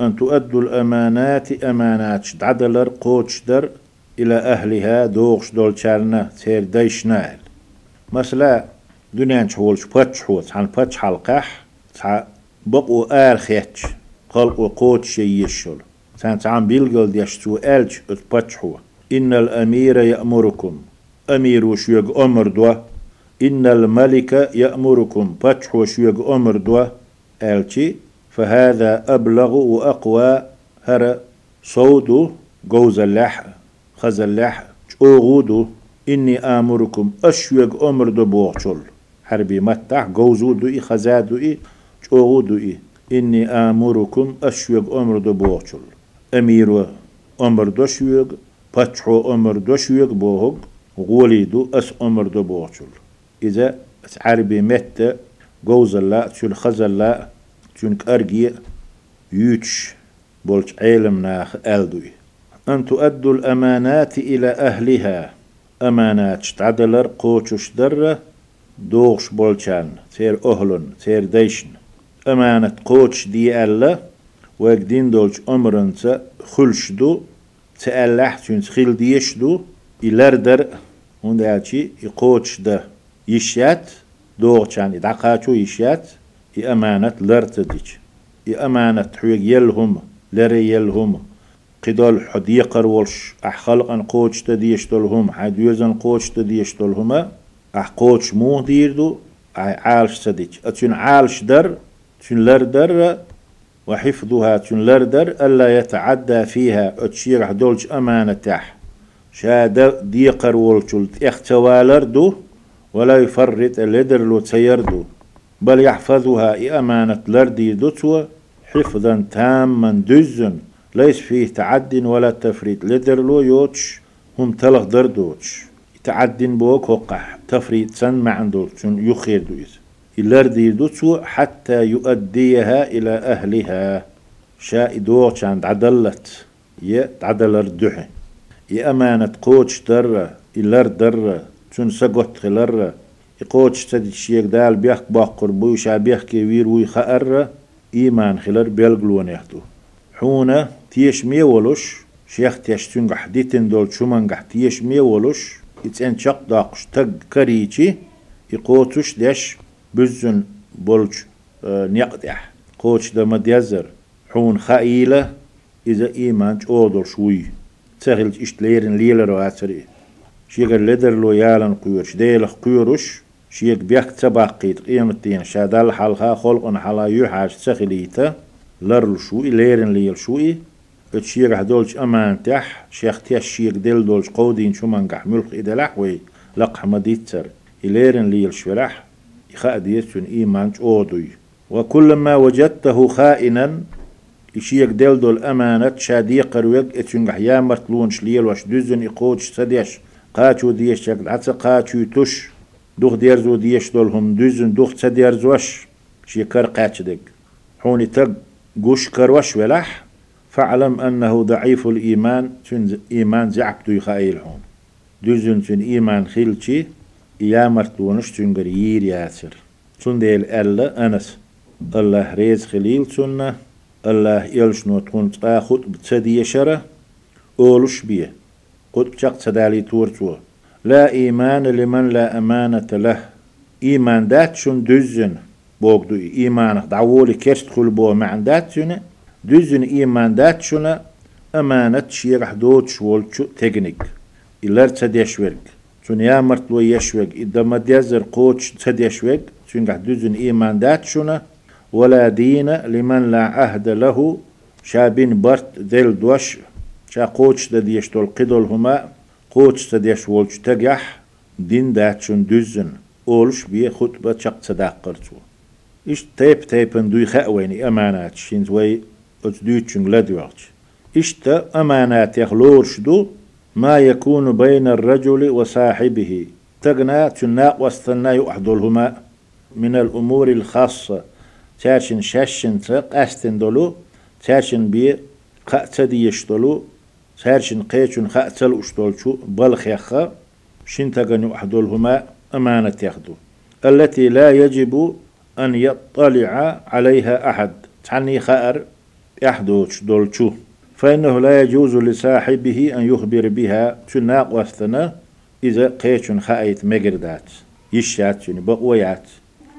أن 0.00 0.16
تؤدوا 0.16 0.62
الأمانات 0.62 1.64
أمانات 1.64 2.28
عدلر 2.42 2.88
قوتش 2.88 3.42
در 3.48 3.68
إلى 4.18 4.34
أهلها 4.34 5.06
دوغش 5.06 5.50
دول 5.50 5.78
شارنا 5.78 6.30
تير 6.44 6.64
ديش 6.64 7.06
نال 7.06 7.36
مثلا 8.12 8.64
دنيا 9.14 9.48
شولش 9.48 9.84
باتش 9.84 10.22
حوت 10.22 10.56
عن 10.56 10.66
باتش 10.76 10.96
حلقح 10.96 11.64
تع 11.94 12.24
بقوا 12.66 13.32
آل 13.32 13.38
خيتش 13.38 13.86
خلقوا 14.30 14.68
قوت 14.68 15.04
شي 15.04 15.42
يشل 15.42 15.76
سان 16.16 16.38
تعم 16.38 16.66
بيلقل 16.66 17.12
ديشتو 17.12 17.58
باتش 18.32 18.58
هو 18.58 18.74
إن 19.12 19.32
الأمير 19.32 19.96
يأمركم. 19.96 20.78
أمير 21.30 21.64
وشيق 21.64 22.18
أمر 22.18 22.48
دوا 22.48 22.74
إن 23.42 23.66
الملك 23.66 24.50
يأمركم. 24.54 25.34
باتش 25.42 25.74
وشيق 25.74 26.28
أمر 26.28 26.56
دوا 26.56 26.84
آلشي 27.42 27.94
فهذا 28.30 29.04
أبلغ 29.08 29.52
وأقوى. 29.54 30.42
هر 30.84 31.18
صوت 31.62 32.32
جوز 32.70 32.98
اللح 32.98 33.46
خز 33.96 34.20
اللح 34.20 34.66
أوغودو 35.02 35.66
إني 36.08 36.38
آمركم. 36.38 37.10
أشويق 37.24 37.84
أمر 37.84 38.08
دو 38.08 38.24
بوغشل 38.24 38.78
حربي 39.24 39.60
متح 39.60 40.06
جوزو 40.06 40.52
دو 40.52 40.66
إي 40.66 40.80
خزادو 40.80 41.36
إي 41.36 41.58
أوغودو 42.12 42.56
إي. 42.56 42.78
إني 43.12 43.46
آمركم 43.48 44.36
أشويق 44.42 44.94
أمر 44.94 45.18
دو 45.18 45.32
بوغشل 45.32 45.78
أمير 46.34 46.86
أمر 47.40 47.68
دو 47.68 47.86
شويق 47.86 48.28
باتحو 48.76 49.34
أمر 49.34 49.56
دو 49.56 49.76
شويق 49.76 50.12
بوغ 50.12 50.54
غوليدو 50.98 51.68
أس 51.74 51.92
أمر 52.02 52.26
دو 52.26 52.42
بوغشل 52.42 52.84
إذا 53.42 53.78
عربي 54.20 54.62
مت 54.62 55.16
جوز 55.64 55.96
الله 55.96 56.26
تشل 56.26 56.54
خز 56.54 56.80
الله 56.80 57.28
چونك 57.80 58.08
أرجي 58.08 58.50
يوتش 59.32 59.94
بولش 60.44 60.74
علم 60.80 61.22
ناخ 61.22 61.56
ألدوي 61.66 62.12
أن 62.68 62.84
تؤدوا 62.84 63.34
الأمانات 63.34 64.18
إلى 64.18 64.48
أهلها 64.48 65.34
أمانات 65.82 66.46
تعدلر 66.46 67.10
أمانة 72.28 72.76
قوتش 72.84 73.28
دي 73.28 73.64
ألا 73.64 73.98
وقدين 74.58 75.10
دولش 75.10 75.40
أمرنسا 75.48 76.22
خلشدو 76.44 77.20
تألح 77.78 78.38
تون 78.38 78.62
خيل 78.62 78.96
ديشدو 78.96 79.60
إلردر 80.04 80.66
هون 81.24 81.36
دالشي 81.36 81.88
يقوتش 82.02 82.60
ده. 82.60 82.84
يشيات 83.28 83.90
دوغشان 84.38 84.94
إدعقاتو 84.94 85.52
يشيات 85.52 86.10
إأمانة 86.58 87.14
لرتدج 87.20 87.86
إأمانة 88.48 89.10
حويق 89.16 89.40
يلهم 89.42 90.02
لري 90.32 90.70
يلهم 90.70 91.22
قدال 91.82 92.28
حديقر 92.30 92.86
ولش 92.86 93.34
أحخلق 93.44 93.90
أن 93.90 94.02
قوتش 94.02 94.42
تديشتلهم 94.42 95.32
حديوزن 95.32 95.92
قوتش 95.92 96.30
تديشتلهما 96.30 97.30
أح 97.76 97.88
قوتش 97.88 98.34
مو 98.34 98.60
ديردو 98.60 99.18
عالش 99.56 100.18
سديج 100.18 100.58
أتون 100.64 100.92
عالش 100.92 101.42
در 101.42 101.76
تون 102.28 102.38
لر 102.38 102.62
در 102.62 103.16
وحفظها 103.86 104.58
تون 104.58 104.80
لر 104.86 105.02
در 105.04 105.46
ألا 105.46 105.78
يتعدى 105.78 106.44
فيها 106.44 106.94
أتشير 106.98 107.52
دولج 107.52 107.86
أمانة 107.92 108.32
تح. 108.32 108.80
شاد 109.32 110.10
ديقر 110.10 110.56
ولشلت 110.56 111.22
اختوالر 111.22 112.02
دو 112.04 112.34
ولا 112.94 113.18
يفرط 113.18 113.78
اللدر 113.78 114.20
لو 114.20 114.40
تسيردو 114.40 115.04
بل 115.62 115.80
يحفظها 115.80 116.78
أمانة 116.78 117.22
لردي 117.28 117.72
دوتوا 117.72 118.22
حفظا 118.72 119.24
تاما 119.30 120.02
دزن 120.06 120.56
ليس 120.94 121.18
فيه 121.18 121.46
تعد 121.48 121.94
ولا 121.94 122.30
تفريط 122.30 122.84
لدر 122.84 123.22
لو 123.22 123.40
يوتش 123.40 124.00
هم 124.38 124.52
تلغ 124.52 124.84
دردوتش 124.84 125.64
تعد 126.04 126.42
بوك 126.42 126.88
وقح 126.90 127.38
تفريط 127.48 127.90
سن 127.94 128.14
ما 128.14 128.30
عنده 128.30 128.66
يخير 128.84 129.42
دويز. 129.42 129.79
اللردي 130.20 130.70
دوتوا 130.70 131.24
حتى 131.24 131.84
يؤديها 131.84 132.90
إلى 132.90 133.10
أهلها. 133.10 134.04
شاء 134.58 134.98
دوتش 134.98 135.44
عند 135.44 135.64
عدلت 135.64 136.44
يا 136.82 137.10
عدل 137.22 137.56
الدحي 137.56 138.04
يا 138.70 138.90
أمانة 138.90 139.32
قوتش 139.42 139.82
درة 139.88 140.36
إلر 140.56 140.86
درة 140.86 141.44
تون 141.76 141.90
سقوت 141.90 142.38
خلرة 142.38 142.94
يقوتش 143.42 143.84
تدي 143.84 144.12
شيك 144.12 144.44
دال 144.44 144.76
بيحك 144.76 145.04
باقر 145.10 145.50
بوشا 145.50 145.96
بيحكي 145.96 146.44
وير 146.44 146.68
وي 146.68 146.86
خأر. 146.86 147.48
إيمان 147.94 148.38
خلر 148.38 148.68
بيلقلون 148.68 149.28
يحتو 149.28 149.58
حونا 150.14 150.68
تيش 150.90 151.24
ميولوش. 151.24 152.04
شيخ 152.28 152.58
تيش 152.58 152.88
تنقح 152.88 153.26
ديتن 153.26 153.68
دول 153.68 153.92
شمنقح 153.92 154.40
تيش 154.42 154.82
ميولوش. 154.82 155.60
يتسن 155.84 156.18
شق 156.18 156.40
داقش 156.48 156.86
تق 156.92 157.08
كريتي. 157.32 157.94
يقوتش 158.52 159.18
ديش 159.18 159.56
بزن 159.94 160.42
بولج 160.78 161.14
آه 161.64 161.86
نيقدح 161.86 162.50
قوتش 162.78 163.12
دا 163.12 163.24
مديزر 163.24 163.86
حون 164.30 164.58
خائلة 164.58 165.32
إذا 165.86 166.14
إيمان 166.14 166.58
أودر 166.70 167.04
شوي 167.04 167.44
تسهل 168.00 168.32
إشتليرن 168.42 168.96
ليلر 168.96 169.30
واتري 169.30 169.84
شيغ 170.48 170.76
لدر 170.76 171.10
لو 171.10 171.32
يالن 171.32 171.74
قيورش 171.74 172.16
ديلخ 172.16 172.52
قيورش 172.62 173.22
شيك 173.50 173.78
بيك 173.78 174.10
تباقيت 174.10 174.80
قيمتين 174.80 175.44
شادال 175.44 175.92
حالها 175.92 176.34
خلقن 176.34 176.78
حالا 176.78 177.06
يوحاش 177.06 177.56
تسخليتا 177.56 178.34
لرل 178.82 179.20
شوي 179.20 179.50
ليرن 179.50 179.92
ليل 179.92 180.18
شوي 180.18 180.56
اتشيك 181.14 181.52
هدولش 181.52 181.96
أمان 181.96 182.42
تح. 182.42 182.86
شيخ 182.90 183.22
تيش 183.22 183.46
شيك 183.46 183.74
ديل 183.74 184.06
دولش 184.06 184.28
قودين 184.28 184.72
شو 184.72 184.86
منقح 184.86 185.26
ملق 185.26 185.52
إذا 185.52 185.74
لحوي 185.74 186.20
لق 186.56 186.84
مديتر 186.84 187.46
إليرن 187.84 188.30
ليل 188.30 188.54
شفرح 188.54 189.04
يخاديتون 189.54 190.24
إيمانش 190.24 190.80
أودوي 190.80 191.28
وكلما 191.70 192.36
وجدته 192.36 193.08
خائنا 193.08 193.80
يشيك 194.56 194.88
ديل 194.88 195.20
دول 195.20 195.44
أمانة 195.44 195.96
شادي 195.96 196.40
قرويق 196.40 196.86
اتشنقح 196.96 197.36
يا 197.36 197.60
مرتلونش 197.60 198.22
ليل 198.22 198.46
وش 198.46 198.64
دزن 198.66 199.06
إقودش 199.06 199.50
سديش 199.50 200.00
قاتو 200.34 200.70
ديش 200.70 201.00
شكل 201.00 201.28
عتس 201.28 201.50
قاتو 201.50 202.04
تش 202.04 202.48
دوخ 202.98 203.14
ديرزو 203.14 203.56
ديش 203.56 203.90
دولهم 203.90 204.34
دوزن 204.34 204.72
دوخ 204.72 204.94
تديرزوش 204.94 205.86
شيكر 206.26 206.66
قاتشدك. 206.66 207.18
حوني 207.78 208.06
تق 208.06 208.30
قوش 208.82 209.08
كروش 209.08 209.56
ولح 209.56 210.04
فاعلم 210.50 211.00
أنه 211.00 211.42
ضعيف 211.42 211.86
الإيمان 211.86 212.50
تن 212.70 212.98
إيمان 213.12 213.50
زعبتو 213.50 213.92
يخايل 213.92 214.38
حون. 214.38 214.60
دوزن 215.22 215.62
تن 215.62 215.80
إيمان 215.80 216.26
خيلشي 216.26 216.86
إيامرت 217.42 218.00
ونش 218.00 218.30
تنقر 218.30 218.66
يير 218.66 219.02
ياسر. 219.02 219.54
تن 220.00 220.18
ديل 220.18 220.44
ألا 220.44 221.06
أنس. 221.06 221.38
الله 221.94 222.34
ريز 222.34 222.66
خليل 222.66 223.06
تنه 223.06 223.54
الله 224.06 224.44
يلش 224.44 224.86
نوتون 224.86 225.30
تاخد 225.30 225.80
بتسدي 225.92 226.44
شرة 226.44 226.84
أولش 227.60 228.00
بيه. 228.02 228.32
قد 228.92 229.06
بشق 229.10 229.38
تدالي 229.38 229.82
تورتوه 229.82 230.38
لا 230.84 231.12
إيمان 231.12 231.62
لمن 231.62 232.08
لا 232.08 232.38
أمانة 232.38 232.90
له. 232.92 233.18
إيمان 233.82 234.28
دات 234.28 234.56
شن 234.56 234.84
دزن. 234.84 235.34
بوغدو 235.80 236.14
إيمان 236.14 236.88
دعولي 236.88 237.34
كرست 237.34 237.70
خل 237.70 237.90
بو 237.90 238.14
معن 238.14 238.44
دات 238.44 238.70
شن 238.70 238.98
دزن 239.44 239.82
إيمان 239.82 240.34
دات 240.34 240.62
شن 240.62 240.98
أمانة 241.54 242.08
شيرح 242.08 242.52
دوت 242.52 242.88
شوال 242.88 243.24
شو 243.32 243.44
تكنيك. 243.44 244.02
إلر 244.64 244.88
تديش 244.88 245.40
ورق. 245.40 245.79
مرتلو 246.18 246.80
يشوق 246.80 247.28
إذا 247.34 247.62
ما 247.62 247.78
ديزر 247.78 248.22
قوتش 248.32 248.70
تديش 248.70 249.24
ورق 249.24 249.40
شن 249.68 249.84
دزن 249.84 250.34
إيمان 250.34 250.78
دات 250.78 251.04
شن 251.04 251.40
ولا 251.92 252.28
دين 252.28 252.70
لمن 252.70 253.30
لا 253.30 253.42
عهد 253.42 253.88
له. 253.88 254.38
شابين 254.82 255.40
برت 255.40 255.78
دل 255.78 256.18
دوش. 256.20 256.58
شا 257.10 257.24
قوتش 257.24 257.68
دا 257.68 257.80
ديش 257.80 258.10
دول 258.10 258.26
قدول 258.26 258.62
هما 258.62 259.08
قوتش 259.50 259.90
دا 259.90 259.98
ديش 259.98 260.28
ولش 260.28 260.58
تجح 260.58 261.20
دين 261.58 261.92
داتشون 261.92 262.46
دزن 262.50 262.90
أولش 263.28 263.64
بيه 263.64 263.88
خطبة 263.88 264.38
شق 264.38 264.56
صداق 264.62 264.96
قرتو 265.02 265.36
إش 266.08 266.26
تيب 266.36 266.60
تيبن 266.60 267.10
دوي 267.10 267.26
خأويني 267.26 267.88
أمانات 267.88 268.36
شين 268.36 268.64
زوي 268.64 269.00
أتدوتشن 269.44 270.04
لدوغش 270.10 270.70
إش 271.16 271.34
تا 271.34 271.80
أمانات 271.80 272.38
يخلورش 272.38 273.00
دو 273.00 273.26
ما 273.76 273.98
يكون 273.98 274.56
بين 274.56 274.88
الرجل 274.88 275.50
وصاحبه. 275.50 276.46
تغنى 276.82 277.30
تناق 277.30 277.80
واستنا 277.82 278.32
يؤحدلهما 278.32 279.16
من 279.76 279.96
الأمور 279.96 280.48
الخاصة 280.48 281.24
تاشن 281.80 282.20
شاشن 282.20 282.80
تق 282.80 283.16
أستن 283.16 283.58
دولو. 283.58 283.94
تاشن 284.44 284.88
بي 284.90 285.16
قأتدي 285.66 286.26
يشتلو 286.26 286.84
سارشن 287.36 287.82
قيشن 287.82 288.28
خأتل 288.28 288.78
أشتولشو 288.78 289.36
بلخ 289.46 289.86
يخا. 289.86 290.32
شنتغن 290.86 291.52
أحدولهما 291.52 292.24
أمانة 292.54 292.96
يخدو. 293.02 293.34
التي 293.84 294.28
لا 294.28 294.50
يجب 294.50 295.16
أن 295.58 295.74
يطلع 295.74 296.80
عليها 296.86 297.50
أحد. 297.50 297.70
تعني 298.04 298.40
خأر 298.40 298.82
يحدوش 299.42 300.02
دولشو. 300.04 300.50
فإنه 301.00 301.40
لا 301.40 301.62
يجوز 301.62 301.96
لصاحبه 301.96 302.92
أن 302.94 303.14
يخبر 303.14 303.48
بها. 303.48 303.98
تناق 304.12 304.54
وستنا 304.54 305.16
إذا 305.64 305.88
قيشن 305.88 306.40
خأيت 306.40 306.84
مجردات 306.84 307.50
يشات 307.92 308.48
يعني 308.48 308.60
بقويات. 308.60 309.22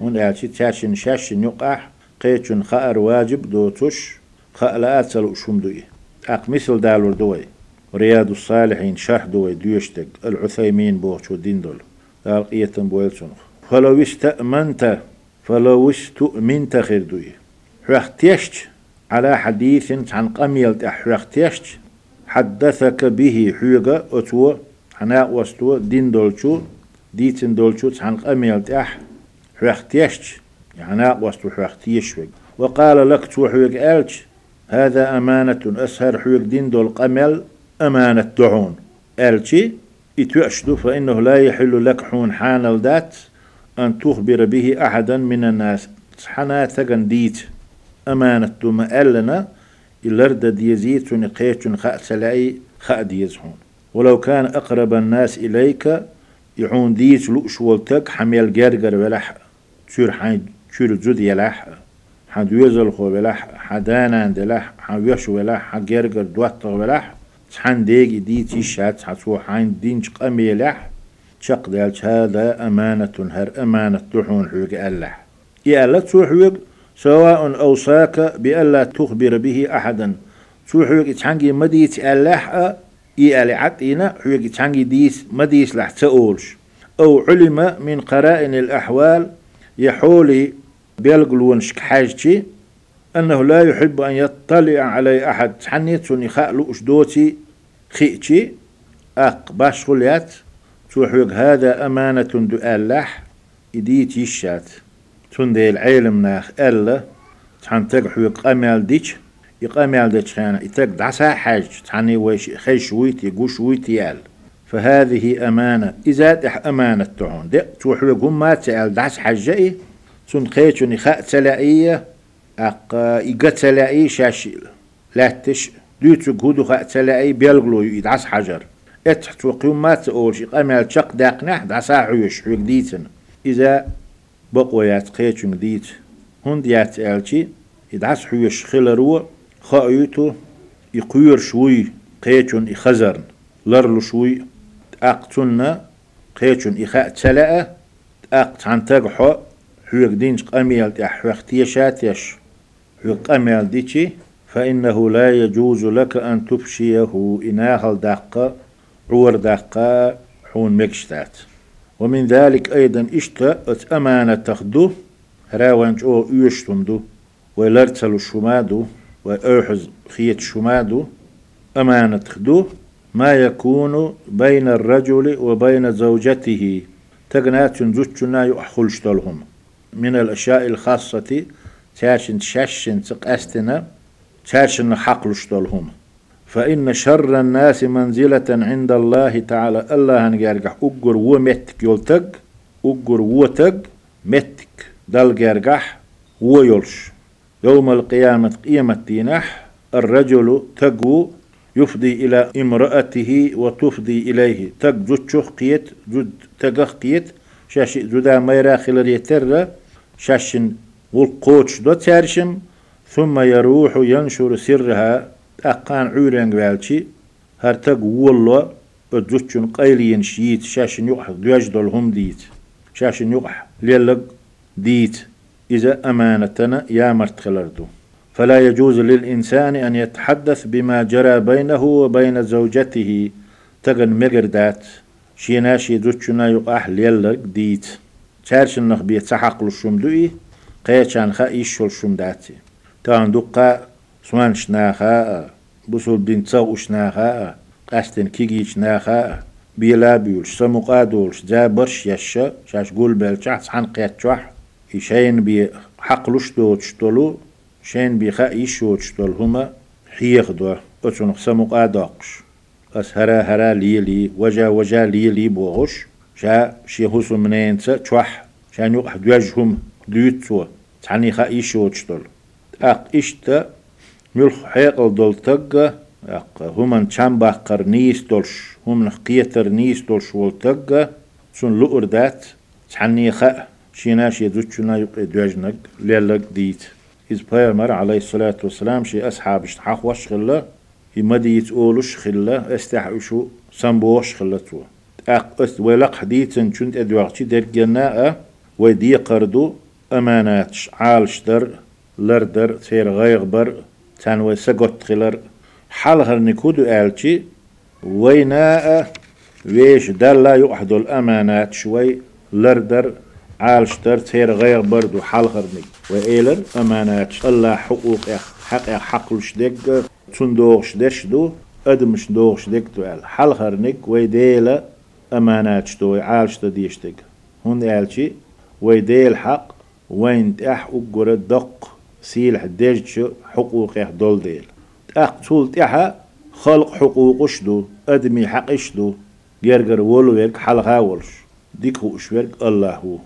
ونأتي 0.02 0.48
تاشن 0.48 0.96
شاشن 0.96 1.44
يقع 1.44 1.80
قيشن 2.22 2.64
خأر 2.64 3.00
واجب 3.00 3.50
دوتش 3.50 4.18
خألات 4.54 5.10
سلو 5.10 5.34
شمدوي 5.34 5.84
أق 6.30 6.50
مثل 6.50 6.80
دالور 6.80 7.14
دوي 7.14 7.42
رياض 7.96 8.30
الصالحين 8.30 8.96
شرح 8.96 9.26
دوي 9.26 9.54
ديوشتك 9.56 10.08
العثيمين 10.26 10.98
بوش 10.98 11.32
ودين 11.32 11.62
دول 11.62 11.82
قال 12.26 12.50
قيتن 12.50 12.88
بويلسون. 12.88 13.30
فلو 13.70 14.02
استأمنت 14.02 15.00
فلو 15.44 15.90
استؤمنت 15.90 16.78
خير 16.78 17.04
دوي. 17.04 17.32
حوختيشت 17.88 18.71
على 19.12 19.38
حديث 19.38 20.14
عن 20.14 20.30
قميل 20.30 20.76
حوختيشت 20.90 21.66
حدثك 22.28 23.06
به 23.06 23.54
حيغا 23.60 24.06
أتو 24.12 24.56
حنا 24.96 25.26
وستو 25.26 25.78
دين 25.78 26.12
دولشو 26.12 26.62
ديتن 27.14 27.56
دولشو 27.56 27.92
عن 28.02 28.18
قميل 28.18 28.64
تح 28.64 29.00
حوختيشت 29.60 30.24
يعني 30.78 31.18
وستو 31.22 31.50
حوختيش 31.50 32.16
وقال 32.58 33.10
لك 33.10 33.26
تو 33.26 33.50
حيغ 33.50 34.00
ألش 34.00 34.26
هذا 34.72 35.18
أمانة 35.18 35.60
أسهر 35.66 36.20
حيق 36.20 36.42
دين 36.42 36.70
دول 36.70 36.90
قمل 36.90 37.44
أمانة 37.82 38.32
دعون. 38.38 38.76
ألشي 39.20 39.72
إتوأشدو 40.20 40.76
فإنه 40.76 41.22
لا 41.22 41.36
يحل 41.36 41.86
لك 41.86 42.02
حون 42.02 42.34
حان 42.34 42.66
الدات 42.66 43.16
أن 43.80 44.00
تخبر 44.00 44.46
به 44.46 44.76
أحدا 44.86 45.18
من 45.18 45.44
الناس. 45.44 45.90
حنا 46.26 46.66
ثقن 46.66 47.08
ديت. 47.08 47.51
أمانة 48.08 48.56
ما 48.64 49.02
ألنا 49.02 49.48
إلرد 50.06 50.46
ديزيت 50.46 51.14
نقيت 51.14 51.76
خأس 51.76 52.12
لأي 52.12 52.56
خأد 52.80 53.12
يزحون 53.12 53.54
ولو 53.94 54.20
كان 54.20 54.46
أقرب 54.46 54.94
الناس 54.94 55.38
إليك 55.38 56.02
يحون 56.58 56.94
ديس 56.94 57.30
لؤش 57.30 57.62
ولتك 57.62 58.10
حميل 58.10 58.54
جرجر 58.54 58.96
ولح 58.96 59.36
تشير 59.88 60.12
حين 60.12 60.46
تشير 60.72 61.02
زود 61.02 61.20
يلح 61.20 61.68
حد 62.30 62.52
يزل 62.52 62.92
خو 62.92 63.04
ولح 63.04 63.48
حدانا 63.56 64.28
دلح 64.28 64.74
حويش 64.78 65.30
ولح 65.30 65.62
حجرجر 65.62 66.22
دوات 66.22 66.66
ولح 66.66 67.14
حن 67.58 67.86
ديجي 67.86 68.20
دي 68.20 68.44
تيشات 68.44 69.02
حسو 69.02 69.40
حين 69.40 69.76
دينش 69.82 70.10
قمي 70.10 70.54
لح 70.54 70.90
شق 71.40 71.70
دالش 71.70 72.06
هذا 72.06 72.68
أمانة 72.68 73.12
هر 73.32 73.52
أمانة 73.58 74.02
تحون 74.14 74.50
حوق 74.50 74.74
ألح. 74.74 75.26
يألا 75.66 76.00
تحوق 76.00 76.54
سواء 77.04 77.60
أوصاك 77.60 78.36
بألا 78.40 78.84
تخبر 78.84 79.38
به 79.38 79.68
أحدا. 79.76 80.14
تحوق 80.68 81.12
تحنجي 81.12 81.52
مديت 81.52 82.00
ألح 82.00 82.74
إيالي 83.20 83.54
عطينا 83.54 84.16
حوق 84.24 84.42
تحنجي 84.54 84.84
ديس 84.84 85.26
مديس 85.32 85.76
لح 85.76 85.90
تقولش 85.90 86.58
أو 87.00 87.20
علم 87.28 87.76
من 87.80 88.02
قرائن 88.02 88.54
الأحوال 88.54 89.32
يحولي 89.78 90.54
بيلقلون 91.00 91.62
حاجتي 91.78 92.44
أنه 93.16 93.44
لا 93.44 93.62
يحب 93.70 94.02
أن 94.02 94.12
يطلع 94.12 94.82
علي 94.82 95.30
أحد. 95.30 95.54
حنيت 95.66 96.06
سني 96.06 96.28
خالو 96.28 96.72
أشدوتي 96.72 97.36
خيتي 97.90 98.52
أق 99.18 99.52
باش 99.52 99.86
خليات. 99.86 100.34
توحوك 100.94 101.32
هذا 101.32 101.86
أمانة 101.86 102.22
دو 102.22 102.58
ألح 102.64 103.24
إديتي 103.76 104.24
الشات. 104.24 104.70
تندي 105.38 105.70
العلم 105.70 106.22
ناخ 106.22 106.52
ألا 106.60 107.04
تحن 107.64 107.88
تقحوك 107.88 108.46
أمال 108.46 108.88
ديش 108.88 109.16
يقامل 109.62 110.10
ديش 110.10 110.34
خانا 110.34 110.64
إتاك 110.64 110.88
دعسا 110.88 111.34
حاج 111.34 111.82
تحني 111.86 112.18
ويش 112.18 112.50
خيش 112.50 112.94
ويتي 112.94 113.30
قوش 113.30 113.60
ويتي 113.60 114.12
أل. 114.12 114.18
فهذه 114.68 115.48
أمانة 115.48 115.94
إذا 116.08 116.48
إح 116.48 116.68
أمانة 116.68 117.08
تعون 117.20 117.50
دي 117.50 117.62
توحوك 117.62 118.24
هم 118.24 118.40
ما 118.40 118.54
تأل 118.54 118.94
دعس 118.94 119.18
حاجة 119.18 119.74
تون 120.32 120.48
خيتوني 120.48 120.98
خاء 120.98 121.22
تلائية 121.22 122.04
أق 122.60 122.96
إيقا 122.96 123.50
تلائي 123.50 124.10
شاشيل 124.10 124.62
لا 125.16 125.28
تش 125.28 125.72
ديتو 126.02 126.34
قودو 126.34 126.64
خاء 126.64 126.84
تلائي 126.84 127.34
بيلغلو 127.34 127.82
يدعس 127.82 128.26
حجر. 128.26 128.66
اتحت 129.08 129.46
وقيوم 129.46 129.82
ما 129.82 129.96
تقولش 129.96 130.44
قامل 130.44 130.86
شق 130.90 131.16
داقنا 131.16 131.58
دعسا 131.58 131.94
عيوش 131.94 132.42
حوك 132.42 132.60
ديتن 132.60 133.04
إذا 133.46 133.86
بقويات 134.54 135.16
خيتون 135.16 135.60
ديت. 135.60 135.88
هون 136.48 136.62
ديات 136.62 137.00
ألشي 137.00 137.48
يدعس 137.94 138.26
حيوش 138.26 138.66
خلرو 138.66 139.26
خايتو 139.62 140.34
يقير 140.94 141.38
شوي 141.38 141.88
قيتون 142.22 142.68
يخزرن. 142.68 143.24
لرلو 143.66 144.00
شوي 144.00 144.42
أقتنا 145.04 145.86
قيتون 146.36 146.84
إخاء 146.84 147.10
تلاء 147.10 147.78
أقت 148.34 148.68
عن 148.68 148.86
تقحو 148.86 149.34
حيوك 149.92 150.12
دينش 150.12 150.44
قميل 150.44 150.94
تح 150.94 151.26
واختيشاتيش 151.26 152.36
حيوك 153.04 153.32
قميل 153.32 153.70
ديتي 153.70 154.10
فإنه 154.48 155.10
لا 155.10 155.32
يجوز 155.32 155.86
لك 155.86 156.18
أن 156.18 156.46
تفشيه 156.46 157.40
إناهل 157.44 158.00
دقة 158.00 158.56
عور 159.10 159.36
دقة 159.36 160.18
حون 160.52 160.78
مكشتات 160.78 161.38
ومن 162.02 162.26
ذلك 162.26 162.74
أيضا 162.74 163.08
اشتا 163.14 163.64
أمانة 163.92 164.36
تخدو 164.36 164.92
راوانج 165.54 166.04
أو 166.04 166.28
يشتندو 166.34 167.02
ولرتلو 167.58 168.18
شمادو 168.18 168.86
وأوحز 169.26 169.90
خيت 170.10 170.40
شمادو 170.40 171.06
أمانة 171.78 172.24
خدو 172.30 172.66
ما 173.14 173.34
يكون 173.34 174.16
بين 174.28 174.68
الرجل 174.68 175.38
وبين 175.38 175.92
زوجته. 175.92 176.82
تقنات 177.30 177.78
زوجنا 177.84 178.46
يأخلشتلهم 178.46 179.38
من 179.94 180.16
الأشياء 180.16 180.66
الخاصة 180.66 181.46
تاشن 182.00 182.40
شاشن 182.40 183.02
تقاستنا 183.02 183.88
تاشن 184.52 184.96
حقلشتلهم 184.96 185.92
فإن 186.54 186.94
شر 186.94 187.40
الناس 187.40 187.84
منزلة 187.84 188.44
عند 188.50 188.92
الله 188.92 189.40
تعالى. 189.40 189.86
الله 189.92 190.28
هنجرجح 190.28 190.76
أجر 190.84 191.18
ومتك 191.18 191.84
يلتق 191.84 192.28
أجر 192.86 193.22
وتق 193.22 193.78
متك 194.26 194.76
دل 195.08 195.36
جرجح 195.36 196.00
ويلش 196.42 197.12
يوم 197.64 197.90
القيامة 197.92 198.54
قيمة 198.66 199.00
دينح 199.08 199.66
الرجل 200.00 200.64
تقو 200.78 201.30
يفضي 201.76 202.14
إلى 202.26 202.52
امرأته 202.62 203.52
وتفضي 203.56 204.20
إليه 204.32 204.70
تق 204.80 204.96
جد 205.10 205.36
قيت 205.60 205.86
جد 206.14 206.32
تقخ 206.60 206.92
قيت 206.94 207.28
شاش 207.70 207.98
جدا 207.98 208.40
ميرا 208.40 208.78
خلال 208.78 209.08
يتر 209.08 209.68
شاشن 210.18 210.72
والقوتش 211.14 211.80
دو 211.82 211.94
تارشم 211.94 212.60
ثم 213.16 213.40
يروح 213.40 213.94
ينشر 213.98 214.56
سرها. 214.56 215.41
أقان 215.66 216.08
عورين 216.08 216.54
والشي 216.54 217.06
هر 217.60 217.74
تق 217.74 218.04
والله 218.04 218.72
جدشن 219.14 219.68
قيلين 219.68 220.24
شيت 220.24 220.64
شاشن 220.64 221.08
يقح 221.08 221.30
دواجدل 221.32 221.88
هم 221.88 222.12
ديت. 222.12 222.42
شاشن 222.94 223.32
يقح 223.32 223.68
ليلق 223.82 224.22
ديت. 224.78 225.26
إذا 225.72 226.10
أمانتنا 226.10 226.86
يا 226.90 227.14
مرتخلردو 227.14 227.86
فلا 228.34 228.60
يجوز 228.68 229.00
للإنسان 229.00 229.76
أن 229.76 229.96
يتحدث 229.96 230.68
بما 230.68 231.04
جرى 231.04 231.40
بينه 231.40 231.84
وبين 231.84 232.44
زوجته. 232.44 233.30
تغن 233.84 234.10
مقردات 234.10 234.86
شيناشي 235.38 235.98
دوتشنا 235.98 236.50
يقاح 236.50 236.90
ليلر 236.90 237.36
ديت. 237.36 237.88
تارشن 238.46 238.88
نخ 238.88 239.02
بيت 239.02 239.26
سحق 239.26 239.64
للشمدوئي 239.64 240.32
قيتشان 240.86 241.34
خا 241.34 241.48
إيشو 241.48 241.86
الشمداتي 241.86 242.54
تان 243.04 243.32
دقا 243.32 243.88
سوان 244.32 244.54
شناخا 244.54 245.50
بسول 245.88 246.18
بين 246.18 246.44
تسو 246.44 246.76
شناخا 246.76 247.56
قاستن 247.92 248.28
كيجي 248.28 248.64
شناخا 248.64 249.44
بيلا 249.78 250.18
بيولش 250.18 250.58
سمقادولش 250.58 251.46
جابرش 251.46 252.06
يشا 252.06 252.54
شاش 252.66 252.94
قول 252.94 253.14
بلشاح 253.14 253.62
سحن 253.62 253.86
قيتشوح 253.86 254.52
إشين 254.96 255.44
بي 255.44 255.70
حقلوش 256.00 256.52
دوتش 256.52 256.94
تولو 256.94 257.40
شين 257.84 258.18
بي 258.18 258.32
خا 258.32 258.50
إيشوتش 258.50 259.12
تول 259.12 259.32
هما 259.40 259.74
حيخ 260.18 260.52
دو 260.52 260.76
أتون 261.06 261.34
خسمق 261.34 261.74
آداقش 261.74 262.40
أس 262.96 263.18
هرا 263.18 263.42
هرا 263.42 263.74
لي 263.74 264.00
لي 264.02 264.32
وجا 264.38 264.68
وجا 264.68 265.06
لي 265.06 265.30
لي 265.30 265.50
بوغش 265.50 266.06
شا 266.36 266.74
شي 266.88 267.08
منين 267.32 267.78
تسا 267.78 267.98
تشوح 267.98 268.46
شان 268.72 268.94
يقح 268.94 269.16
دواجهم 269.16 269.80
ديوتسو 270.08 270.66
تعني 271.04 271.32
خا 271.32 271.46
إيشوتش 271.46 272.04
تول 272.04 272.22
أق 272.82 273.08
إشتا 273.16 273.81
ملخ 274.36 274.66
حيقل 274.66 275.16
دول 275.16 275.36
تقا 275.36 276.00
أق 276.28 276.62
هما 276.78 277.08
چان 277.10 277.40
باقر 277.40 277.84
نيس 277.84 278.22
دولش 278.22 278.78
هم 278.88 279.04
نخقيتر 279.06 279.70
نيس 279.70 280.02
دولش 280.02 280.36
والتقا 280.36 281.10
سن 281.54 281.80
لؤر 281.80 282.04
دات 282.04 282.46
تعني 282.92 283.32
خا 283.32 283.68
شيناش 283.94 284.42
يدوتشنا 284.42 284.98
يبقى 284.98 285.26
دواجنك 285.26 285.76
ليلك 286.00 286.42
ديت. 286.56 286.84
إذ 287.32 287.42
بيامر 287.52 287.92
عليه 287.92 288.18
الصلاة 288.18 288.58
والسلام 288.64 289.04
شي 289.04 289.28
أصحاب 289.28 289.64
اشتحاق 289.64 290.06
وش 290.06 290.28
خلا 290.28 290.64
يمدي 291.18 291.58
يتقولش 291.58 292.16
خلا 292.16 292.76
استحوشو 292.76 293.48
سنبوش 293.72 294.36
خلا 294.36 294.58
تو 294.58 294.82
أق 295.30 295.62
أست 295.62 295.80
ولق 295.80 296.16
حديثا 296.16 296.72
شنت 296.76 296.98
أدواغتي 296.98 297.44
در 297.44 297.60
جناء 297.60 298.46
ودي 298.80 299.16
قردو 299.16 299.74
أماناتش 300.14 300.90
عالش 300.94 301.40
در 301.40 301.68
لردر 302.20 302.74
تير 302.74 303.10
غيغبر 303.14 303.74
تانوي 304.22 304.56
سقط 304.56 305.04
خلر 305.04 305.40
حالغر 305.90 306.40
نكودو 306.40 306.84
آلتي 306.84 307.44
ويناء 308.04 309.12
ويش 309.66 310.10
دلا 310.12 310.54
يوحدو 310.56 310.98
الأمانات 310.98 311.74
شوي 311.74 312.18
لردر 312.54 313.14
عالشتر 313.60 314.18
تير 314.18 314.52
غير 314.52 314.82
بردو 314.82 315.22
حال 315.22 315.50
خرني 315.50 315.84
وإيلر 316.10 316.58
أمانات 316.78 317.46
الله 317.46 317.76
حقوق 317.76 318.30
حق 318.70 318.90
حقلش 318.90 319.54
دق 319.58 320.04
تندوغش 320.38 320.98
دشدو 320.98 321.52
أدمش 321.88 322.32
دوغش 322.32 322.70
دق 322.70 322.84
تو 322.96 323.04
حال 323.24 323.56
خرنك 323.56 324.08
ويديلا 324.08 324.84
أمانات 325.34 325.88
شتو 325.88 326.16
عالشتا 326.16 326.70
ديشتك 326.70 327.16
هون 327.66 327.82
يالشي 327.82 328.32
ويديل 328.82 329.38
حق 329.38 329.68
وين 330.10 330.56
تح 330.56 330.90
أقر 330.94 331.36
دق. 331.36 332.01
سيلح 332.22 332.66
ديجش 332.66 333.20
حقوق 333.44 333.98
دول 334.10 334.42
ديل. 334.42 334.66
أق 335.18 335.42
تول 335.42 335.72
تحا 335.72 336.16
خلق 336.54 336.94
حقوقش 336.94 337.64
دو 337.64 337.84
أدمي 338.10 338.48
حقش 338.48 338.92
دو 338.96 339.14
جرجر 339.64 340.02
ولو 340.02 340.38
يرك 340.38 340.58
حلقا 340.58 341.00
ولش 341.00 341.28
ديك 341.80 341.98
هو 341.98 342.18
الله 342.62 342.96
هو. 342.96 343.18